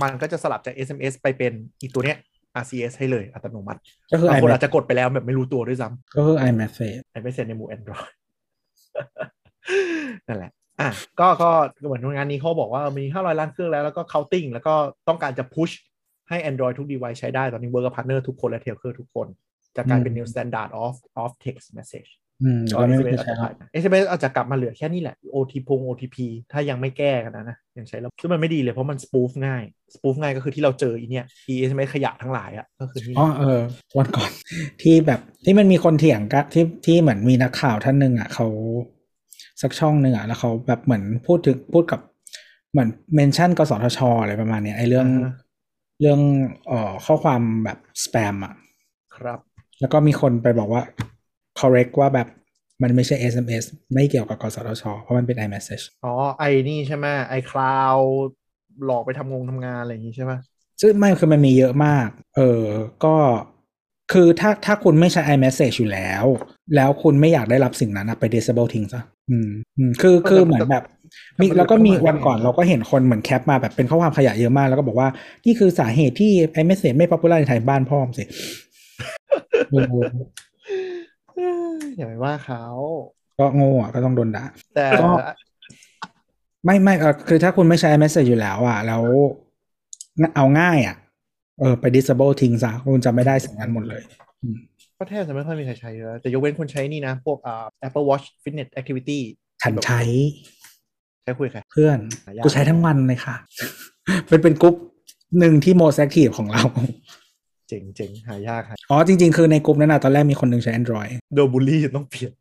[0.03, 2.19] มันก็จะสลับจาก SMS ไปเป็นอีกตัวเนี้ย
[2.63, 3.81] RCS ให้เลยอัตโนมัติ
[4.13, 8.11] ก็คือบางคนอา iMessage จจะกดไปแล้วแบบไม่รู้ตัวด้วยซ้ำก็คือ iMessage iMessage ในหมู่ Android
[10.27, 10.91] นั่นแหละอะ
[11.21, 11.51] ก็ก็
[11.87, 14.75] เหมือนงานนี้เขาบอกว่ามี 500 ล้านเครื่องแล้วแล้วก็ counting แล้วก็
[15.09, 15.75] ต้องการจะ push
[16.29, 19.27] ให้ Android ทุก device ใช้ได้ตอนนี้ work กับ partner ทุกคนและ telco ทุกคน
[19.77, 22.11] จะกลายเป็นอืม new standard of of text message
[22.43, 23.51] อืมแล้วก็ไม่ได้ SMS ใช้อาจแล้จะว
[23.82, 26.16] SMS อาจจะกลับมาเหลือแค่นี้แหละ OTP พง OTP
[26.52, 29.62] ถ้ายังไม่แก้กันนะนะยังใช้แล้วซึ่งมันไม่ดีเลยเพราะมัน spoof ง่าย
[29.94, 33.61] spoof ง่ายก็คือที่เราเจออีเนี่ย e SMS ขยะทั้งหลายอะก็คือนี่อ๋อเออ
[33.98, 34.31] วันก่อน
[34.82, 38.47] ที่แบบที่มันมีคนเถียงกันที่ที่เหมือนมีนักข่าวท่านหนึ่งอะเขา
[39.62, 42.01] สักช่องหนึ่งอะแล้วเขาแบบเหมือนพูดถึงพูดกับ
[42.73, 45.32] เหมือนเมนชั่นกสทชอะไรประมาณเนี้ยไอ้เรื่องอ่าฮะ
[46.01, 46.20] เรื่อง
[46.69, 48.55] เอ่อข้อความแบบส p ปมอะ
[49.16, 49.39] ครับ
[49.81, 50.82] แล้วก็มีคนไปบอกว่า
[51.61, 52.29] correct ว่าแบบ
[52.83, 53.65] มันไม่ใช่ SMS
[53.95, 57.97] ไม่เกี่ยวกับกสทช เพราะมันเป็น iMessage อ๋อ ไอ้นี่ใช่ไหมไอ้คลาว
[58.85, 60.33] หลอกไปทำงงทำงานอะไรอย่างงี้ใช่ไหม
[60.81, 62.65] ซึ่งไม่คือมันมีเยอะมาก เออ
[63.05, 63.15] ก็
[64.13, 66.25] คือถ้าถ้าคุณไม่ใช้ iMessage อยู่แล้ว
[66.77, 70.85] แล้วคุณไม่อยากได้รับสิ่งนั้นอะไป disable ทิ้งซะอืมอืมคือคือเหมือนแบบ
[71.41, 75.09] มีแล้วก็มีวันก่อนเราก็เห็นคนเหมือนแคปมาแบบเป็นข้อความขยะเยอะมาก แล้วก็บอกว่า
[75.47, 78.25] นี่คือสาเหตุที่ iMessage ไม่ popular ในไทยบ้านพ่อมสิ
[79.71, 82.62] เออเอ้ยอย่าไปว่าเขา
[83.39, 84.44] ก็โง่อะก็ต้องโดนด่า
[84.74, 85.09] แต่ก็
[86.65, 89.02] ไม่ไม่เออคือถ้าคุณไม่ใช้ iMessage อยู่แล้วอะ แล้ว
[90.36, 90.97] เอาง่ายอะ
[91.61, 94.02] เออไป disable ทิ้งซะคุณจะไม่ได้สิ่งนั้นหมดเลย
[94.98, 99.19] ก็แทบจะไม่ค่อยมีใครใช้เลยแต่ยกเว้นคนใช้นี่นะ พวกอ่า Apple Watch Fitness Activity
[99.62, 100.02] ฉันใช้
[101.23, 103.36] ใช้คุยกับใครเพื่อนหายากกูใช้ทั้งวันเลยค่ะ
[104.28, 104.74] เป็นเป็นกลุ่ม
[105.39, 106.62] หนึ่งที่ most active ของเรา
[107.69, 112.32] เจ๋งเจ๋งหายากครับอ๋อจริง ๆ คือในกลุ่มนั้นนะตอนแรกมีคนหนึ่งใช้ Android โดนบูลลี่จนต้องเปลี่ยน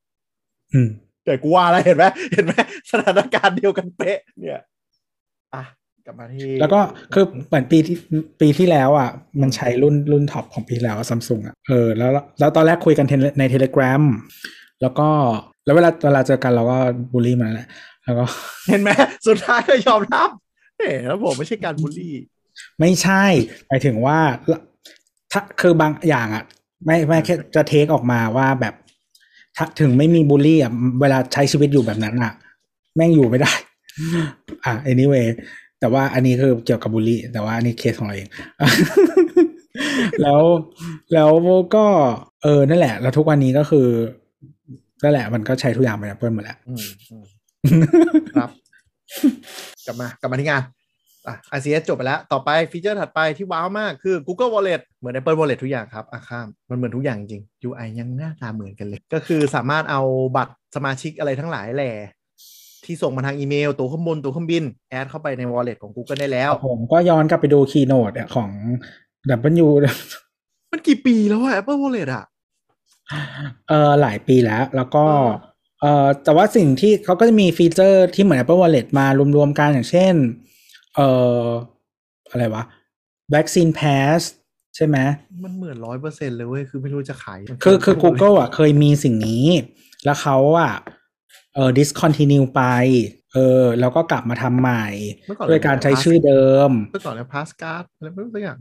[0.74, 0.90] อืม
[1.26, 2.54] แต่กูว่าแล้วเห็นไหมเห็นไหม
[2.92, 4.62] สถานการณ์เดียวกันเป๊ะ เนี่ย
[5.56, 5.64] อะ
[6.06, 6.80] กลับมาที่แล้วก็
[7.14, 7.98] คือเหมือนปีที่
[8.42, 9.10] ปีที่แล้วอะ
[9.42, 13.06] มันใช้รุ่นรุ่นท็อปของปีที่แล้วซัมซุงอะเออแล้วแล้วตอนแรกคุยกัน
[13.40, 14.04] ใน Telegram
[14.82, 15.08] แล้วก็
[15.66, 16.78] แล้วเวลาเวลาเจอกันเราก็
[17.14, 17.68] บูลลี่มันแหละ
[18.04, 18.26] แล้วก็
[18.70, 18.90] เห็นไหม
[19.28, 20.30] สุดท้ายก็ยอมรับ
[20.78, 22.14] เฮ้แล้วผมไม่ใช่การบูลลี่
[22.80, 23.24] ไม่ใช่
[23.68, 24.20] หมายถึงว่า
[25.36, 26.44] ถ้าคือบางอย่างอะ
[26.86, 28.74] ไม่ไม่แค่จะ take ออกมาว่าแบบ
[29.58, 32.34] ถ้าถึงไม่มีบูลลี่อะเวลาใช้ชีวิตอยู่แบบนั้นอะ
[32.96, 33.52] แม่งอยู่ไม่ได้
[34.66, 35.28] อะ anyway
[35.80, 38.30] แต่ว่าอันนี้คือเกี่ยวกับบูลลี่ แต่ว่าอันนี้เคสของเราเอง
[40.22, 40.42] แล้ว
[41.14, 41.32] แล้ว
[41.76, 41.86] ก็
[42.44, 43.88] เออนั่นแหละ แล้วทุกวันนี้ก็คือ
[45.04, 47.26] นั่นแหละ มันก็ใช้ทุกอย่างเป็น Apple หมดแล้วอืมอืม
[48.36, 48.50] ครับ
[49.86, 50.62] กลับมากลับมาที่งาน
[51.28, 60.02] อะ RCS จบไปแล้ว ต่อไปฟีเจอร์ถัดไปที่ว้าวมากคือ Google Wallet เหมือน Apple Wallet ทุกอย่างครับอะข้าม มันเหมือนทุกอย่างจริง UI ยังหน้าตาเหมือนกันเลย ก็คือสามารถเอา
[60.36, 61.92] บัตรสมาชิกอะไรทั้งหลายแหล่
[62.86, 68.50] ที่ส่งมาทางอีเมล ตัวข้างบนตัวเครื่องบิน add เข้าไปใน Wallet ของ Google ได้แล้ว ผมก็ย้อนกลับไปดู keynote ของ
[69.64, 69.68] W
[70.72, 72.24] มันกี่ปีแล้วอะ Apple Wallet อะ
[73.70, 75.18] เออหลายปีแล้ว แล้วก็อ๋
[75.50, 79.06] อเออแต่ว่าสิ่งที่เขาก็จะมีฟีเจอร์ที่เหมือน Apple Wallet มา
[79.36, 80.14] รวมๆกันอย่างเช่น
[80.96, 81.10] เอ่
[81.46, 81.48] อ
[82.30, 82.64] อะไรวะ
[83.34, 84.20] Vaccine Pass
[84.76, 84.98] ใช่ไหม
[85.44, 89.46] มันเหมือนร้อยเปอร์เซ็นต์เลยเว้ย คือไม่รู้จะขาย คือคือ Google อะเคยมีสิ่งนี้
[90.06, 90.74] แล้วเขาอะ
[91.56, 92.62] เออ discontinue ไป
[93.34, 94.86] เออ แล้วก็กลับมาทำใหม่
[95.28, 98.60] เมื่อก่อนโดยการใช้ชื่อเดิมเมื่อก่อนเนี่ยพาสการ์ดอะไรไม่รู้สักอย่าง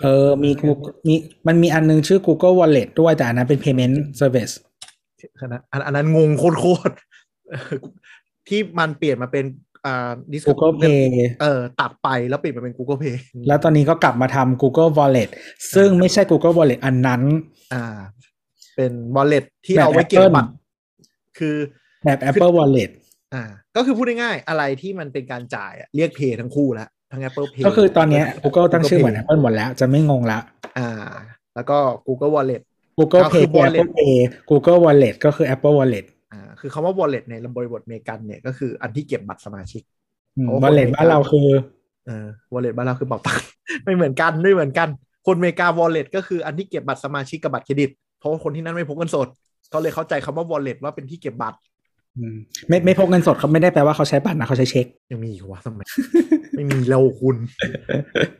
[0.00, 1.14] เออ มี Google- มี
[1.46, 4.52] มันมีอันนึงชื่อ Google Wallet ด้วยแต่อันนั้นเป็น payment service
[5.40, 7.74] ขนาดอันอันนั้นงงโคตรๆเออ
[8.48, 9.44] ที่มันเปลี่ยนมาเป็น
[9.86, 11.02] อ่า Discord Google Pay
[11.42, 13.16] เออตัดไปแล้วเปลี่ยนมาเป็น Google Pay
[13.48, 15.28] แล้วตอนนี้ก็กลับมาทำ Google Wallet
[15.74, 17.22] ซึ่งไม่ใช่ Google Wallet อันนั้น
[17.74, 17.98] อ่า
[18.76, 20.50] เป็น wallet ที่แบบเอาไว้เก็บ Apple บัตร
[21.38, 21.56] คือ
[22.04, 22.90] แบบ Apple Wallet
[23.34, 23.42] อ่า
[23.76, 30.38] ก็คือพูดง่ายๆอะไรที่มันเป็นการจ่ายอะเรียก Pay ทั้งคู่แล้วทั้ง Apple Pay ก็คือตอนเนี้ย Google ตั้งชื่อเหมือน Pay Apple หมดแล้ว จะไม่งงละ
[30.78, 31.12] อ่า
[31.54, 31.78] แล้วก็
[32.08, 32.62] Google Wallet
[32.98, 34.14] Google ก็คือ Pay คือ Wallet Apple Pay
[34.50, 36.11] Google Wallet ก็คือ Apple Wallet อ่า
[36.62, 39.82] คือคำว่า wallet ในบริบทอเมริกันเนี่ยก็คืออันที่เก็บบัตรสมาชิก
[40.36, 41.48] อืมโอ้ Wallet คนบ้านเราคือ
[42.06, 43.46] เออ wallet บ้านเราคือเป๋าตังค์
[43.84, 44.88] ไม่เหมือนกันไม่เหมือนกัน
[45.26, 49.28] คนอเมริกา wallet ก็คืออันที่เก็บบัตรสมาชิกกับบัตรเครดิต เพราะว่าคนที่นั่นไม่พกเงินสด
[49.70, 51.58] เขาเลยเข้าใจคำว่า wallet ว่าเป็นที่เก็บบัตร
[52.18, 52.36] อืม
[52.68, 55.86] ไม่ไม่พกเงินสดเขาไม่ได้แปลว่าเขาใช้บัตรนะเขาใช้เช็ค ยังมีอีกวะสมัย
[56.56, 57.36] ไม่มีแล้วคุณ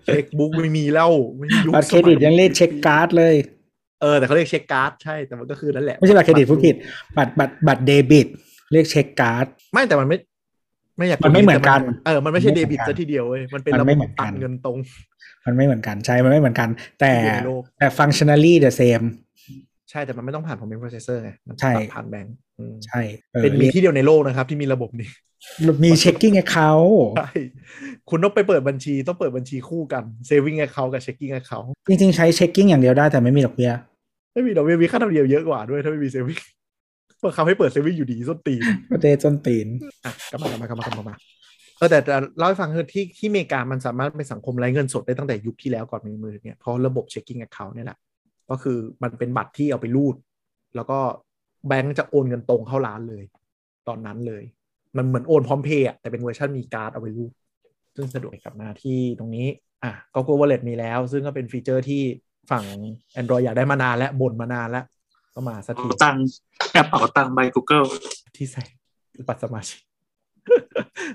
[0.07, 3.35] check book ไม่มีแล้วไม่มียุคบัตรเครดิตยังเรียก check card เลย
[4.03, 6.75] เออแต่เขาเรียกเช็คการ์ดใช่แต่มันก็คือนั่นแหละไม่ใช่บัตรเครดิตผู้ผิด
[7.17, 8.27] บัตรบัตรบัตรเดบิต
[8.73, 10.17] เรียกเช็คการ์ดไม่แต่มันไม่
[10.99, 14.77] ไม่อยากมันไม่เหมือนกันเออมันไม่ใช่มันเดไม่เหมืบิอนกันตซะทีเดียวเว้ยมันเป็นมันระบไม่บเหมือนกันตัดเงินตรง
[15.47, 16.69] มันไม่เหมือนกันใช่มันไม่เหมือนกัน
[17.01, 19.07] แต่อยู่ในโลกแต่ functionally the same
[19.91, 23.01] ใช่แต่มันไม่ต้องผ่าน payment processor ไงมันใช่ตัดผ่านแบงก์อืมใช่
[23.35, 25.09] ออเป็นมีที่เดียวในโลกนะครับ ที่มีระบบนี้
[25.85, 27.31] มี checking account ใช่
[28.11, 33.73] คุณต้องไปเปิดบัญชีต้องเปิดบัญชีคู่กัน saving account กับ checking account จริงๆ ใช้ checking อย่างเดียวได้แต่ไม่มีดอกเบี้ย
[34.33, 36.41] ไม่มีดอกเบี้ยมีค่าธรรมเนียมเยอะกว่าด้วยถ้าไม่มี saving
[37.21, 39.67] เปิดเขาให้เปิด saving อยู่ดีส้นตีนประเทศจนตีน
[40.05, 41.17] อะกลับมากลับมากลับมากลับมามา
[41.79, 47.99] เออแต่แต่เล่าให้ฟังคือที่ที่อเมริกามันสามารถเป็นสังคมไร้เงินสดได้ตั้งแต่ยุคที่แล้วก่อนมีมือเนี่ยเพราะระบบ checking account เนี่ยแหละ
[48.51, 50.17] ก็คือมันเป็นบัตรที่เอาไปรูด
[50.77, 50.99] แล้วก็
[51.69, 53.25] แบงก์จะโอนเงินตรงเข้าร้านเลย
[53.89, 54.43] ตอนนั้นเลย
[54.97, 57.33] มันเหมือนโอนพร้อมเพย์อะแต่เป็นเวอร์ชันมีการ์ดเอาไปรูด
[57.97, 59.47] ซึ่งสะดวกกลับมาที่ตรงนี้
[59.85, 62.03] อะ Google Wallet มีแล้ว ซึ่งก็เป็นฟีเจอร์ที่
[62.51, 62.65] ฝั่ง
[63.21, 64.85] Android อยากได้มานานและบ่นมานานแล้ว
[65.35, 66.23] ก็มาสักทีเป๋าตังค์
[66.73, 67.87] แอปเป๋าตังค์ by Google
[68.37, 68.65] ที่ใส่
[69.29, 69.81] บัตรสมาชิก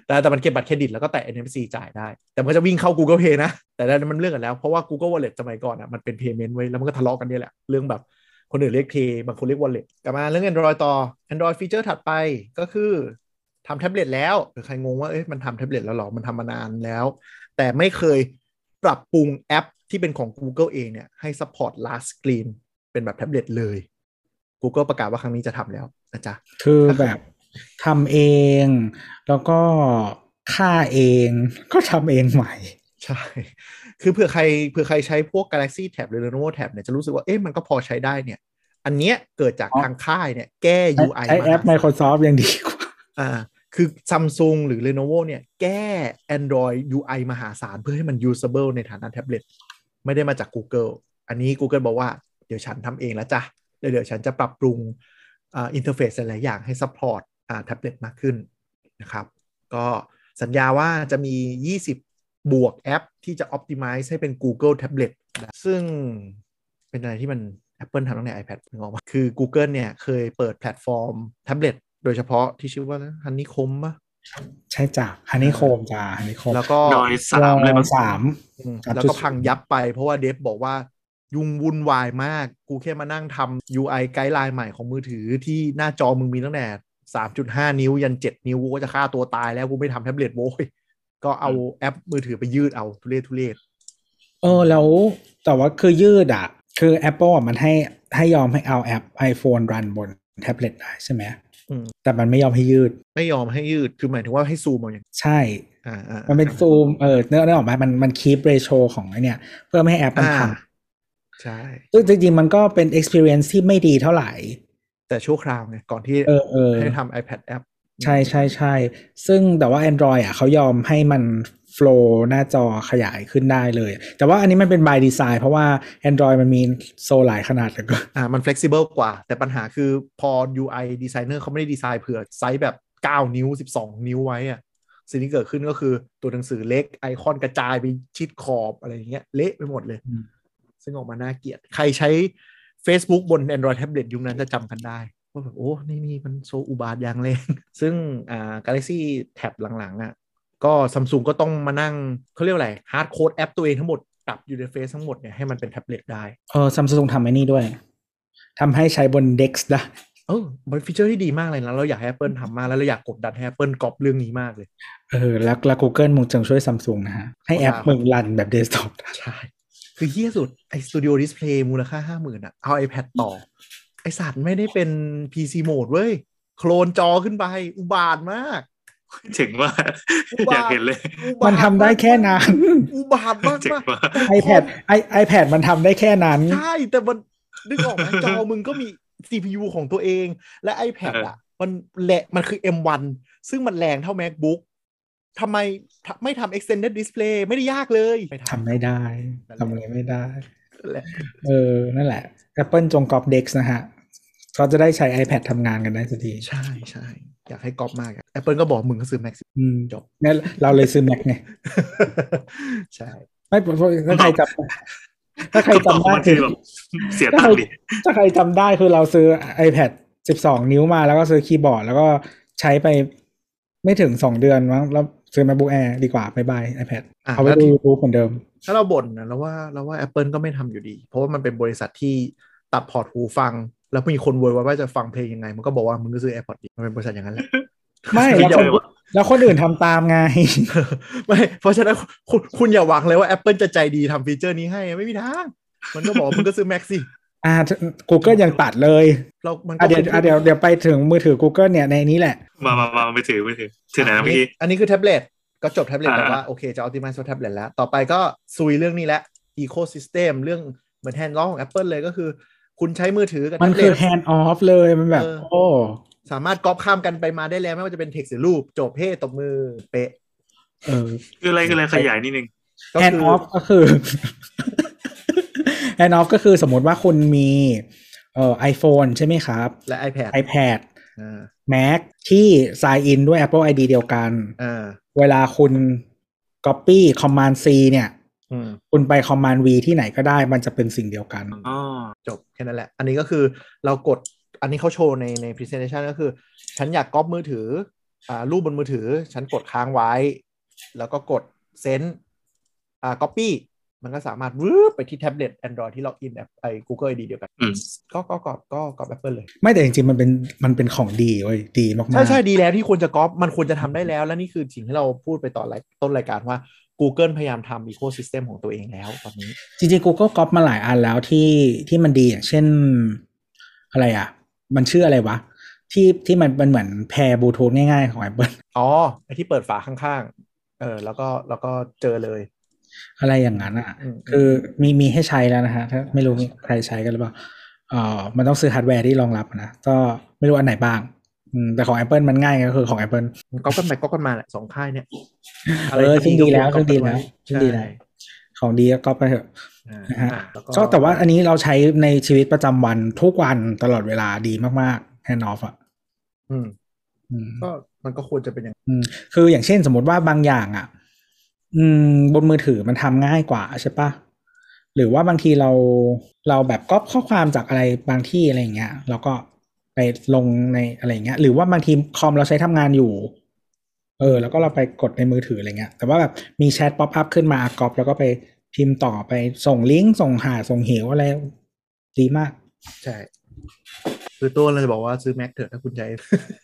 [0.05, 8.01] แต่แต่มันเก็บบัตรเครดิตแล้วก็แตะ NFC จ่ายได้ แต่มันก็จะวิ่งเข้า Google Pay นะ แต่นั้นมันเรื่องกันแล้ว เพราะว่า Google Wallet สมัยก่อนอะมันเป็น payment ไว้ยแล้วมันก็ทะเลาะกันเนี่ยแหละ เรื่องแบบ
[8.51, 10.93] คนอื่นเรียก Pay บางคนเรียก Wallet กลับมาเรื่อง Android ต่อ
[11.33, 12.11] Android ฟีเจอร์ถัดไป
[12.59, 12.91] ก็คือ
[13.67, 17.05] ทำแท็บเล็ตแล้วหรือใครงงว่าเอ๊ะมันทำแท็บเล็ตแล้วเหรอ มันทำมานานแล้ว
[17.57, 18.19] แต่ไม่เคย
[18.83, 22.47] ปรับปรุงแอป ที่เป็นของ Google เองเนี่ยให้ support last screen
[22.91, 23.77] เป็นแบบแท็บเล็ตเลย
[24.61, 26.33] Google ประกาศว่าครั้งนี้จะทำแล้วนะจ๊ะ
[26.63, 27.17] คือแบบ
[27.85, 28.19] ทำเอ
[28.65, 28.67] ง
[29.27, 29.59] แล้วก็
[30.55, 31.29] ค่าเอง
[31.73, 32.53] ก็ทำเองใหม่
[33.03, 33.21] ใช่
[34.01, 34.41] คือเผื่อใคร
[34.71, 38.39] เผื่อใครใช้พวก Galaxy Tab หรือ Lenovo Tab เนี่ยจะรู้สึกว่าเอ๊ะมันก็พอใช้ได้เนี่ย
[38.85, 42.79] อันเนี้ยเกิดจากอ๋อทางค่ายเนี่ยแก้ UI ใช้แอปมา Microsoft ยังดีกว่า
[43.19, 43.29] อ่า
[43.75, 45.83] คือ Samsung หรือ Lenovo เนี่ย แก้
[46.37, 49.41] Android UI มหาศาลเพื่อให้มัน usable ในฐานะแท็บเล็ต
[50.07, 50.91] ไม่ได้มาจาก Google
[51.29, 52.09] อันนี้ Google บอกว่า
[52.47, 53.41] เดี๋ยวฉันทำเองแล้วจ้ะ
[53.79, 54.77] เดี๋ยวฉันจะปรับปรุง
[55.75, 58.35] อินเทอร์เฟซหลายๆอย่างให้ support อ่าแท็บเล็ตมากขึ้น
[59.01, 59.25] นะครับ
[59.73, 59.85] ก็
[60.41, 61.35] สัญญาว่าจะมี
[61.89, 65.11] 20 บวกแอปที่จะ optimize ให้เป็น Google Tablet
[65.63, 65.81] ซึ่ง
[66.89, 67.39] เป็นอะไรที่มัน
[67.83, 71.15] Apple ทำตั้งแต่ iPad นึกออกมาคือ Google เนี่ย เคยเปิดแพลตฟอร์ม
[71.45, 73.93] แท็บเล็ตโดยเฉพาะที่ชื่อว่า Honeycomb ปะ
[74.71, 78.21] ใช่จ้ะ Honeycomb จ้ะ Honeycomb แล้วก็ Android สามเลยมั้งสาม
[78.59, 80.75] อืมครับแล้วก็พังยับไป เพราะว่า dev บอกว่า
[81.35, 86.65] ยุ่งวุ่นวายมาก กูแค่มานั่งทำ UI ไกด์ไลน์ใหม่ของมือถือที่หน้าจอมึงมีตั้งแต่
[87.25, 90.63] 3.5นิ้ว ยัน7นิ้วกูก็จะฆ่าตัวตายแล้วกูไม่ทำแท็บเล็ตโว้ย
[91.23, 93.55] ก็เอาแอปมือถือไปยืดเอาทุเรศทุเรศ
[94.41, 94.85] เออแล้ว
[95.45, 96.47] แต่ว่าคือยืดอะ
[96.79, 97.73] คือ Apple อะมันให้
[98.15, 100.09] ให้ยอมให้เอาแอป iPhone รันบน
[100.41, 101.46] แท็บเล็ตได้ใช่ไหมอืม
[102.03, 105.39] แต่มันไม่ยอมให้ยืด ไม่ยอมให้ยืดคือหมายถึงว่าให้ซูมเอาอย่างใช่
[105.87, 109.37] อ่าอ่ามันเป็นซูมเออเนื้อเนื้อออกมามันมันคีปเรโชของไอเนี่ย
[109.67, 110.49] เพื่อไม่ให้แอปมันอ่าพัง
[111.43, 111.59] ใช่
[111.93, 114.31] ซึ่งจริงๆ มันก็เป็น experience ที่ไม่ดีเท่าไหร่
[115.09, 117.63] แต่ชั่วคราวไงก่อนที่เออเออให้ทำ iPad app
[118.03, 118.73] ใช่ใช่ใช่
[119.27, 121.23] ซึ่งแต่ว่า Android อะเขายอมให้มัน
[121.77, 125.65] flow หน้าจอขยายขึ้นได้เลย แต่ว่าอันนี้มันเป็น by design เพราะว่า
[126.09, 126.61] Android มันมี
[127.03, 129.89] โซหลายขนาดเหลยก็อ่ามัน flexible กว่า แต่ปัญหาคือ
[130.19, 130.31] พอ
[130.63, 132.75] UI designer เขาไม่ได้ดีไซน์เผื่อไซส์แบบ
[133.05, 133.47] 9 นิ้ว
[133.77, 134.59] 12 นิ้วไว้อะ
[135.11, 137.85] สิ่งที่เกิดขึ้นก็คือตัวหนังสือเล็กไอคอนกระจายไป
[138.17, 140.23] ชิดขอบอะไรอย่างเงี้ยเละไปหมดเลยอืม
[140.83, 142.09] ซึ่งออกมาน่าเกลียด ใครใช้
[142.85, 144.99] Facebook บน Android tablet ยุคนั้นจะจำกันได้
[145.31, 147.47] ว่าแบบโอ้ นี่นี่มัน so อุบาทว์อย่างแรง
[147.79, 147.93] ซึ่ง
[148.31, 148.97] อ่า Galaxy
[149.39, 150.13] Tab หลังๆอะ
[150.65, 151.93] ก็ซัมซุงก็ต้องมานั่ง
[152.35, 157.63] เขาเรียกว่าอะไร hardcode แอปตัวเองทั้งหมดปรับอินเทอร์เฟซทั้งหมดเนี่ยให้มันเป็นแท็บเล็ตได้เออซัมซุงทำไอ้นี่ด้วย
[158.59, 159.81] ทำให้ใช้บน DeX ได้
[160.27, 164.67] เออมันฟีเจอร์ที่ดีมากเลยนะ เราอยากให้ Apple ทำมากแล้วเราอยากกดดันให้ Apple ก๊อปเรื่องนี้มากเลย
[165.11, 169.35] เออ แล้วแล้ว Google มึงจงช่วยซัมซุงนะฮะ ให้แอปครับมึงรันแบบเดสก์ท็อปใช่
[169.97, 173.31] คือเหี้ยสุด ไอ้ Studio Display มูลค่าห้าหมื่นอะเอา iPad ต่อ
[174.01, 174.89] ไอสัตว์ไม่ได้เป็น
[175.33, 176.11] PC โหมดเว้ย
[176.57, 177.45] โคลนจอขึ้นไป
[177.77, 178.61] อุบาทมาก
[179.35, 179.71] เจ๋งว่า
[180.33, 182.43] อุบาทอยากเห็นเลยอุบาทมันทำได้แค่นั้น
[182.95, 183.99] อุบาทมากเจ๋งมากว่ะ
[184.37, 184.61] iPad
[184.95, 187.17] i iPad มันทำได้แค่นั้น ใช่ แต่มัน
[187.69, 188.87] นึกออกไหมจอมึงก็มี
[189.29, 190.27] CPU ของตัวเอง
[190.63, 191.69] และ iPad อะ มัน
[192.03, 193.01] แหละมันคือ M1
[193.49, 194.59] ซึ่งมันแรงเท่า MacBook
[195.39, 195.57] ทำไม
[196.07, 199.01] ทำไม่ทำ extended display ไม่ได้ยากเลยไม่ทำไม่ได้
[199.59, 200.25] ทำอะไรไม่ได้
[200.81, 201.05] นั่นแหละ
[201.47, 202.23] เออ นั่นแหละ
[202.63, 203.81] Apple จงกอบ Dex นะฮะ
[204.55, 207.05] เขาจะได้ใช้ iPad ทำงานกันได้สักที ใช่ใช่
[207.49, 211.33] อยากให้ก๊อปมากอะ Apple ก็บอกมึงก็ซื้อ Mac สิอืมจบงั้นเราเลยซื้อ Mac ไง
[212.95, 213.09] ใช่
[213.49, 216.53] ไม่เพราะถ้าใครจำถ้าใครก็บอกจำได้บางทีแบบ
[217.15, 217.65] เสียตังค์ดิ
[218.03, 219.27] ถ้าใครจำได้คือเราซื้อ
[219.67, 219.91] iPad
[220.29, 222.07] 12 นิ้วมาแล้วก็ซื้อคีย์บอร์ด แล้วก็
[222.59, 222.87] ใช้ไป
[223.83, 225.03] ไม่ถึงสองเดือนมั้งแล้ว
[225.33, 228.31] ซื้อ MacBook Air ดีกว่าบายบาย iPad อะเอาไปแล้วดูที่ YouTube เหมือนเดิม
[228.65, 232.15] ถ้าเราบ่นนะเราว่าเราว่า Apple ก็ไม่ทำอยู่ดี เพราะว่ามันเป็นบริษัทที่
[232.73, 233.53] ตัดพอร์ตหูฟัง
[233.91, 237.45] แล้วมีคนโวยว่าจะฟังเพลงยังไง มันก็บอกว่ามึงก็ซื้อ AirPods ดีมันเป็นบริษัทอย่างนั้นแหละ
[238.13, 238.77] ไม่ไม่แล้วเดี๋คยนว
[239.13, 240.17] แล้วคนอื่นทำตามไง
[241.27, 241.95] ไม่ เพราะฉะนั้น
[242.29, 245.45] คุณคุณอย่าหวังเลยว่า Apple จะใจดีทำฟีเจอร์นี้ให้ไม่มีทาง
[245.95, 246.97] มันก็บอกว่ามึงก็ซื้อ Mac สิ
[247.45, 247.53] อ่า
[248.09, 249.05] Google ยังตัดเลย
[249.43, 252.35] เรามันก็อะเดี๋ยวอะเดี๋ยวเดี๋ยวไปถึงมือถือ Google เนี่ยในนี้แหละ
[252.65, 255.21] มามามาไม่ถือไม่ถือถือไหนนะเมื่อกี้อันนี้คือแท็บเล็ต
[255.63, 258.19] ก็จบแท็บเล็ตอ่าแต่ว่าโอเคจะ optimize ตัวแท็บเล็ตแล้ว ต่อไปก็
[258.57, 259.21] ซุยเรื่องนี้แหละ
[259.63, 260.61] ecosystem เรื่อง
[260.99, 262.29] เหมือน hand off ของ Apple เลยก็คือ
[262.79, 265.63] คุณใช้มือถือกับมันแท็บคืเล็อต hand off เลยมันแบบเออโอ้
[266.31, 269.55] สามารถก๊อปข้ามกันไปมาได้แล้ว ไม่ว่าจะเป็นเท็กซ์หรือรูป จบเพ่ตบมือ
[269.91, 270.09] เป๊ะ
[270.87, 271.07] เออ
[271.41, 272.47] คืออะไรคืออะไรขยายนิดนึง
[272.93, 273.85] ก็ hand คือ off ก็คือ
[275.99, 277.51] hand off ก็คือสมมติว่าคุณมี
[278.35, 280.77] เอ่อ iPhone ใช่ไหมครับ และ iPad iPad
[281.21, 281.39] อ่า
[281.73, 281.99] Mac
[282.29, 282.47] ที่
[282.81, 284.31] sign in ด้วย Apple ID เดียวกัน
[284.63, 284.83] อ่า
[285.17, 285.73] เวลาคุณ
[286.65, 288.16] copy command C เนี่ยอืม
[288.91, 291.79] คุณไป command V ที่ไหนก็ได้มันจะเป็นสิ่งเดียวกันอ๋อ
[292.27, 293.43] จบแค่นั้นแหละ อันนี้ก็คือ
[293.85, 294.19] เรากด
[294.61, 296.29] อันนี้เขาโชว์ในใน presentation ก็คือ
[296.77, 297.67] ฉันอยากก๊อปมือถือ
[298.29, 300.11] อ่ารูปบนมือถือ ฉันกดค้างไว้
[300.97, 301.43] แล้วก็กด
[301.81, 302.01] เซน
[303.03, 303.49] อ่า copy
[304.03, 307.73] มันก็สามารถวืบไปที่แท็บเล็ต Android ที่ล็อกอินแอปไอ้ Google ID เดียวกันอืม
[308.13, 310.29] ก็ก็ก็ก็ก็ Apple เลย ไม่แต่จริงๆ มันเป็น
[310.63, 316.57] มันเป็นของดีเว้ยดีมากๆ ใช่ใช่ดีแล้วที่ควรจะก๊อปมันควรจะทำได้แล้ว และนี่คือสิ่งที่เราพูดไปตอนรายต้นรายการว่า
[317.01, 319.49] Google พยายามทำ ecosystem ของตัวเองแล้วตอนนี้
[319.79, 321.49] จริงๆ Google ก๊อปมาหลายอันแล้วที่
[321.89, 322.65] ที่มันดีอย่างเช่น
[323.91, 324.27] อะไรอะ
[324.75, 325.37] มันชื่ออะไรวะ
[325.91, 328.87] ที่ที่มันเป็นเหมือน pair บลูทูธง่ายๆ ของ Apple อ๋อ
[329.25, 331.71] ไอที่เปิดฝาข้างๆ เออ แล้วก็แล้วก็
[332.01, 332.41] เจอเลย
[333.19, 334.47] อะไรอย่างนั้นอะอืมคือ
[334.81, 337.33] มีมีให้ใช้แล้วนะฮะถ้าไม่รู้มีใครใช้กันหรือเปล่า
[337.89, 339.95] เอ่อมันต้องซื้อฮาร์ดแวร์ที่รองรับนะ ก็
[340.39, 341.16] ไม่รู้อันไหนบ้างอืม
[341.75, 343.25] แต่ของ Apple มันง่ายไงก็คือของ Apple
[343.65, 345.05] ก๊อปกันไปก๊อปกันมาแหละสองค่ายเนี่ย
[345.91, 347.17] เออซึ่งดีแล้วซึ่งดีแล้ว
[347.47, 347.85] ใช่ซึ่งดีแล้ว
[348.59, 349.45] ของดีก็ก๊อปไปเถอะ
[349.89, 355.75] อ่านะฮะอ่าแล้วก็แต่ว่าอันนี้เราใช้ในชีวิตประจำวันทุกวันตลอดเวลาดีมากๆ hand off อะ
[356.51, 356.65] อืม
[357.31, 357.69] อืมก็
[358.03, 359.01] มันก็ควรจะเป็นอย่างอืม
[359.33, 360.87] คืออย่างเช่นสมมติว่าบางอย่างอะ
[361.75, 364.09] อืม บนมือถือมันทำง่ายกว่าใช่ปะ
[364.95, 365.71] หรือว่าบางทีเรา
[366.49, 369.33] เราแบบก๊อปข้อความจากอะไรบางที่อะไรอย่างเงี้ยเราก็
[369.97, 370.03] ไป
[370.35, 373.11] ลงในอะไรอย่างเงี้ย หรือว่าบางทีคอมเราใช้ทำงานอยู่
[374.19, 378.23] เออ แล้วก็เราไปกดในมือถืออะไรเงี้ย แต่ว่าแบบมีแชท pop up ขึ้นมาก๊อปแล้วก็ไป
[378.75, 379.33] พิมพ์ต่อไป
[379.65, 381.23] ส่งลิงก์ส่งหาส่งเหวอะไร
[382.19, 382.51] ดีมาก
[383.03, 383.15] ใช่
[384.39, 386.01] คือตัวเราจะบอกว่าซื้อ Mac เถอะถ้าคุณใจ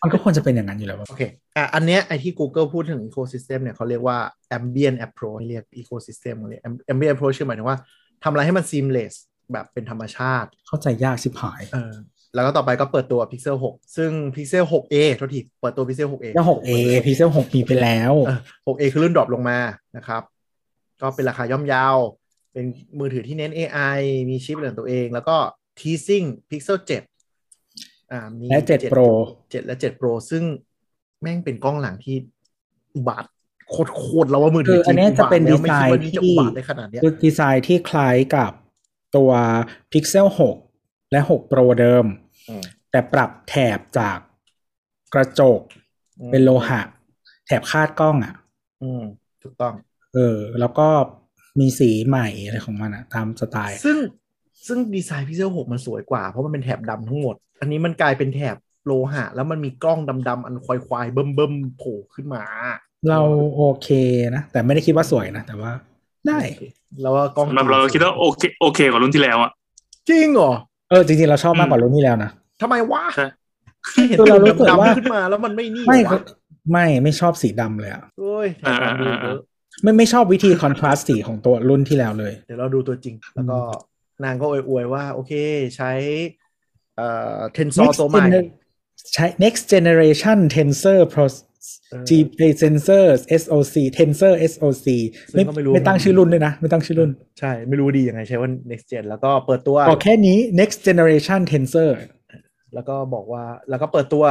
[0.02, 1.22] มันก็ควรจะเป็นอย่างนั้นอยู่แล้วโอเค
[1.56, 4.18] อะอันเนี้ยไอที่ Google พูดถึง ecosystem เนี่ยเขาเรียกว่า
[4.56, 6.62] ambient approach เรียก ecosystem เขาเรียก
[6.92, 7.78] ambient approach คือหมายถึงว่า
[8.22, 9.14] ทำอะไรให้มัน seamless
[9.52, 11.94] แบบเป็นธรรมชาติ เข้าใจยากสิบหายเออ
[12.34, 16.70] แล้วก็ต่อไปก็เปิดตัว Pixel 6 ซึ่ง Pixel 6a โทษทีเปิดตัว Pixel 6a แล้ว 6a
[17.06, 19.58] Pixel 6 มีไปแล้วเออ 6a คือรุ่นดรอปลงมา
[19.96, 20.22] นะครับ
[21.00, 21.96] ก็เป็นราคาย่อมเยาว
[22.52, 22.64] เป็น
[22.98, 23.98] มือถือที่เน้น AI
[24.30, 25.36] มีชิปเป็นของตัวเอง แล้วก็
[25.80, 26.78] teasing Pixel
[27.44, 29.08] 7 อ่ามีและ7 Pro
[29.38, 30.42] 7 และ 7 Pro ซึ่ง
[31.20, 32.16] แม่งเป็นกล้องหลังที่
[32.94, 33.24] อุบาท
[33.70, 38.50] โคตรโคตรแล้วว่ามือถืคืออันเนี้ยจะเป็นอุบาทแล้วไม่คิดว่านี่จะดีไซน์ที่อุบาทได้ขนาดเนี้ยคือดีไซน์ที่คล้ายกับ
[39.16, 39.30] ตัว
[39.92, 40.26] Pixel
[40.70, 42.23] 6 และ 6 Pro เดิมอืม
[42.90, 44.18] แต่ปรับแถบจาก
[45.14, 45.60] กระจก
[46.30, 46.80] เป็นโลหะ
[47.46, 48.34] แถบคาดกล้องอะ
[48.82, 49.02] อืม
[49.42, 49.74] ถูกต้อง
[50.14, 50.88] เออ แล้วก็
[51.60, 53.98] มีสีใหม่อะไรของมันอะตามสไตล์ ซึ่ง
[54.66, 58.56] ซึ่งดีไซน์ Pixel 6มันสวยกว่า เพราะมันเป็นแถบดำทั้งหมด อันนี้มันกลายเป็นแถบ
[58.86, 59.98] โลหะ แล้วมันมีกล้อง
[60.28, 62.42] ดำๆอันควายๆเบิ่มๆโผล่ขึ้นมา
[63.08, 63.20] เรา
[63.56, 63.88] โอเค
[64.34, 65.72] นะ แต่ไม่ได้คิดว่าสวยนะ แต่ว่า
[66.26, 66.38] ได้
[67.00, 69.50] แล้วว่ากล้องสำหรับเราคิดว่าโอเคโอเคกว่ารุ่นที่แล้วอะ
[70.08, 72.30] จริงเหรอเออจริงๆเราชอบมากกว่ารุ่นที่แล้วนะ
[72.62, 73.26] ทำไมวะใช่
[73.92, 76.20] แค่เห็นคือเรารู้สึกดำว่าๆขึ้นมาแล้วมันไม่นี่ไม่วะ
[76.72, 79.40] ไม่ไม่ชอบสีดำเลยอะเอ้ยแถบดำดูเยอะ
[79.82, 83.58] ไม่ไม่ชอบวิธีคอนทราสต์สีของตัวรุ่นที่แล้วเลย เดี๋ยวเราดูตัวจริง แล้วก็
[84.24, 85.32] นางก็อวยๆว่า โอเค
[85.76, 85.92] ใช้
[86.96, 88.48] เอ่อเทนซอ Next ตัวใหม่ gener-
[89.14, 90.98] ใช้ next generation tensor
[91.64, 92.10] pro เออ G
[92.62, 93.04] sensor
[93.42, 94.86] SOC tensor SOC
[95.32, 97.10] ซึ่ไม่งก็ไม่รู้ไม่ตั้งชื่อรุ่นด้วยนะ ไม่ตั้งชื่อรุ่น
[97.40, 101.90] ใช่ ไม่รู้ดียังไงใช้ว่า next gen แล้วก็เปิดตัวบอกแค่นี้ next generation tensor
[102.74, 104.24] แล้วก็บอกว่าแล้วก็เปิดตัว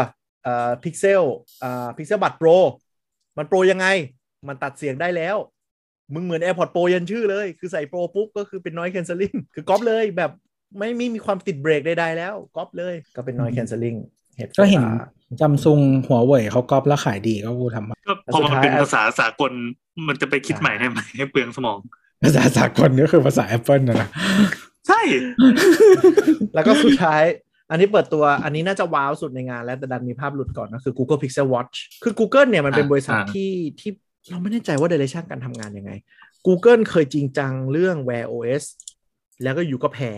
[0.43, 1.23] เอ่อพิกเซล
[1.63, 2.49] อ่า Pixel Buds Pro
[3.37, 3.87] มันโปรยังไง
[4.47, 5.37] มันตัดเสียงได้แล้ว
[6.13, 10.31] มึงเหมือน AirPods Pro ยันชื่อเลย คือใส่โปรปุ๊บก็คือเป็น noise cancelling คือก๊อปเลยแบบ
[10.77, 13.97] ไม่ไม่มีความติดเบรกใดๆแล้วก๊อปเลยก็เป็น noise cancelling
[14.37, 15.05] เหตุก็เห็นอ่า
[15.41, 19.51] ซัมซุงหัวเว่ยเขาก๊อปแล้วขายดีก็กูทำมาก็พอมันเป็นแล้วสุดท้ายภาษาสากล
[20.07, 21.77] มันจะไปคิดใหม่ให้ไหมให้เปลืองสมอง
[22.23, 24.09] ภาษาสากลก็คือภาษา Apple นะนะ
[24.87, 25.01] ใช่
[26.53, 27.23] แล้วก็สุดท้าย
[27.71, 33.91] อันนี้เปิดตัวอันนี้น่าจะว้าวสุดในงานแล้วแต่ดันมีภาพหลุดก่อนก็คือ Google Pixel Watch คือ Google เนี่ยมันเป็นอ่าบริษัทอ่าที่ที่
[34.29, 35.91] เราไม่แน่ใจว่า direction การทำงานยังไง
[36.47, 38.63] Google เคยจริงจังเรื่อง Wear OS
[39.43, 40.17] แล้วก็อยู่ก็แพร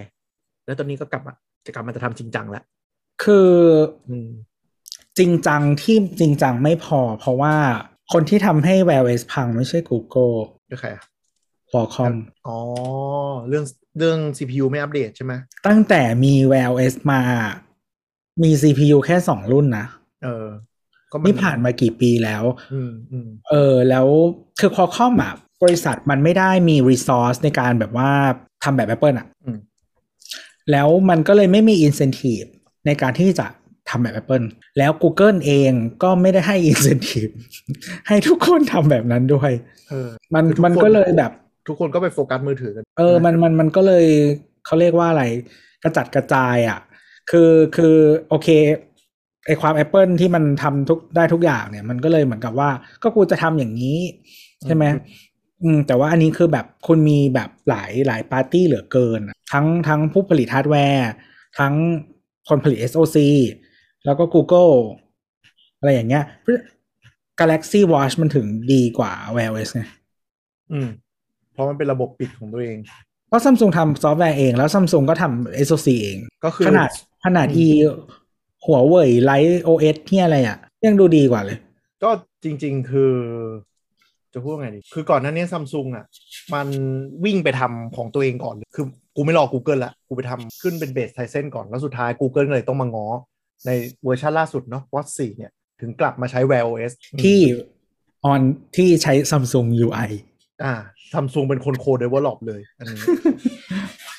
[0.65, 1.33] แล้วตอนนี้ก็กลับมา
[1.65, 2.63] จะกลับมาจะทำจริงจังแล้ว
[3.23, 3.49] คือ
[4.07, 4.29] อืม
[5.17, 7.55] จริงจังที่จริงจังไม่พอ เพราะว่า
[8.11, 10.35] คนที่ทำให้ Wear OS พังไม่ใช่ Google
[10.69, 11.03] คือใครอะ
[11.69, 12.15] Qualcomm
[12.47, 12.57] อ๋อ
[13.47, 13.65] เรื่อง
[13.97, 15.33] เรื่อง CPU ไม่อัปเดตใช่ไหม
[15.67, 17.21] ตั้งแต่มี Wear OS มา
[18.43, 19.85] มี CPU แค่สองรุ่นนะ
[20.23, 20.47] เออ
[21.11, 22.43] ก็นี่ผ่านมากี่ปีแล้ว
[22.73, 24.07] อืมอืมเออ แล้ว
[24.59, 25.33] คือ Qualcomm อะ
[25.63, 28.11] บริษัทมันไม่ได้มี resource ในการแบบว่า
[28.63, 29.57] ทำแบบ Apple อะอืม
[30.71, 32.49] แล้วมันก็เลยไม่มี incentive
[32.85, 33.47] ในการที่จะ
[33.89, 34.45] ทำแบบ Apple
[34.77, 35.71] แล้ว Google เอง
[36.03, 37.33] ก็ไม่ได้ให้ incentive
[38.07, 39.51] ให้ทุกคนทำแบบนั้นด้วย
[39.89, 41.31] เออมันคือทุกมันคนก็เลยแบบ
[41.67, 44.05] ทุกคนก็ไปโฟกัสมือถือกัน เออ มันมันมันก็เลย
[44.65, 45.23] เขาเรียกว่าอะไร
[45.83, 46.79] กระจัดกระจายอะ
[47.31, 47.95] คือคือ
[48.29, 48.47] โอเค
[49.45, 52.69] ไอความ Apple ที่มันทำทุกได้ทุกอย่างเนี่ย มันก็เลยเหมือนกับว่า
[53.03, 53.99] ก็กูจะทำอย่างนี้
[54.63, 54.83] ใช่ไหม
[55.63, 61.09] อืมแต่ว่าอันนี้คือแบบคุณมีแบบหลายหลายปาร์ตี้เหลือเกินอะทั้งทั้งผู้ผลิตฮาร์ดแวร์
[61.59, 61.73] ทั้ง
[62.49, 63.17] คนผลิต SOC
[64.05, 64.73] แล้วก็ Google
[65.79, 66.23] อะไรอย่างเงี้ย
[67.39, 69.83] Galaxy Watch มันถึงดีกว่า Wear OS ไง
[70.71, 70.89] อืม
[71.53, 72.77] เพราะมันเป็นระบบปิดของตัวเอง
[73.27, 76.89] เพราะซัมซุงทำซอฟต์แวร์เอง แล้วซัมซุงก็ทำ SoC เอง ก็คือขนาด
[77.25, 77.67] ขนาดอืมอี
[78.65, 81.57] หัวเว่ย Lite OS ที่อะไรอะ ยังดูดีกว่าเลย
[82.03, 82.09] ก็
[82.43, 83.13] จริง ๆ คือ
[84.33, 86.05] จะพูดไงดี คือก่อนหน้านี้ซัมซุงอะ
[86.53, 86.67] มัน
[87.25, 93.07] วิ่งไปทำของตัวเองก่อน คือกูไม่รอ Google ละ กูไปทำขึ้นเป็น base Tizen ก่อน แล้วสุดท้าย Google เลยต้องมาง้อ
[93.65, 93.69] ใน
[94.03, 95.51] เวอร์ชันล่าสุดเนาะ Watch 4 เนี่ย
[95.81, 97.39] ถึงกลับมาใช้ Wear OS ที่
[98.23, 98.41] on
[98.75, 100.09] ที่ใช้ซัมซุง UI
[100.63, 100.73] อ่า
[101.13, 102.97] ซัมซุงเป็นคน co-develop เลย อันนี้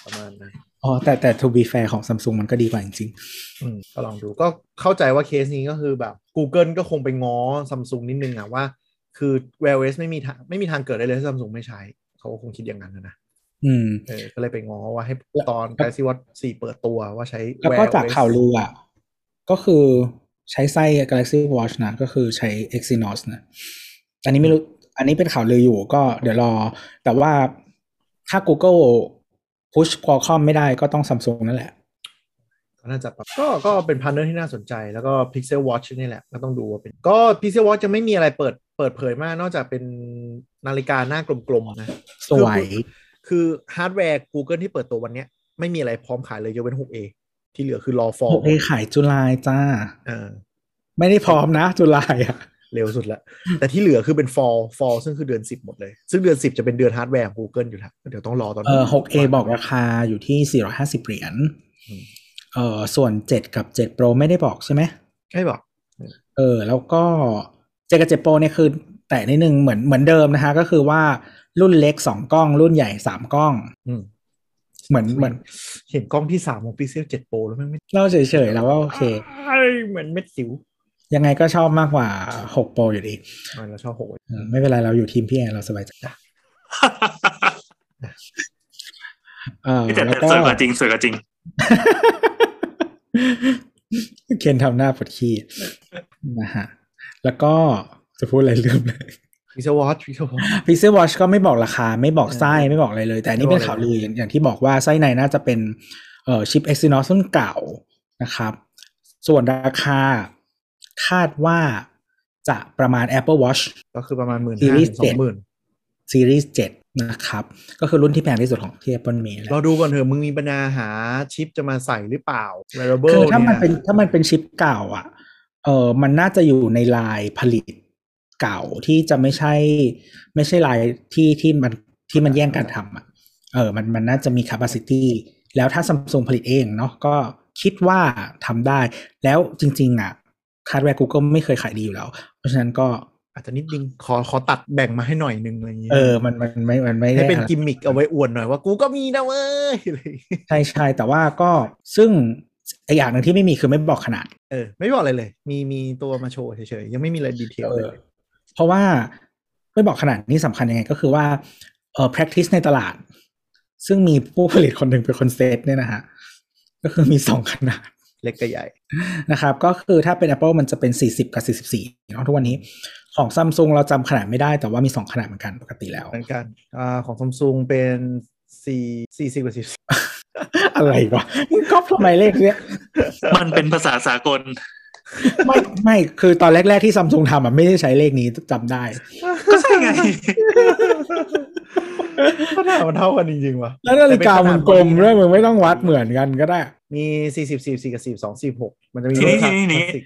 [0.04, 0.52] ประมาณนั้น
[0.84, 3.10] อ๋อ แต่แต่ to be fair ของซัมซุงมันก็ดีกว่าจริง
[3.62, 4.46] อืมก็ลองดูก็
[4.80, 7.38] เข้าใจว่าเคสนี้ก็คือแบบ Google ก็คงไปง้อ
[7.70, 8.64] ซัมซุงนิดนึงอะว่า
[9.18, 9.32] คือ
[9.64, 11.80] Wear OS ไม่มีทางไม่มีทางเกิดได้เลยถ้าซัมซุงไม่ใช้
[12.18, 18.70] เขาก็คงคิดอย่างนั้นนะนะๆอืมเออก็เลยไปง้อว่าให้แล้วตอน Galaxy Watch 4 เปิดตัวว่าใช้แล้วก็ Wear จาก OS ข่าวลืออะ
[19.50, 19.84] ก็คือ
[20.52, 23.40] ใช้ไส้ Galaxy Watch นะ ก็คือใช้ Exynos นะ
[24.24, 24.60] อันนี้ไม่รู้
[24.98, 26.52] อันนี้เป็นข่าวลืออยู่ก็เดี๋ยวรอ
[27.04, 27.32] แต่ว่า
[28.28, 28.80] ถ้า Google
[29.72, 31.72] push Qualcomm ไม่ได้ก็ต้องซัมซุงนั่นแหละ
[32.80, 39.82] ก็น่าจะปรับก็ก็เป็น partner ที่น่าสนใจ แล้วก็ Pixel Watch นี่แหละ ก็ต้องดูว่าเป็น ก็ Pixel Watch จะไม่มีอะไรเปิดเปิดเผยมาก นอกจากเป็น
[40.66, 41.88] นาฬิกาหน้ากลมๆนะ
[42.30, 42.62] สวย
[43.28, 43.44] คือ
[43.76, 45.26] ฮาร์ดแวร์ Google ที่เปิดตัววันเนี้ย
[45.58, 46.96] ไม่มีอะไรพร้อมขายเลยยกเว้น 6A
[47.56, 49.58] ที่เหลือคือรอ fall โอเคขาย July จ้า
[50.06, 50.28] เออ
[50.98, 52.38] ไม่ได้พร้อมนะ July อะ
[52.74, 53.20] เร็วสุดละ
[53.58, 61.34] แต่ที่เหลือคือเป็น fall fall ซึ่งคือเดือน10หมดเลย ซึ่งเดือน10จะเป็นเดือนฮาร์ดแวร์ของ Google อยู่แล้วเดี๋ยวต้องรอตอนเออ 6A บอกราคาอยู่ที่ 450 เหรียญ
[61.88, 62.02] อืม
[62.54, 64.82] เออส่วน 7 กับ 7 Pro ไม่ได้บอกใช่ไหม
[65.32, 65.60] ใช่บอก
[66.36, 67.02] เออ แล้วก็
[67.60, 68.68] 7 กับ 7 Pro เนี่ยคือ
[69.10, 71.02] แต่นิดนึงเหมือนเหมือนเดิมนะคะ ก็คือว่า
[71.60, 73.54] รุ่นเล็ก 2 กล้อง รุ่นใหญ่ 3 กล้อง
[73.88, 74.02] อืม
[74.88, 75.34] เหมือนเหมือน
[75.90, 79.00] เห็นกล้องที่3ของ Pixel 7 Pro แล้วแม่งไม่เราเฉยๆแล้วว่าโอเค
[79.48, 80.48] อ้ายเหมือนเม็ดสิว
[81.14, 82.08] ยังไงก็ชอบมากกว่า
[82.54, 83.14] 6 Pro อยู่ดี
[83.56, 85.92] อ่าเราชอบหกเออไม่เป็นไรเราอยู่ทีมพี่แอนเราสบายใจ
[89.64, 91.14] เออแต่แล้วแต่ก็สวยกว่าจริงสวยกว่าจริง
[94.40, 95.34] เคนทำหน้าปวดขี้
[96.40, 96.66] นะฮะ
[97.24, 97.54] แล้วก็
[98.20, 99.10] จะพูดอะไรลืมเลย
[99.56, 105.58] Pixel Watch Pixel Watch Pixel Watch ก็ไม่บอกราคา ไม่บอกไส้เออไม่บอกอะไรเลย แต่อันนี้ไม่เป็บอกนข่าวอะไรลืออย่างอย่างที่บอกว่าไส้ในน่าจะเป็น
[106.26, 107.54] เอ่อชิป Exynos รุ่นเก่า
[108.22, 108.52] นะครับ
[109.28, 110.00] ส่วนราคา
[111.06, 111.58] คาดว่า
[112.48, 113.62] จะประมาณ Apple Watch
[113.96, 115.36] ก็คือประมาณหมื่น Series ห้าสองหมื่น
[116.12, 117.44] Series 7นะครับ
[117.80, 120.88] ก็คือรุ่นที่แพงที่สุดของที่ Apple มีแหละเราดูก่อนเถอะมึงมีปัญญาหา
[121.34, 122.46] ชิปจะมาใส่หรือเปล่า
[122.78, 125.06] wearable คือถ้ามันยเป็นถ้ามันเป็นชิปเก่า อะ
[125.64, 127.64] เออมันน่าจะอยู่ในลายผลิต
[128.40, 129.54] เก่าที่จะไม่ใช่
[130.34, 130.78] ไม่ใช่ลาย
[131.14, 131.72] ที่ที่มัน
[132.10, 133.04] ที่มันแย่งกันทำอะ
[133.54, 135.02] เออมันมันน่าจะมี capacity
[135.56, 137.14] แล้วถ้าซัมซุงผลิตเองเนาะก็
[137.62, 138.00] คิดว่า
[138.46, 138.80] ทำได้
[139.24, 140.12] แล้วจริง ๆ อะ
[140.68, 142.08] ฮาร์ดแวร์ Google ไม่เคยขายดีอยู่แล้ว
[142.38, 142.86] เพราะฉะนั้นก็
[143.34, 149.44] อาจจะนิดนึงขอขอตัดแบ่งมาให้หน่อยนึงอะไรอย่างเงี้ยเออมันมันไม่มันไม่ได้ให้เป็นอะไร gim mick เอาไว้อวดหน่อยว่ากูก็มีนะเว้
[149.74, 151.50] ยอะไรอย่างเงี้ยใช่ใช่แต่ว่าก็
[151.96, 152.10] ซึ่ง
[152.88, 157.96] อีกอย่างหนึ่งที่ไม่มีคือไม่บอกขนาด เออ ไม่บอกอะไรเลย มีมีตัวมาโชว์เฉยๆ ยังไม่มีอะไร detail เลย
[158.56, 158.82] เพราะว่า
[159.74, 161.24] ไม่บอกขนาดนี้สำคัญยังไงก็คือว่า
[161.94, 162.94] เอ่อ practice ในตลาด
[163.86, 166.00] ซึ่งมีผู้ผลิตคนหนึ่งเป็นคนเซตเนี่ยนะฮะ
[166.82, 167.80] ก็คือมีสองขนาด
[168.22, 168.66] เล็กกับใหญ่
[169.32, 171.44] นะครับ ก็คือถ้าเป็น Apple มันจะเป็น 40 กับ
[171.78, 172.56] 44เนาะทุกวันนี้
[173.16, 176.44] ของซัมซุงเราจำขนาดไม่ได้แต่ว่ามี 2 ขนาดเหมือนกันปกติแล้ว เหมือนกัน
[176.76, 177.96] อ่าของซัมซุงเป็น
[178.64, 178.84] สี่
[179.18, 179.66] สี่สิบกับสิบ
[180.76, 182.56] อะไรวะมึงก๊อปทำไมเลขเนี้ย
[183.36, 184.40] มันเป็นภาษาสากล
[185.46, 188.84] ไม่ไม่คือตอนแรก ๆ ที่ซัมซุงทำอะไม่ได้ใช้เลขนี้จำได้
[189.52, 189.88] ก็ใช่ไง
[192.56, 196.60] ขนาดมันเท่ากันจริงๆว่ะแล้วนาฬิกามึงกลมด้วยมึงไม่ต้องวัดเหมือนกันก็ได้
[196.94, 197.04] มี
[197.36, 200.04] สี่สิบสี่สี่กับสี่สองสี่หกมันจะมีทีนี้รสชาติทีนี้คลาสสิก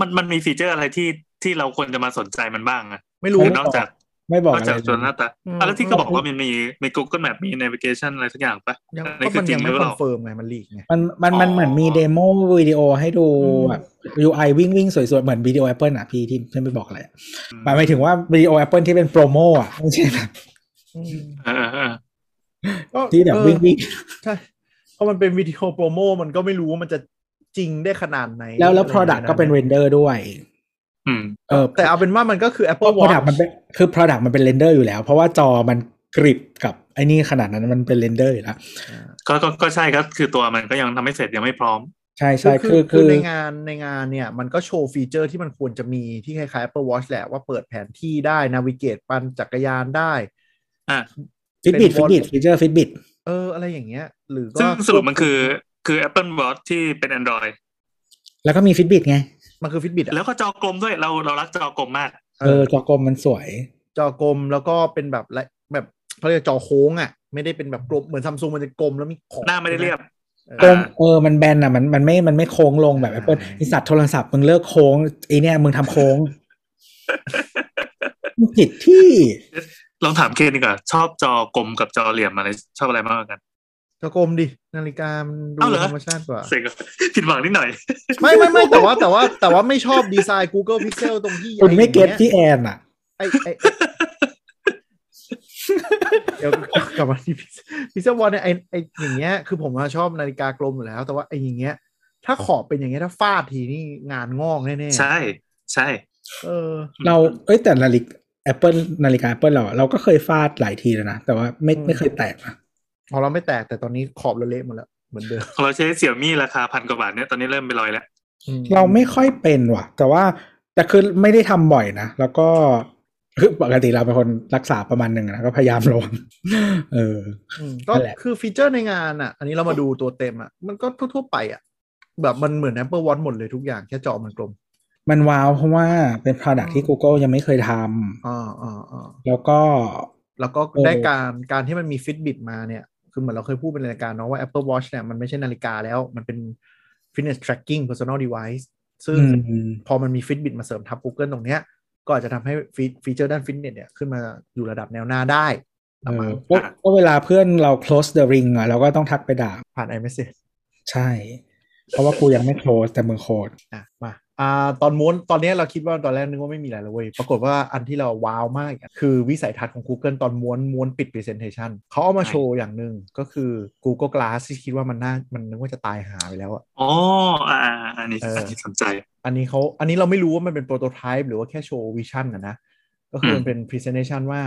[0.00, 1.08] มันมันมีฟีเจอร์อะไรที่
[1.42, 3.86] ที่เราควรจะมาสนใจมันบ้างอะไม่รู้ไม่นอกจาก
[4.30, 6.50] ไม่บอกนอกอะไรจากตัวหน้าตาอืมอะแล้วที่เขาบอกว่ามันมี
[6.82, 12.18] มี Google Map มี navigation อะไรสักอย่างปะยังอันนี้ก็คืมัอนจริยังงหไม่รือคเปอนล่าเฟิร์มไงมันลีกไงมันมันมันเหมือนมีเดโม
[12.58, 13.82] วิดีโอให้ดูอืมแบบ
[14.26, 17.12] UI วิ่งวิ่งสวยๆ เหมือนวิดีโอ Apple อะพี่ที่ที่ไม่บอกอะไรอะ
[17.64, 20.28] หมายหมายถึงว่าวิดีโอ Apple ที่เป็นโปรโมอะไม่ใช่แบบ
[21.44, 21.90] เออเออเออ
[22.94, 23.76] ก็ที่แบบเออวิ่งวิ่ง
[24.24, 24.34] ใช่
[24.94, 26.98] เพราะมันเป็นวิดีโอ promo มันก็ไม่รู้ว่ามันจะ
[27.56, 30.40] จริงได้ขนาดไหน แล้วแล้วอะไร product ก็เป็น render ด้วยอืม
[31.50, 35.78] เออแต่เอาเป็นว่ามันก็คือเพ Apple ราะ Watch product มันเป็นคือ product มันเป็น render อยู่แล้ว เพราะว่าจอมัน
[36.16, 38.56] กริบกับไอ้นี่ขนาดนั้นมันเป็น render อยู่แล้ว
[39.28, 41.80] ก็ก็ก็ใช่ครับคือตัวมันก็ยังทำไม่เสร็จยังไม่พร้อม
[42.18, 50.12] ใช่ใช่คือคือคือคือในงานในงานเนี่ย มันก็โชว์ฟีเจอร์ที่มันควรจะมีที่คล้ายๆ Apple Watch แหละว่าเปิดแผนที่ได้ navigate ปั่นจักรยานได้
[50.90, 50.98] อะ
[51.64, 52.88] Fitbit เป็นฟิตบิตฟีเจอร์ฟิตบิต
[53.26, 55.36] เอออะไรอย่างเงี้ย หรือก็ซึ่งสรุปมันคือ
[55.86, 57.54] คือ Apple Watch ที่เป็น Android
[58.44, 59.16] แล้วก็มี Fitbit ไง
[59.62, 62.10] มันคือ Fitbit แล้วก็จอกลมด้วยเราเรารักจอกลมมาก
[62.40, 63.46] เออจอกลมมันสวย
[63.98, 65.84] จอกลมแล้วก็เป็นแบบละแบบ
[66.18, 69.98] เขาเรียกจอโค้งอะ ไม่ได้เป็นแบบกลมเหมือนซัมซุงมันจะกลมแล้วมีขอบหน้าไม่ได้เรียบ
[70.48, 74.96] เออกลมเออมันแบนอะมันมันไม่มันไม่โค้งลงแบบอ่า Apple ไอสัตว์โทรศัพท์มึงเลิกโค้ง
[75.28, 76.16] ไอเนี่ยมึงทำโค้ง
[78.38, 79.08] มึงผิดที่
[80.04, 82.48] ลองถามเคนดีกว่าชอบจอกลมกับจอเหลี่ยมอะไร
[82.78, 83.40] ชอบอะไรมากกว่ากัน
[84.02, 84.46] จอกลมดิ
[84.76, 86.66] นาฬิกามันดูเอาเหรอธรรมชาติกว่าเสก
[87.14, 87.68] ผิดหวังนิดหน่อย
[88.22, 92.76] ไม่ไม่ไม่แต่ว่าแต่ว่าแต่ว่าไม่ชอบดีไซน์ Google Pixel ตรงที่คุณไม่เก็ตอ้ที่แอนอะ
[93.18, 96.52] ไอ้ไอ้ไอ้เดี๋ยว
[96.96, 97.34] กลับมาที่
[97.92, 101.74] Pixel Watch เนี่ยไอ้ไอ้อย่างเงี้ยคือผมว่าชอบนาฬิกากลมอยู่แล้ว แต่ว่าไอ้อย่างเงี้ย
[102.26, 105.16] ถ้าขอบเป็นอย่างเงี้ยถ้าฟาดทีนี่งานงอกแน่ๆใช่
[105.72, 105.86] ใช่
[106.44, 106.72] เออ
[107.06, 107.16] เรา
[107.46, 108.14] เอ้ยแต่นาฬิกา
[108.52, 112.54] Apple นาฬิกา Apple เราอะเราก็เคยฟาดหลายทีแล้วนะ แต่ว่าไม่อืมไม่เคยแตกนะ
[113.12, 118.04] พอเราไม่แตกแต่ตอนนี้ขอบเราเละหมดแล้วเหมือนเดิมเราใช้เสี่ยมี่ราคาพันกว่าบาทเนี่ยตอนนี้เริ่มไปลอยแล้ว
[118.46, 120.22] อืมเราไม่ค่อยเป็นว่ะ แต่ว่า
[120.74, 122.48] แต่คือไม่ได้ทำบ่อยนะ แล้วก็
[123.38, 126.12] คือปกติเราเป็นคนรักษาประมาณหนึ่งนะก็พยายามระวัง
[126.94, 127.18] เออ
[127.58, 131.60] อืมก็นั่นแหละคือฟีเจอร์ในงานอะ อันนี้เรามาดูตัวเต็มอะ มันก็ทั่วๆไปอะ
[132.22, 134.52] แบบมันเหมือน Apple Watch หมดเลยทุกอย่างแค่จอมันกลม
[135.10, 135.86] มันว้าวเพราะว่า
[136.22, 137.70] เป็น product ที่ Google ยังไม่เคยท
[138.26, 139.60] อ่าอ่าอ่าำแล้วก็
[140.40, 146.38] แล้วก็เออได้การการที่มันมี Fitbit มาเนี่ย คือเหมือนเราเคยพูดเป็นรายการเนาะว่า Apple Watch เนี่ยมันไม่ใช่นาฬิกาแล้ว มันเป็น
[147.14, 148.64] fitness tracking personal device
[149.06, 149.18] ซึ่ง
[149.48, 151.60] อืมพอมันมี Fitbit มาเสริมทับ Google ตรงเนี้ย
[152.06, 154.20] ก็อาจจะทำให้ฟีฟีเจอร์ด้าน fitness เนี่ยขึ้นมา
[154.54, 155.46] อยู่ระดับแนวหน้าได้
[156.04, 160.36] เอประมาอณก็ก็เวลาเพื่อนเรา close the ring อะเราก็ต้องทักไปด่าผ่าน iMessage
[160.90, 161.08] ใช่
[161.90, 173.50] เพราะว่ากูยังไม่ close แต่มึงโคดอะมา อ่าตอนม้วนตอนนี้เราคิดว่าตอนแรกนึกว่าไม่มีอะไรเลยเว้ยปรากฏว่าอันที่เราว้าวมากอะคือวิสัยทัศน์ของ Google ตอนม้วนม้วนปิด Presentation เขาเอามาโชว์อย่างหนึ่งก็คือ
[173.84, 176.90] Google Glass ที่คิดว่ามันน่ามันนึกว่าจะตายหาไปแล้วอะอ๋อ
[177.48, 178.84] อ่าอ่าอ่าอันนี้เอออัอันนี้สนใจ
[179.24, 182.54] อันนี้เขาอันนี้เราไม่รู้ว่ามันเป็นโปรโตไทป์หรือว่าแค่โชว์วิชั่นนะนะ
[183.12, 184.40] ก็คือมมันเป็น Presentation ว่า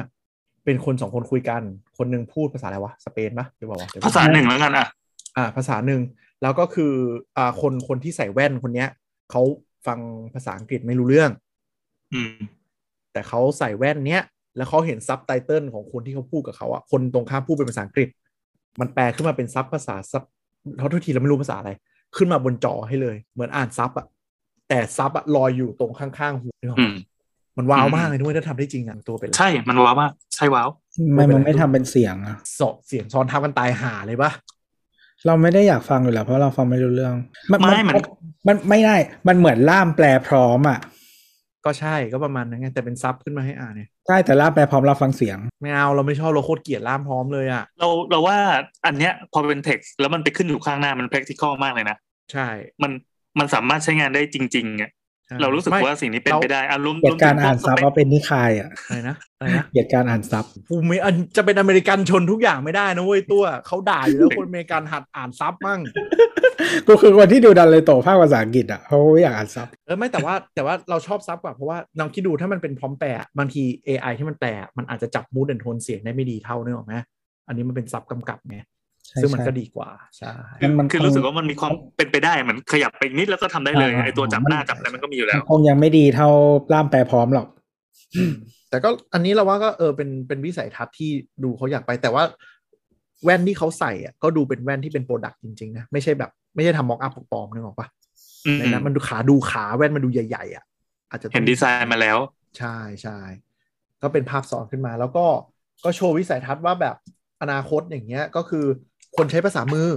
[0.66, 1.62] เป็นคนสองคนคุยกัน
[1.98, 4.88] คนหนึ่งพูดภาษาอะไรวะ สเปนปะหรือเปล่าวะเดี๋ยวภาษาหนึ่งแล้วกันอะ
[5.38, 6.02] อ่า ภาษาหนึ่ง
[6.42, 6.94] แล้วก็คือ
[7.38, 8.90] อ่าคนคนที่ใส่แว่นคนเนี้ย
[9.32, 9.44] เขา
[9.88, 10.00] ฟัง
[10.34, 11.32] ภาษาอังกฤษไม่รู้เรื่อง
[12.14, 12.34] อืม
[13.14, 14.22] แต่เขาใส่แว่นเนี้ย
[14.58, 18.10] แล้วเขาเห็นซับไตเติลของคนที่เขาพูดกับเขาอะคนตรงข้ามพูดเป็นภาษาอังกฤษ
[18.80, 20.24] มันแปลขึ้นมาเป็นซับภาษาซับ
[20.78, 21.72] เขาทุกทีเราไม่รู้ภาษาอะไร
[22.18, 24.08] ขึ้นมาบนจอให้เลย เหมือนอ่านซับอะ
[24.70, 26.96] แต่ซับอะลอยอยู่ตรงข้างๆหูนึกออกอืปะม
[27.58, 30.70] มันว้าวอืมมากเลยด้วยถ้าทำได้จริงอะตัวเป็นใช่ มันว้าวมากใช่ว้าว
[31.14, 34.32] ไม่มันไม่ทำเป็นเสียงอะสอบเสียงซ้อนทับกันตายห่าเลยปะ
[35.28, 37.16] เราไม่ได้อยากฟังอยู่แล้วเพราะเราฟังไม่รู้เรื่อง
[37.50, 37.96] ไม่มัน
[38.48, 38.96] มันไม่ได้
[39.28, 40.80] มันเหมือนล่ามแปลพร้อมอะ
[41.66, 48.38] ก็ใช่ก็ประมาณนั้นไงแต่เป็นซับขึ้นมาให้อ่านเนี่ยใช่แต่ล่ามแปลพร้อมเราฟังเสียง ไม่เอาเราไม่ชอบเราโคตรเกลียดล่ามพร้อมเลยอะเราเราว่า
[48.86, 51.98] อันเนี้ยพอเป็น text แล้วมันไปขึ้นอยู่ข้างหน้ามัน practical มากเลยนะ
[52.32, 52.48] ใช่
[52.82, 52.92] มัน
[53.40, 55.05] มันสามารถใช้งานได้จริงๆอะใช่
[55.42, 65.80] เรารู้สึกไม่ว่าสิ่งนี้เป็นไปได้อารมณ์เกลียดการอ่านซับว่าเป็นนิคายอะอะไรนะอะไรนะเกลียดการอ่านซับภูมิอันจะเป็นอเมริกันชนทุกอย่างไม่ได้นะเว้ยตัวเขาด่าอยู่แล้วคนอเมริกันหัดอ่านซับมั่ง
[66.88, 76.96] กูคือคนที่ดูดันเลยโตภาคภาษาอังกฤษอะเพราะว่าไม่อยากอ่านซับเออไม่แต่ว่าแต่ว่าเราชอบซับกว่าเพราะว่าลองคิดดูถ้ามันเป็นพร้อมแปลบางที AI ที่มันแปลมันอาจจะจับมูดแอนโทนเสียงได้ไม่ดีเท่าเนกอะไหม
[77.48, 78.75] อันนี้มันเป็นซับกำกับไงใช่
[79.22, 86.30] ซึ่งมันใช่ก็ดีกว่าใช่คือมันคือคงรู้สึกว่ามันมีความเป็นไปได้เหมือนขยับไปอีกนิดแล้วก็ทำได้เลยอ่าไอตัวจับหน้ามันจับอะไรมันก็มีอยู่แล้มัวนคงยังไม่ดีเท่า
[86.74, 87.48] ล่ามแปลพร้อมหรอก
[88.70, 91.10] แต่ก็อันนี้เราว่าก็เออเป็นเป็นวิสัยทัศน์ที่
[91.44, 92.24] ดูเขาอยากไปแต่ว่า
[93.24, 97.88] แว่นที่เขาใส่อะก็ดูเป็นแว่นที่เป็น product จริงๆนะไม่ใช่แบบ ไม่ใช่ทำ mock up ปลอมๆนึกออกปะ
[98.46, 100.64] อืมในนั้นมันดูขาดูขาแว่นมันดูใหญ่ๆอะ
[101.10, 102.18] อาจจะต้องเห็นดีไซน์มาแล้ว
[102.58, 103.18] ใช่ใช่
[104.02, 105.26] ก็เป็นภาพซ้อนขึ้นมา แล้วก็
[105.84, 106.96] ก็โชว์วิสัยทัศน์ว่าแบบ
[107.42, 108.66] อนาคตอย่างเงี้ยก็คือ
[109.18, 109.90] คนใช้ภาษามือ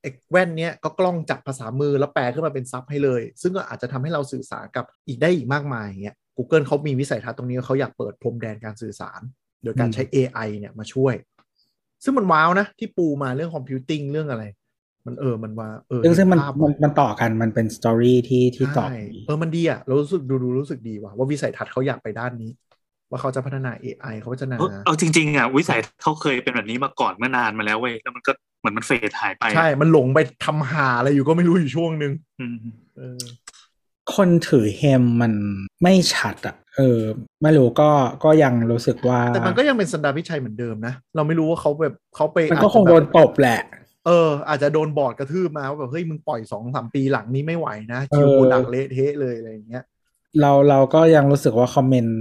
[0.00, 9.20] ไอ้แว่นเนี้ยก็กล้องจับภาษามือแล้วแปลขึ้นมาเป็นซับให้เลย ซึ่งก็อาจจะทำให้เราสื่อสารกับอีกได้อีกมากมายอย่างเงี้ย Google เขามีวิสัยทัศน์ตรงนี้เขาอยากเปิดพรมแดนการสื่อสาร
[9.62, 11.14] โดยการใช้ AI เนี่ยมาช่วย
[12.04, 14.44] ซึ่งมันว้าวนะ ที่ปูมาเรื่องคอมพิวติ้งเรื่องอะไร
[15.06, 18.96] มันเออมันว่าเออซึ่งซึ่งมันภาพมันมันต่อกันมันเป็นสตอรี่ที่ที่ต่อใช่
[19.26, 22.50] เออมันดีอะเรารู้สึกดูดูรู้สึกดีว่ะว่าวิสัยทัศน์เขาอยากไปด้านนี้
[23.12, 32.56] ว่าเขาจะพัฒนา AI เขาพัฒนาเอาเอาจริงๆอะวิสัยเขาเคยเป็นแบบนี้มาก่อนเมื่อนานมาแล้วเว้ยแล้วมันก็เหมือนมันเฟดหายไปอะใช่ มันหลงไปทำหาอะไรอยู่ก็ไม่รู้อยู่ช่วงนึงอืม
[32.96, 33.20] เออ
[34.14, 35.32] คนถือเฮมมัน
[35.82, 37.00] ไม่ชัดอะ เออ
[37.42, 37.90] ไม่รู้ก็
[38.24, 43.60] ก็ยังรู้สึกว่า แต่มันก็ยังเป็นสันดาพิชัยเหมือนเดิมนะ เราไม่รู้ว่าเขาแบบเขาไปมันก็คงโดนตบแหละ
[44.06, 49.84] เออ อาจจะโดนบอร์ดกระทืบมาว่าแบบเฮ้ยมึงปล่อยสองสามปีหลังนี้ไม่ไหวนะเออคิวโปรดักเละเทะเลยอะไรอย่างเงี้ย
[50.40, 52.18] เราเราก็ยังรู้สึกว่า comment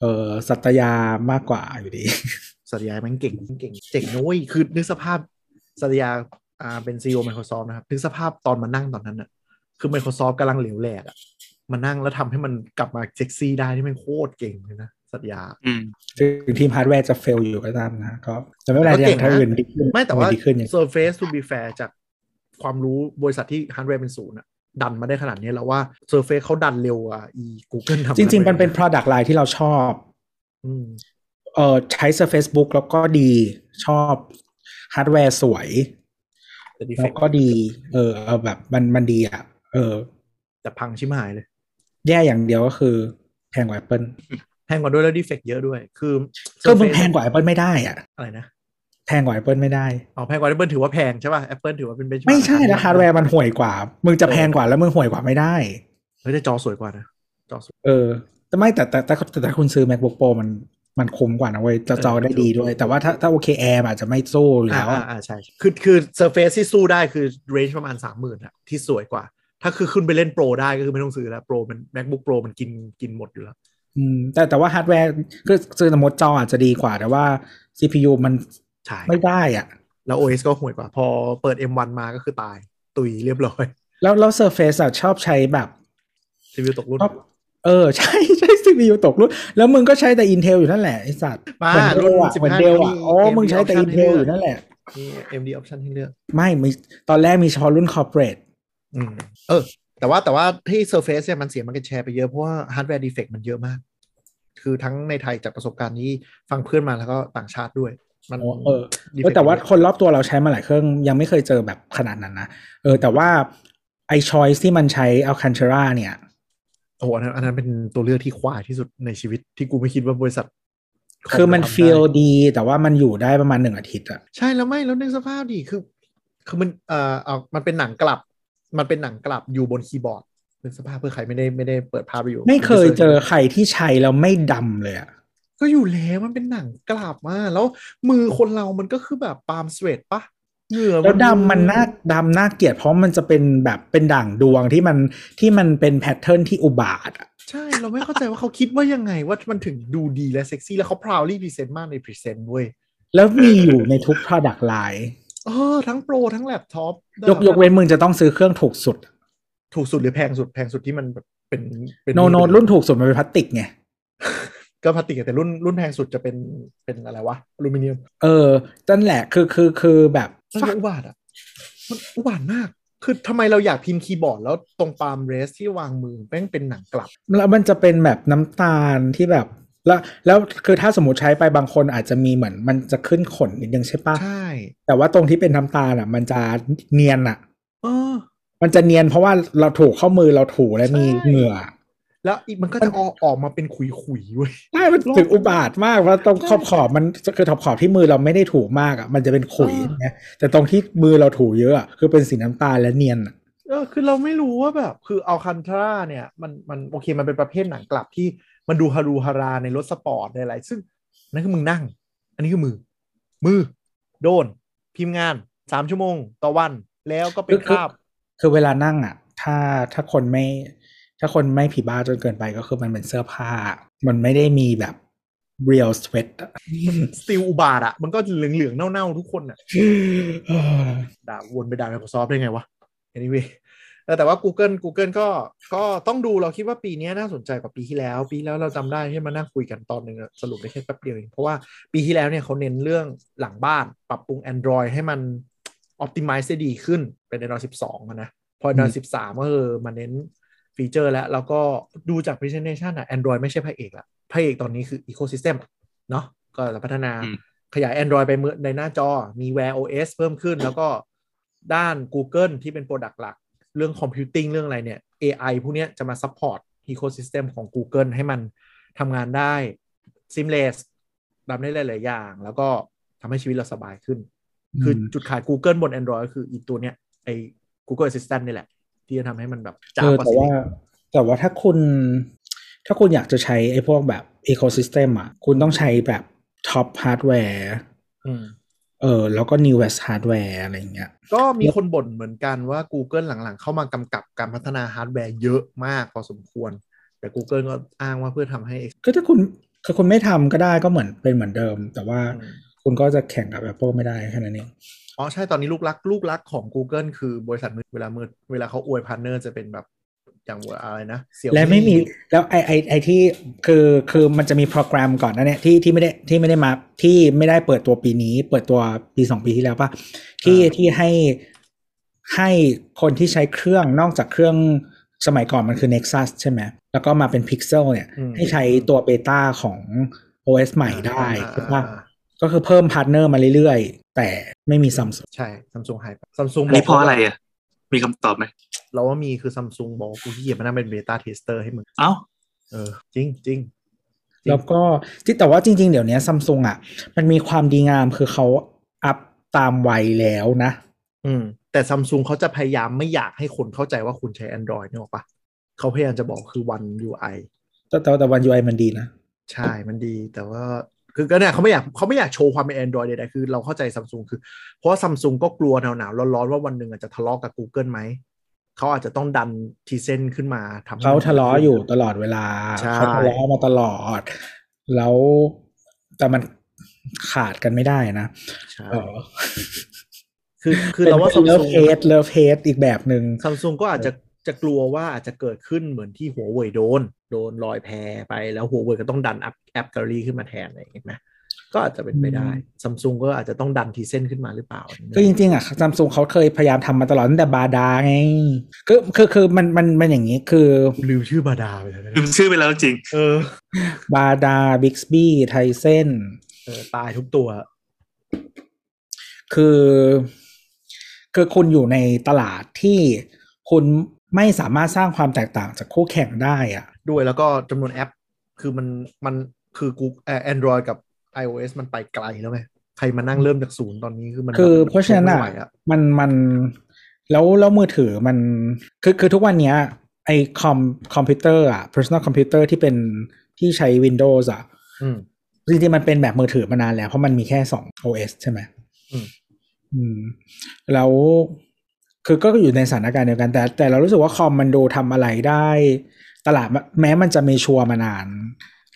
[0.00, 0.92] เออสัตยา
[1.30, 2.04] มากกว่าอยู่ดี
[2.70, 5.18] สัตยามันเก่งเก่งเจ๋งนุ้ยคือนึกสภาพ
[5.80, 6.10] สัตยา
[6.62, 9.28] อ่าเป็นซีอีโอ Microsoft นะครับนึกสภาพตอนมานั่งตอนนั้นอะ
[9.80, 11.16] คือ Microsoft กำลังเหลวแหลกอะ
[11.72, 15.82] มานั่งแล้วทำให้มันกลับมาเซ็กซี่ได้ที่มันโคตรเก่งเลยนะสัตยาอืม
[16.46, 21.90] ถึงทีมฮาร์ดแวร์จะ fail อยู่ก็ตามนะก็แต่ไม่เป็นไรก็อเก่ย่างงถ้านะอื่นดีขึ้นไม่แต่ว่าดีขึ้นอย่าง Surface to be fair จาก
[22.62, 24.46] ความรู้บริษัทที่ฮาร์ดแวร์เป็นศูนย์อะ
[24.82, 25.80] ดันมาได้ขนาดนี้แล้วว่า
[26.10, 29.90] Surface เขาดันเร็วอะอี Google ทำจริง ๆ มันเป็น hardware product line ที่เราชอบ
[30.66, 30.86] อืม
[31.54, 33.30] เออใช้ Surface Book แล้วก็ดี
[33.86, 34.14] ชอบ
[34.94, 35.68] ฮาร์ดแวร์สวย
[36.76, 37.48] แต่ดีเฟแล้วก็ดี
[37.92, 39.42] เออเออแบบมันมันดีอะ
[39.72, 39.92] เออ
[40.62, 41.46] แต่พังชิมหายเลย
[42.08, 42.96] แย่อย่างเดียวก็คือ
[43.50, 44.04] แพงกว่า Apple
[44.66, 46.14] แพงกว่าด้วยแล้วดีเฟกเยอะด้วย คือ
[46.66, 48.44] ก็มึง Surface แพงกว่า Apple ไม่ได้อะ อะไรนะ
[49.06, 49.86] แพงกว่า Apple ไม่ได้
[50.16, 53.72] อ๋อแพงกว่า Apple ถือว่าแพงใช่ป่ะ Apple ถือว่าเป็น benchmark ไม่ใช่แล้วฮาร์ดแวร์มันห่วยกว่า
[54.06, 55.54] มึงจะแพงกว่าแล้วมึงห่วยกว่าไม่ได้
[56.20, 57.04] เฮ้ยแต่จอสวยกว่านะ
[57.50, 58.06] จอสวยเออ
[58.48, 60.48] แต่ไม่แต่แต่แต่แต่แต่คุณซื้อ MacBook Pro มัน
[60.98, 67.26] มันคุ้มกว่านะเว้ยจอจอได้ดีด้วย แต่ว่าถ้าถ้าโอเคแอร์อาจจะไม่สู้อยู่อ่าแล้วอ่าอ่าใช่คือคือ Surface ที่สู้ได้คือ
[67.56, 69.24] range ประมาณสามหมื่นอะที่สวยกว่า
[69.62, 72.70] ถ้าคือขึ้นไปเล่น Pro ได้ก็คือไม่ต้องซื้อแล้ว Pro มัน MacBook Pro มันกิน
[73.00, 73.56] กินหมดอยู่แล้ว
[73.96, 75.08] อืมแต่แต่ว่าฮาร์ดแวร์
[75.46, 77.24] คือคือสมมติจออาจจะดีกว่าแต่ว่า
[77.78, 78.32] CPU มัน
[78.86, 79.66] ใช่ไม่ได้อะ
[80.06, 81.06] แล้ว OS ก็ห่วยกว่า พอ
[81.42, 82.58] เปิด M1 มาก็คือตาย
[82.96, 83.64] ตุยเรียบร้อย
[84.02, 85.68] แล้วแล้ว Surface อะชอบใช้แบบ
[86.56, 87.12] รีวิวตกรุ่นชอบ
[87.64, 94.56] เออ ใช่ใช้ CPU ตกรุ่น แล้วมึงก็ใช้แต่ Intel อยู่นั่นแหละ ไอสัตว์มาเหมือนเดลอะรุ่นเหมือน15เดลอะมีโอ้มึงใช้แต่ AMD Intel option อยู่นั่นแหละ
[94.96, 96.68] มี AMD option ให้เลือก ไม่มี
[97.08, 98.40] ตอนแรกมีเฉพาะรุ่น corporate
[98.96, 99.12] อืม
[99.48, 99.62] เออ
[100.00, 103.78] แต่ว่าแต่ว่าที่ Surface เนี่ยมันเสียมันกันแชร์ไปเยอะ เพราะว่าฮาร์ดแวร์ defect มันเยอะมาก
[104.62, 106.12] คือทั้งในไทยจากประสบการณ์ที่
[106.50, 107.92] ฟังเพื่อนมาแล้วก็ต่างชาติด้วย
[108.30, 108.82] มันอ๋อเออ
[109.16, 112.48] defect เออแต่ว่าเยอะคนรอบตัวเราใช้มาหลายเครื่องยังไม่เคยเจอแบบขนาดนั้นนะ
[112.82, 113.28] เออแต่ว่า
[114.08, 116.14] ไอ choice ที่มันใช้ Alcantara เนี่ย
[116.98, 120.46] โอ้โหอันนั้นอันนั้นเป็นตัวเลือกที่ควายที่สุดในชีวิตที่กูไม่คิดว่าบริษัท
[121.32, 125.80] คือมันจะทำได้ฟีลดี แต่ว่ามันอยู่ได้ประมาณหนึ่งอาทิตย์อะใช่แล้วไม่แล้วนึกสภาพดิคือ
[126.46, 128.18] คือมันเอ่อเอามันเป็นหนังกลับ
[128.78, 130.22] มันเป็นหนังกลับอยู่บนคีย์บอร์ด
[130.62, 135.08] นึกสภาพเพื่อใครไม่ได้ไม่ได้เปิดภาพไปอยู่ ไม่เคยเจอใครที่ใช้แล้วไม่ดำเลยอะ
[135.60, 137.66] ก็อยู่แล้วมันเป็นหนังกลับมาแล้ว
[138.08, 140.22] มือคนเรามันก็คือแบบปาล์มสเวตปะ
[140.70, 141.82] เหงื่อแล้วดำมันน่า
[142.12, 144.96] ดำน่าเกลียดเพราะมันจะเป็นแบบเป็นด่างดวงที่มัน
[145.40, 152.66] ที่มันเป็นแพทเทิร์นที่อุบาทอะใช่เราไม่เข้าใจว่าเขาคิดว่ายังไงว่ามันถึงดูดีและเซ็กซี่แล้วเขา proudly present มากใน present เว้ย
[153.14, 155.02] แล้วมีอยู่ในทุก product line
[155.46, 156.94] เออทั้ง Pro ทั้งแล็ปท็อป
[157.30, 158.96] ยกยกเว้นมึงจะต้องซื้อเครื่องถูกสุด
[159.74, 161.62] ถูกสุดหรือแพงสุดแพงสุดที่มันแบบเป็น
[162.04, 163.62] เป็นโนโนรุ่นถูกสุดมันเป็นพลาสติกไง
[164.84, 166.36] ก็พลาสติกอะแต่รุ่นรุ่นแพงสุดจะเป็น
[166.84, 168.48] เป็นอะไรวะอลูมิเนียม เออ
[168.88, 171.16] นั่นแหละคือคือคือแบบมันอุบาทว์อะ
[171.88, 172.68] มันอุบาทว์มาก
[173.04, 179.46] คือทำไมเราอยากพิมพ์คีย์บอร์ดแล้วตรง palm rest ที่วางมือแม่งเป็นหนังกลับ แล้วมันจะเป็นแบบน้ำตาลที่แบบ
[179.86, 184.46] แล้วแล้วคือถ้าสมมติใช้ไปบางคนอาจจะมีเหมือนมันจะขึ้นขนนิดนึงใช่ปะใช่
[184.86, 186.40] แต่ว่าตรงที่เป็นน้ำตาลอะ มันจะ
[186.94, 187.38] เนียนอะ
[187.82, 188.12] เออ
[188.62, 191.54] มันจะเนียนเพราะว่าเราถูกข้อมือเราถูและมีใช่เหงื่อ
[192.24, 197.04] แล้วอีกมันก็จะออกออกมาเป็นขุยๆเว้ยใช่มันถึงอุบาทมากว่าตรงใช่ขอบขอบมัน
[197.36, 200.06] คือขอบขอบที่มือเราไม่ได้ถูมากอะมันจะเป็นขุยเออไง
[200.38, 203.34] แต่ตรงที่มือเราถูเยอะอะคือเป็นสีน้ำตาลและเนียนอะ
[203.68, 208.26] เออคือเราไม่รู้ว่าแบบ คืออัลคันทราเนี่ยมันมันโอเคมันเป็นประเภทหนังกลับที่
[208.68, 210.78] มันดูฮารูฮาราในรถสปอร์ตในอะไรซึ่ง
[211.32, 211.82] นั่นคือมึงนั่ง
[212.34, 212.76] อันนี้คือมือ
[213.44, 213.60] มือ
[214.22, 214.46] โดน
[214.96, 215.34] พิมพ์งาน
[215.72, 216.72] สามชั่วโมง ต่อวัน
[217.08, 217.88] แล้วก็เป็นคราบ
[218.40, 219.56] คือเวลานั่งอะ ถ้า
[219.92, 220.46] ถ้าคนไม่
[221.24, 223.50] ถ้าคนไม่ผีบ้าจนเกินไปก็คือมันเป็นเสื้อผ้า
[224.06, 224.94] มันไม่ได้มีแบบ
[225.70, 226.50] real sweat อะ
[227.20, 229.58] สตีลอุบาทอะมันก็เหลืองๆ เน่าๆ ทุกคนอะ
[231.28, 232.64] ด่าวนไปด่า Microsoft ได้ไงวะ
[233.16, 233.46] anyway
[234.04, 235.28] เออแต่ว่า Google Google ก็
[235.74, 241.54] ก็ต้องดูเราคิดว่าปีนี้น่าสนใจกว่าปีที่แล้ว ปีแล้วเราจำได้ที่มานั่งคุยกันตอนหนึ่งอะสรุปได้แค่แป๊บเดียวเองเพราะว่า
[241.92, 243.06] ปีที่แล้วเนี่ยเขาเน้นเรื่อง
[243.40, 245.20] หลังบ้าน ปรับปรุง Android ให้มัน
[246.04, 248.28] optimize ได้ดีขึ้นเป็น Android 12อะนะ
[248.60, 250.12] พอ Android 13 ก็คือมาเน้น
[250.76, 251.60] ฟีเจอร์แล้ว แล้วก็
[252.10, 255.56] ดูจาก presentation อะ Android ไม่ใช่พระเอกละพระเอกตอนนี้คือ ecosystem
[256.10, 256.24] เนาะ
[256.56, 257.36] ก็จะพัฒนาอืม
[257.74, 259.08] ขยาย Android ไปเมื่อในหน้าจอ
[259.40, 260.88] มี Wear OS เพิ่มขึ้น แล้วก็
[261.74, 263.36] ด้าน Google ที่เป็น Product หลัก
[263.76, 266.60] เรื่อง Computing เรื่องอะไรเนี่ย AI พวกเนี้ยจะมา support
[266.92, 268.40] ecosystem ของ Google ให้มัน
[268.98, 269.54] ทำงานได้
[270.34, 270.76] seamless
[271.48, 272.68] ทำได้หลาย ๆ อย่าง แล้วก็
[273.20, 274.18] ทำให้ชีวิตเราสบายขึ้น
[274.82, 276.94] คือมจุดขาย Google บน Android ก็คืออีตัวเนี้ย
[277.24, 277.34] ไอ้
[277.88, 278.68] Google Assistant นี่แหละ
[279.06, 280.50] ที่จะทำให้มันแบบจ้าเออกว่าแต่สิว่า
[281.12, 281.78] แต่ว่าถ้าคุณ
[282.86, 284.22] ถ้าคุณอยากจะใช้ไอ้พวกแบบ
[284.52, 286.22] ecosystem อะ คุณต้องใช้แบบ
[286.68, 287.64] top hardware
[288.26, 288.44] อืม
[289.02, 296.70] เออแล้วก็ newest hardware อะไรอย่างเงี้ย ก็มีคนบ่นเหมือนกันว่า Google หลังๆ เข้ามากำกับการพัฒนาฮาร์ดแวร์เยอะมากพอสมควร
[297.18, 299.38] แต่ Google ก็อ้างว่าเพื่อทำให้ ก็ถ้าคุณ
[299.84, 304.68] ถ้าคุณไม่ทำก็ได้ก็เหมือนเป็นเหมือนเดิม แต่ว่าอืมคุณก็จะแข่งกับ Apple ไม่ได้แค่นั้นเอง
[305.18, 309.86] อ๋อใช่ตอนนี้ลูกรักลูกรักของ Google คือบริษัทมือเวลามือเวลาเขาอวย partner จะเป็นแบบ
[310.46, 311.94] อย่างอะไรนะ Xiaomi และไม่มี
[312.30, 313.20] แล้วไอไอไอที่
[313.66, 316.70] คือคือมันจะมีโปรแกรมก่อนนะเนี่ยที่ที่ไม่ได้ที่ไม่ได้มา
[317.02, 318.80] ที่ไม่ได้เปิดตัวปีนี้ เปิดตัว
[319.16, 319.88] ปีสองปีที่แล้วป่ะ
[320.44, 321.10] ที่ที่ให้
[322.34, 322.50] ให้
[323.00, 324.56] คนที่ใช้เครื่องนอกจากเครื่อง
[325.26, 326.60] สมัยก่อนมันคือ Nexus ใช่ไหม
[326.92, 329.78] แล้วก็มาเป็น Pixel เนี่ยอืมให้ใช้ตัว beta ของ
[330.46, 332.03] OS ใหม่ได้อ่าใช่ปะอ่า
[332.44, 334.28] ก็คือเพิ่ม partner มาเรื่อยๆ แต่
[334.68, 337.34] ไม่มีซัมซุงใช่ซัมซุงหายซัมซุงอันนี้เพราะอะไรอะ
[337.92, 338.44] มีคำตอบไหม
[338.94, 342.10] เราว่ามีคือซัมซุงบอกว่ากูขี้เกียจมานั่งเป็น beta tester ให้มึง เอ้า
[342.70, 343.58] เออ จริงจริง
[344.48, 344.80] แล้วก็
[345.24, 346.76] ที่แต่ว่าจริง ๆ เดี๋ยวนี้ซัมซุงอะ
[347.16, 348.46] มันมีความดีงามคือเขา
[349.04, 349.18] อัพ
[349.56, 350.70] ตามไวแล้วนะ
[351.26, 351.42] อืม
[351.72, 355.22] แต่ซัมซุงเขาจะพยายามไม่อยากให้คนเข้าใจว่าคุณใช้ Android นึกออกปะ
[355.78, 357.36] เขาพยายามจะบอกคือ One UI
[357.88, 359.06] แต่แต่แต่ One UI มันดีนะ
[359.52, 360.64] ใช่มันดีแต่ว่า
[361.16, 364.40] คือก็เนี่ยเขาไม่อยากเขาไม่อยากโชว์ความเป็น Android ใดๆคือเราเข้าใจซัมซุงคือ
[364.78, 368.00] เพราะว่าซัมซุงก็กลัวหนาวๆร้อนๆว่าวันหนึ่งอาจจะทะเลาะกับ Google ไหม
[368.78, 369.50] เขาอาจจะต้องดัน
[369.88, 372.44] Tizen ขึ้นมาทำให้เขาทะเลาะอยู่ตลอดเวลา
[372.80, 374.20] ใช่เขาทะเลาะมาตลอด
[374.96, 375.14] แล้ว
[376.18, 376.42] แต่มัน
[377.30, 378.26] ขาดกันไม่ได้นะ
[378.72, 379.12] ใช่เออ
[380.62, 384.10] คือคือเราว่าซัมซุง love-hate love-hate อีกแบบหนึ่งซัมซุงก็อาจจะ
[384.46, 387.88] จะกลัวว่าอาจจะเกิดขึ้นเหมือนที่หัวเว่ยโดน โดนลอยแพ
[388.28, 391.20] ไปแล้วหัวเว่ยก็ต้องดัน App AppGallery ขึ้นมาแทนอะไรอย่างเงี้ยนะ
[391.74, 392.50] ก็อาจจะเป็นไปได้
[392.82, 394.82] ซัมซุงก็อาจจะต้องดันทีเส้นขึ้นมาหรือเปล่า
[395.16, 398.14] ก็จริงๆอะซัมซุงเขาเคยพยายามทำมาตลอดตั้งแต่บาดาไง
[398.88, 400.68] คือคือคือมันมันมันอย่างนี้คือ
[401.10, 403.34] ลืมชื่อบาดาไปเลยนะลืมชื่อไปแล้วจริง เออ
[404.14, 406.08] บาดาบิกบี้ไทเซน
[406.64, 407.48] เออตายทุกตัว
[409.54, 409.80] คือ
[411.34, 411.96] คือคุณอยู่ใน
[412.28, 412.98] ตลาดที่
[413.70, 413.84] คุณ
[414.36, 418.10] ไม่สามารถสร้างความแตกต่างจากคู่แข่งได้อะด้วยแล้วก็จำนวนแอป
[418.60, 418.86] คือมัน
[419.26, 419.34] มัน
[419.78, 420.98] คือกูเอ่อ Android กับ
[421.42, 422.60] iOS มันไปไกลแล้วไง
[422.98, 426.32] ใครมานั่งเริ่มจากศูนย์ตอนนี้คือมันคือแบบเพราะฉะนั้นไม่อะไหวอะมันมัน
[427.30, 428.36] แล้วแล้วมือถือมัน
[429.02, 429.76] คือคือทุกวันเนี้ย
[430.26, 430.30] ไอ
[430.60, 430.78] คอม
[431.14, 432.94] คอมพิวเตอร์อะ personal computer ที่เป็น
[433.58, 434.62] ที่ใช้ Windows อะ
[435.02, 435.16] อืม
[435.68, 438.58] จริงๆมันเป็นแบบมือถือมานานแล้ว เพราะมันมีแค่สอง OS ใช่ไหม
[439.12, 439.26] อืม
[439.94, 440.18] อืม
[440.94, 441.10] แล้ว
[442.26, 445.68] คือก็อยู่ในสถานการณ์เดียวกันแต่แต่เรารู้สึกว่าคอมมันดูทำอะไรได้
[446.46, 448.26] ตลาดมันแม้มันจะมีชัวร์มานาน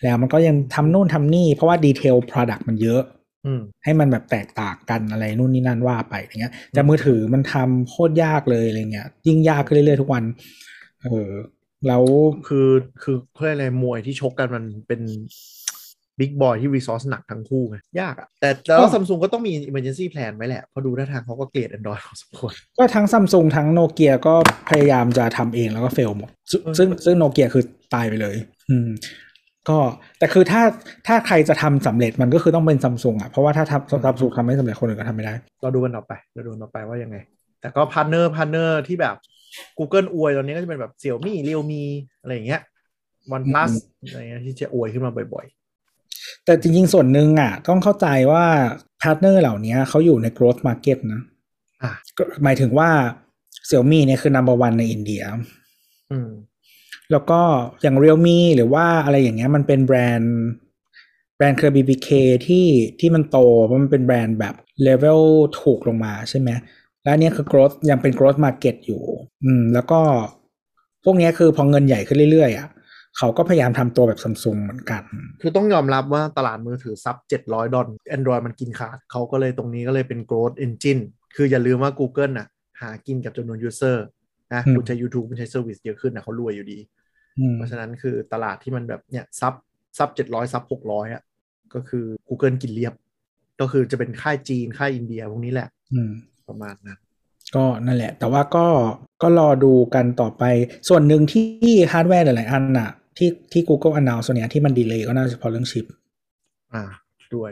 [0.03, 3.01] แล้วมันก็ยังทำนู่นทำนี่ เพราะว่าดีเทล product มันเยอะ
[3.45, 10.23] อืมให้มันแบบแตกต่างกันอะไรนู่นนี่นั่นว่าไปอย่างเงี้ยแต่มือถือมันทำโคตรยากเลยอะไรเงี้ย ยิ่งยากขึ้นเรื่อยๆทุกวัน
[11.03, 11.29] เออ
[11.87, 12.03] แล้ว
[12.47, 12.69] คือ
[13.01, 15.01] คือเขาเรียกอะไรมวยที่ชกกันมันเป็น
[16.19, 24.35] บิ๊กบอยที่รีซอสหนักทั้งคู่ไงยากอะแต่แล้วซัมซุงก็ต้องมี emergency plan ไว้แหละเพราะดูท่าทางเขาก็เกลียด Android พอสมควรก็ทั้งซัมซุงทั้งโนเกียก็
[24.69, 27.63] พยายามจะทำเองแล้วก็ fail หมด ซึ่งเออซึ่งซึ่งโนเกียคือ
[27.93, 28.35] ตายไปเลย
[28.69, 28.89] อืม
[29.69, 29.77] ก็
[30.19, 30.63] แต่คือถ้า
[31.07, 37.17] ถ้าใครจะทำสำเร็จมันก็คือต้องเป็นซัมซุงอะเพราะว่าถ้าทำซัมซุงทำไม่สำเร็จคนอื่นก็ทำไม่ได้ เราดูกันต่อไป เราดูกันต่อไปว่ายังไง
[37.61, 39.15] แต่ก็ partner partner ที่แบบ
[39.77, 41.83] Google อวยตอนนี้ก็จะเป็นแบบ Xiaomi Realme
[42.21, 42.61] อะไรอย่างเงี้ย
[43.35, 43.71] OnePlus
[44.09, 45.45] อะไรเงี้ยที่จะอวยขึ้นมาบ่อย
[46.49, 48.45] แต่จริงๆ ส่วนหนึ่งอะ ต้องเข้าใจว่า
[49.01, 52.89] partner เหล่านี้เขาอยู่ใน growth market นะๆอะก็หมายถึงว่า
[53.69, 55.23] Xiaomi เนี่ยคือ number one ในอินเดีย
[56.11, 56.29] อืม
[57.11, 57.41] แล้วก็
[57.81, 60.35] อย่าง Realme หรือว่าอะไรอย่างเงี้ยมันเป็นแบรนด์
[61.37, 62.09] แบรนด์เครือ BBK
[62.47, 62.67] ที่
[62.99, 65.21] ที่มันโตเพราะมันเป็นแบรนด์แบบเลเวล
[65.61, 66.49] ถูกลงมาใช่ไหม
[67.03, 69.01] แล้วอันเนี้ยคือ growth ยังเป็น growth market อยู่
[69.43, 69.99] อืม แล้วก็
[71.03, 72.69] พวกเนี้ยคือพอเงินใหญ่ขึ้นเรื่อยๆอะ
[73.19, 75.03] เขาก็พยายามทำตัวแบบซัมซุงเหมือนกัน
[75.41, 77.15] คือต้องยอมรับว่าตลาดมือถือ sub
[77.45, 81.01] 700 ดอล Android มันกินขาด เขาก็เลยตรงนี้ก็เลยเป็น growth engine
[81.35, 82.47] คืออย่าลืมว่า Google น่ะ
[82.81, 83.97] หากินกับจำนวน user
[84.53, 86.79] นะอืมคุณใช้ YouTube คุณใช้ service เยอะขึ้นนะเขารวยอยู่ดี
[87.39, 89.53] อืมเพราะฉะนั้นคือตลาดที่มันแบบเนี่ย sub
[89.97, 91.23] sub 700 sub 600อะ
[91.73, 92.93] ก็คือ Google กินเรียบ
[93.61, 96.11] ก็คือจะเป็นค่ายจีนค่ายอินเดียพวกนี้แหละอืม
[96.49, 96.99] ประมาณนั้น
[97.55, 98.65] ก็นั่นแหละ แต่ว่าก็
[99.21, 100.43] ก็รอดูกันต่อไป
[100.89, 101.45] ส่วนหนึ่งที่
[101.91, 102.89] ฮาร์ดแวร์หลาย ๆ อันน่ะ
[103.19, 105.85] ที่ที่ Google announce ส่วนเนี้ยที่มัน delay ก็น่าจะเฉพาะเรื่องชิป
[106.73, 106.83] อ่า
[107.35, 107.51] ด้วย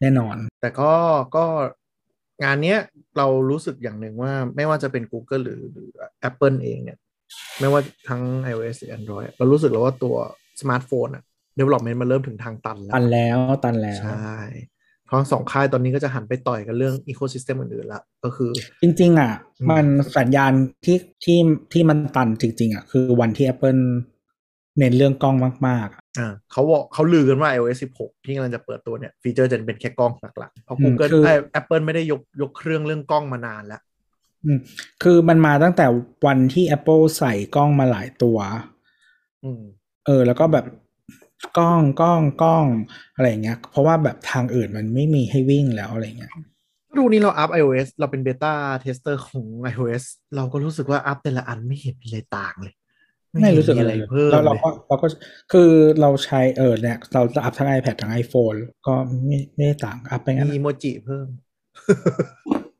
[0.00, 0.92] แน่นอน แต่ก็
[1.36, 1.44] ก็
[2.44, 2.78] งานเนี้ย
[3.18, 5.88] เรารู้สึกอย่างหนึ่งว่าไม่ว่าจะเป็น Google หรือหรือ
[6.28, 6.98] Apple เองเนี่ย
[7.60, 10.16] ไม่ว่าทั้ง iOS หรือ Android เรารู้สึกแล้วว่าตัว
[10.60, 11.24] สมาร์ทโฟนอะ
[11.58, 14.36] development มันเริ่มถึงทางตันแล้ว ตันแล้วตันแล้ว ใช่
[15.08, 18.50] ทั้งสองค่ายตอนนี้ก็จะหันไปต่อยกันเรื่อง ecosystem อื่นๆละก็คือ
[18.82, 19.86] จริง ๆ อะอืมมัน
[20.18, 20.52] สัญญาณ
[20.84, 21.38] ที่ที่
[21.72, 23.82] ที่มันตันจริง ๆ อะ คือวันที่ Apple
[24.78, 25.36] เน้นเรื่องกล้อง
[25.68, 33.80] มากๆอ่าเขาบอกเขาลือกันว่า iOS 16 ที่กำลังจะเปิดตัวเนี่ยฟีเจอร์จะเป็นแค่กล้องหลักๆ เพราะอืม Google คือไอ้ Apple ไม่ได้ยกยกเครื่องเรื่องกล้องมานานแล้ว
[34.44, 34.58] อืม
[35.02, 35.86] คือมันมาตั้งแต่
[36.26, 38.38] วันที่ Apple ใส่กล้องมาหลายตัว
[39.44, 39.62] อืม
[40.06, 40.66] เออ แล้วก็แบบ
[41.58, 42.66] กล้องกล้องกล้อง
[43.14, 46.32] อะไรอย่างเงี้ย เพราะว่าแบบทางอื่นมันไม่มีให้วิ่งแล้วอะไรเงี้ย
[46.96, 50.04] ดูนี่เราอัพ iOS เราเป็น beta tester ของ iOS
[50.36, 52.74] เราก็รู้สึกว่าอัพแต่ละอันไม่เห็นมีอะไรต่างเลย
[53.40, 55.08] ไม่รู้สึกเห็นอะไรมีเลยเพิ่มแล้วเราเลยก็เราก็
[55.52, 58.94] คือเราใช้เออเนี่ย เราจะอัพทั้ง iPad ทั้ง iPhone ก็
[59.26, 61.26] ไม่ไม่ได้ต่างอัพไปงั้นมีอะโมจิเพิ่ม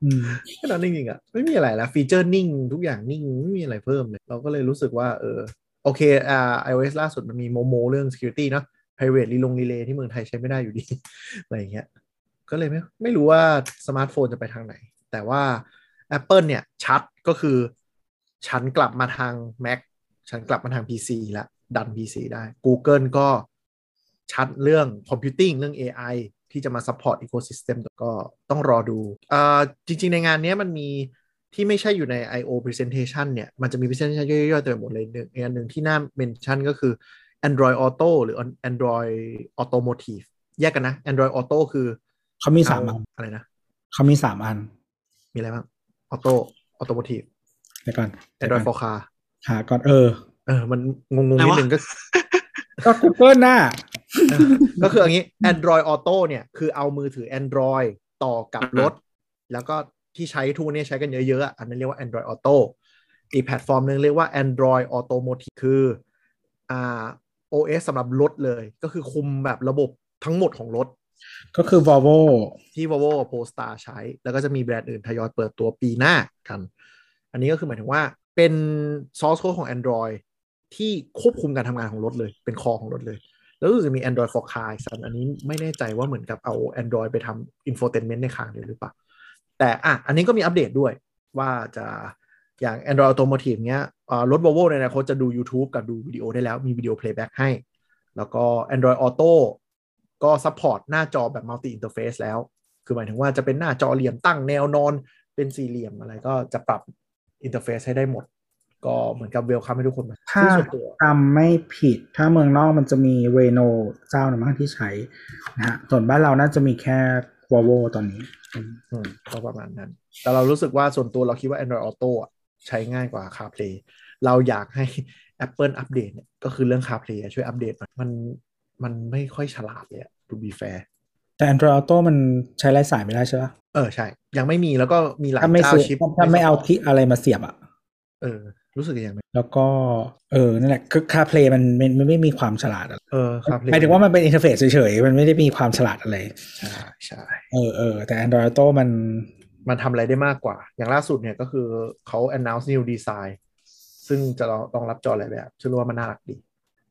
[0.03, 0.23] อืม
[0.57, 5.39] แค่นั้นจริงๆอะไม่มีอะไรแล้วฟีเจอร์นิ่ง ทุกอย่างนิ่ง ไม่มีอะไรเพิ่มเลย เราก็เลยรู้สึกว่า เออ
[5.85, 8.65] โอเคอ่า iOS ล่าสุดมันมีโมโมเรื่อง security เนอะ
[8.97, 10.85] private รีลงรีเลย์ที่เมืองไทยใช้ไม่ได้อยู่ดี
[11.45, 11.87] อะไรอย่างเงี้ย
[12.51, 13.43] ก็เลยไม่ไม่รู้ว่า
[13.87, 14.75] สมาร์ทโฟนจะไปทางไหน
[15.13, 15.43] แต่ว่า
[16.19, 17.59] Apple เนี่ยชัดก็คือ
[18.49, 19.33] ฉันกลับมาทาง
[19.65, 19.79] Mac
[20.33, 21.47] ฉันกลับมาทาง PC แล้ว
[21.77, 23.29] ดัน PC ได้ Google ก็
[24.33, 26.15] ชัดเรื่อง Computing เรื่อง AI
[26.53, 28.11] ที่จะมา support ecosystem ก็
[28.51, 28.99] ต้องรอดู
[29.33, 30.89] อ่าจริง ๆ ในงานเนี้ยมันมี
[31.55, 32.51] ที่ไม่ใช่อยู่ใน I.O.
[32.65, 36.93] presentation เนี่ย มันจะมี presentation ย่อยๆเต็มไปหมดเลยหนึ่งอีกอันหนึ่งที่น่า mention ก็คือ
[37.49, 39.17] Android Auto หรือ Android
[39.63, 40.25] Automotive
[40.61, 41.87] แยกกันนะ Android Auto คือ
[42.41, 43.45] เขามีสามอันอะไรนะ
[43.93, 44.57] เขามีสามอัน
[45.35, 45.65] มีอะไรบ้าง
[46.15, 46.35] Auto
[46.81, 47.27] Automotive
[47.83, 48.99] เดี๋ยวก่อนเดี๋ยวก่ Android อน for car
[49.49, 50.09] หาก่อนเออ
[50.47, 50.81] เออ มัน
[51.15, 51.79] งงๆนิดนึงก็
[52.85, 53.57] ก็ Google น่ะ
[54.83, 57.89] ก็คืออย่างนี้ Android Auto เนี่ยคือเอามือถือ Android
[58.25, 58.93] ต่อกับรถ
[59.53, 59.77] แล้วก็
[60.17, 62.57] ที่ใช้ทุกวันนี้ใช้กันเยอะๆอะอันนั้นเรียกว่า Android Auto
[63.33, 65.85] อีกแพลตฟอร์มหนึงเรียกว่า Android Automotive คือ
[66.71, 67.05] อ่า
[67.53, 69.91] OS สำหรับรถเลย ก็คือคุมแบบระบบ
[70.25, 70.87] ทั้งหมดของรถ
[71.57, 72.19] ก็คือ Volvo
[72.75, 76.15] ที่ Volvo กับ Polestar ใช้ แล้วก็จะมีแบรนด์อื่นทยอยเปิดตัวปีหน้า
[76.49, 76.61] กัน
[77.33, 78.03] อันนี้ก็คือหมายถึงว่า
[78.37, 78.53] เป็น
[79.21, 80.15] source code ของ Android
[80.77, 83.19] ที่ควบคุมการทำงานของรถเลย เป็นคอของรถเลย
[83.59, 88.93] แล้วรู้สึกมี Android for car สันอันนี้ไม่แน่ใจว่าเหมือนกับเอา Android ไปทำ infotainment ในคางเดียวหรือเปล่า
[89.59, 90.93] แต่อะอันนี้ก็มีอัปเดตด้วย
[91.39, 91.87] ว่าจะ
[92.61, 93.83] อย่าง Android Automotive เนี้ย
[94.31, 97.51] รถ Volvo ในอนาคตจะดู YouTube กับดูวิดีโอได้แล้ว มีวิดีโอ playback ให้
[98.17, 98.45] แล้วก็
[98.75, 99.33] Android Auto
[100.25, 102.39] ก็ support หน้าจอแบบ multi interface แล้ว
[102.87, 104.93] คือหมายถึงว่าจะเป็นหน้าจอเหลี่ยมตั้งแนวนอน
[105.35, 106.83] เป็นสี่เหลี่ยมอะไรก็จะปรับ
[107.45, 108.25] interface ให้ได้หมด
[108.87, 113.61] ก็เหมือนกับ welcome ให้ทุกคนมาถ้าซึ่งส่วนตัวจำไม่ผิด ถ้าเมืองนอกมันจะมีเรโน
[114.11, 114.91] เจ้าหนึ่งมั้งที่ใช้
[115.57, 116.99] นะฮะส่วนบ้านเราน่าจะมีแค่
[117.51, 118.23] Volvo ตอนนี้
[118.55, 119.91] อืมอืมก็ประมาณนั้น
[120.21, 122.31] แต่เรารู้สึกว่าส่วนตัวเราคิดว่า Android Auto อะ
[122.67, 123.75] ใช้ง่ายกว่า CarPlay
[124.25, 124.85] เราอยากให้
[125.47, 128.11] Apple update เนี่ยก็คือเรื่อง CarPlay อะช่วยอัปเดตหน่อยมัน
[128.83, 130.81] มันไม่ค่อยฉลาดเลยอะ to be fair
[131.43, 132.17] แต่ Android Auto มัน
[132.59, 134.07] ใช้ไร้สายไม่ได้ใช่ปะเออใช่
[134.39, 137.55] ยังไม่มีแล้วก็มีหลายถ้าไม่เจ้าซื้อชิปถ้าไม่เอาที่อะไรมาเสียบอะ
[138.23, 138.41] เออ
[138.77, 139.67] รู้สึกยังไงแล้วก็
[140.33, 146.17] เออนั่นแหละคือ CarPlay มันมันมันไม่มีความฉลาดอะไรเออ CarPlay หมายถึงว่ามันเป็น interface เฉยๆ มันไม่ได้มีความฉลาดอะไร
[146.59, 146.73] ใช่
[147.07, 148.89] ใช่เออเออแต่ Android Auto มัน
[149.69, 151.67] มันทำอะไรได้มากกว่า อย่างล่าสุดเนี่ยก็คือ
[152.09, 153.33] เขา announce new design
[154.09, 154.45] ซึ่งจะ
[154.75, 156.37] รองรับจอหลายแบบฉันรู้ว่ามันน่ารักดี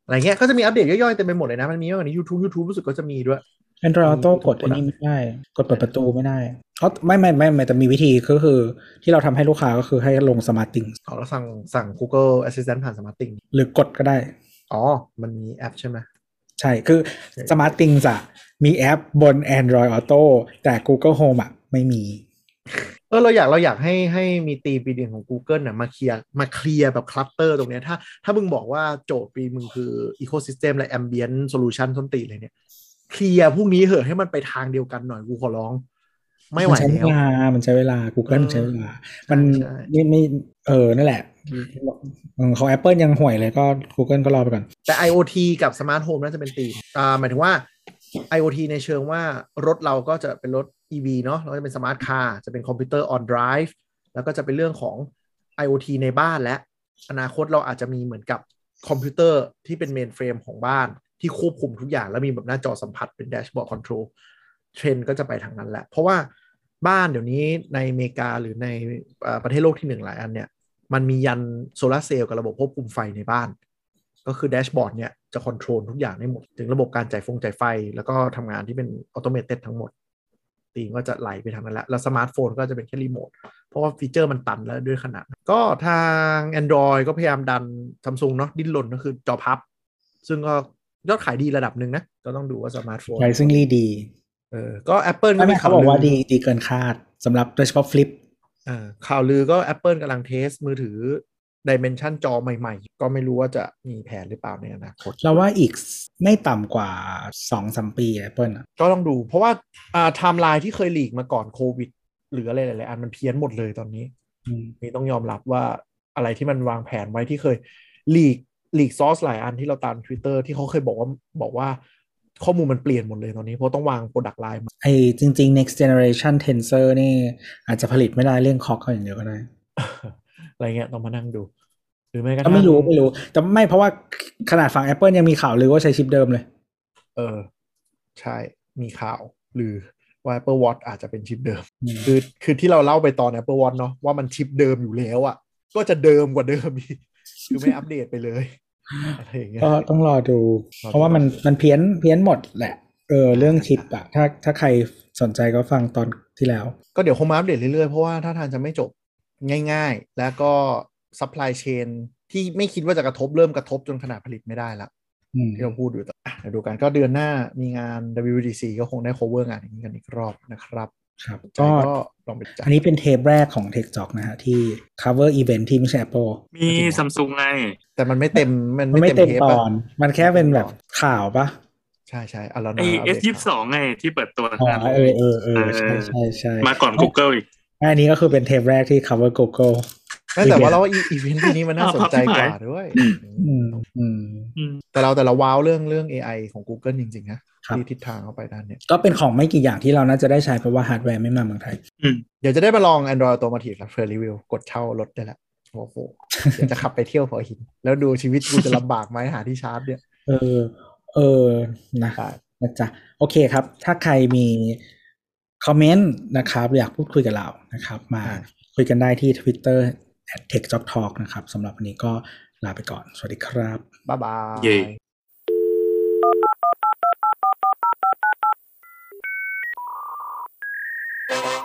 [0.05, 3.39] อะไรเงี้ยก็จะมีอัปเดตย่อยๆเต็มไปหมดเลยนะ มันมีมากกว่านี้ YouTube YouTube รู้สึกก็จะมีด้วย
[3.87, 5.17] Android Auto มีทุกกดอัน product นี้ไม่ได้
[5.57, 6.37] กดเปิดประตูไม่ได้
[6.77, 8.59] เขาไม่ไม่ไม่ไม่แต่มีวิธีก็คือ
[9.03, 14.17] ที่เราทำให้ลูกค้าก็คือให้ลง Smart Things เอาแล้วสั่งสั่ง Google Assistant ผ่าน Smart Thing หรือกดก็ได้
[14.73, 14.81] อ๋อ
[15.21, 15.97] มันมีแอปใช่ไหม
[16.59, 16.99] ใช่ คือ
[17.33, 18.19] ใช่ Smart Things อะ
[18.63, 20.21] มีแอปบน Android Auto
[20.63, 22.03] แต่ Google Home อะไม่มี
[23.09, 29.91] เออเราอยากเราอยากให้ให้มีตีปีดินของ Google น่ะมาเคลียร์มาเคลียร์แบบคลัสเตอร์ตรงเนี้ยถ้าถ้ามึงบอกว่าโจทย์ปีมึงคือ
[30.23, 32.53] Ecosystem และ Ambient Solution ส้นตีนเลยเนี่ย
[33.11, 35.73] เคลียร์พวกนี้เหอะให้มันไปทางเดียวกันหน่อยกูขอร้อง
[36.53, 38.89] ไม่ไหวมันใช้เวแล้วลามันใช้เวลา Google เออมันใช้เวลา
[39.31, 40.21] มันใช่ไม่ไม่
[40.67, 41.21] เออนั่นแหละ
[41.51, 43.65] อืมของ Apple ยังห่วยเลยก็
[43.95, 47.53] Google ก็รอไปก่อน แต่ IoT กับ smart home น่าจะเป็นธีมอ่าหมายถึงว่า
[48.37, 49.21] IoT ในเชิงว่า
[49.65, 50.65] รถเราก็จะเป็นรถ
[50.95, 53.71] EV เนาะแล้วก็จะเป็น smart car จะเป็นคอมพิวเตอร์ on drive
[54.13, 54.95] แล้วก็จะเป็นเรื่องของ
[55.63, 56.55] IoT ในบ้านและ
[57.09, 58.39] อนาคตเราอาจจะมีเหมือนกับ
[58.87, 60.87] คอมพิวเตอร์ที่เป็น mainframe ของบ้าน
[61.21, 64.03] ที่ควบคุมทุกอย่าง แล้วมีแบบหน้าจอสัมผัสเป็น dashboard control
[64.75, 66.17] เทรนด์ก็จะไปทางนั้นแหละ เพราะว่า
[66.87, 67.43] บ้านเดี๋ยวนี้
[67.73, 68.67] ในอเมริกาหรือใน
[69.43, 70.47] ประเทศโลกที่หนึ่งหลายอันเนี่ย
[70.93, 71.41] มันมียัน
[71.77, 73.49] โซลาร์เซลล์กับระบบควบคุมไฟในบ้าน
[74.27, 77.63] ก็คือ dashboard เนี่ยจะ control ทุกอย่างได้หมด ถึงระบบการจ่ายฟงจ่ายไฟ
[77.95, 79.91] แล้วก็ทำงานที่เป็นออโตเมต d ทั้งหมด
[80.75, 83.29] ตีก็จะไหลไปทางนั้นแหละ แล้วสมาร์ทโฟนก็จะเป็นแค่รีโมท
[83.69, 86.01] เพราะว่าฟีเจอร์มันตันแล้วด้วยขนาด ก็ทา
[86.33, 87.63] ง Android ก็พยายามดัน
[88.05, 89.59] ซัมซุงเนาะดิ้นรนก็คือจอพับ
[90.27, 90.55] ซึ่งก็
[91.09, 93.87] ยอดขายดีระดับหนึ่งนะ ก็ต้องดูว่าสมาร์ทโฟนไ i ซิ่งลีดี
[94.51, 96.95] เออก็ Apple ก็ไม่มีเขาบอกว่าลืดีดีเกินคาด
[97.25, 98.09] สำหรับโดยเฉพาะฟลิป
[98.67, 100.97] อ่าข่าวลือก็ Apple กำลังเทสมือถือ
[101.69, 105.71] Dimension จอใหม่ๆ ก็ไม่รู้ว่าจะมีแผนหรือเปล่าในอนาคตเราว่าอีก
[106.23, 106.89] ไม่ต่ำกว่า
[107.51, 109.51] สองสามปี Apple อะก็ต้องดู เพราะว่า
[109.95, 111.89] อ่าไทม์ไลน์ที่เคย leak มาก่อนโควิด
[112.33, 114.05] หรืออะไรหลายๆอันมันเพี้ยนหมดเลยตอนนี้
[114.47, 115.63] อืมนี่ต้องยอมรับว่า
[116.15, 117.55] อะไรที่มันวางแผนไว้ที่เคย
[118.11, 118.37] leak
[118.75, 121.07] leak source หลายอันที่เราตาม Twitter ที่เขาเคยบอกว่า
[121.41, 121.67] บอกว่า
[122.43, 124.87] ข้อมูลมันเปลี่ยนหมดเลยตอนนี้ เพราะต้องวาง product line มาไอ
[125.19, 127.13] จริง ๆ next generation Tensor นี่
[127.67, 129.37] อาจจะผลิตไม่ได้เรื่องคอกเขาอย่างเดียวก็ได้
[130.53, 131.41] อะไรเงี้ยต้องมานั่งดู
[132.09, 133.89] หรือไม่กระก็ทั่งไม่รู้ไม่รู้แต่ไม่เพราะว่า
[134.51, 136.43] ขนาดฝั่ง Apple ยังมีข่าวลือว่าใช้ชิปเดิมเลย
[137.15, 137.37] เออ
[138.19, 138.37] ใช่
[138.81, 139.19] มีข่าว
[139.55, 139.73] หรือ
[140.25, 145.35] ว่า Apple Watch อาจจะเป็นชิปเดิมอืมคือคือที่เราเล่าไปตอน Apple Watch เนาะว่ามันชิปเดิมอยู่แล้วอะ่ะ
[145.75, 146.97] ก็จะเดิมกว่าเดิมอีก
[147.47, 148.43] คือไม่อัปเดตไปเลย
[149.19, 150.39] อะไรอย่างเงี้ยก็ต้องรอดู
[150.83, 152.73] รอดู เพราะว่ามันมันเพี้ยนเพี้ยนหมดแหละ
[153.09, 154.67] เออเรื่องชิปอะถ้าถ้าใคร
[155.21, 158.89] สนใจก็ฟังตอนที่แล้ว ก็เดี๋ยวคงมาอัปเดตเรื่อยๆ เพราะว่าถ้าทางจะไม่จบ
[159.71, 160.51] ง่ายๆ แล้วก็
[161.19, 161.87] supply chain
[162.31, 164.87] ที่ไม่คิดว่าจะกระทบเริ่มกระทบจนขนาดผลิตไม่ได้ละ
[165.35, 167.29] อืมที่เราพูดอยู่แต่อะเดี๋ยวดูกันก็เดือนหน้า
[167.61, 167.99] มีงาน
[168.29, 170.89] WWDC ก็คงได้ cover งานอย่างนี้กันอีกรอบนะครับ
[171.25, 171.93] ครับใจก็ก็
[172.27, 174.59] ลองไปจัดอันนี้เป็นเทปแรกของ TechJock นะฮะ ที่
[175.01, 177.45] cover event ที่ไม่ใช่ Apple มีซัมซุงไง
[177.95, 179.71] แต่มันไม่เต็มมันมันไม่ไม่เต็เต็มมเทปตอะอน
[180.01, 180.67] มันแค่เป็นแบบ
[181.01, 181.45] ข่าวปะ
[182.09, 187.45] ใช่ใช่อะไรนะ Sยี่สองไงที่เปิดตัวอ๋อนั่นเออเออเออใช่ใช่ใช่มาก่อน Google อีก
[187.81, 189.75] อันนี้ก็คือเป็นเทปแรกที่ cover Google
[190.35, 193.13] ไม่แต่ว่าเราว่าอีเวนต์ปีนี้มันน่าสนใจกว่าด้วยอืม
[193.47, 194.19] อืม
[194.57, 205.39] อืมแต่เราแต่เราว้าวเรื่องเรื่อง AI ของ Google จริงๆนะครับ ที่ทิศทางเข้าไปด้านเนี้ยก็เป็นของไม่กี่อย่างที่เราน่าจะได้ใช้เพราะว่าฮาร์ดแวร์ไม่มาเมืองไทยอืมเดี๋ยวจะได้มาลอง Android Automotive แล้วเฟอร์รีวิวกดเช่ารถได้แล้ว
[205.73, 205.95] โอ้โห
[206.53, 210.59] เดี๋ยวจะขับไปเที่ยวหัวหิน แล้วดูชีวิตกูจะลำบากไหมหาที่ชาร์จเนี่ย เออ
[211.15, 211.47] เออ
[212.03, 212.27] นะได้
[212.61, 212.87] นะจ๊ะ
[213.19, 214.47] โอเคครับ ถ้าใครมี
[215.65, 218.23] คอมเมนต์นะครับ อยากพูดคุยกับเรานะครับ มา
[218.75, 219.79] คุยกันได้ที่ Twitter
[220.51, 222.11] @techjobtalk นะครับสำหรับวันนี้ก็
[222.65, 224.37] ลาไปก่อน สวัสดีครับ บ๊ายบา
[224.97, 225.00] ย
[231.31, 231.61] Yeah.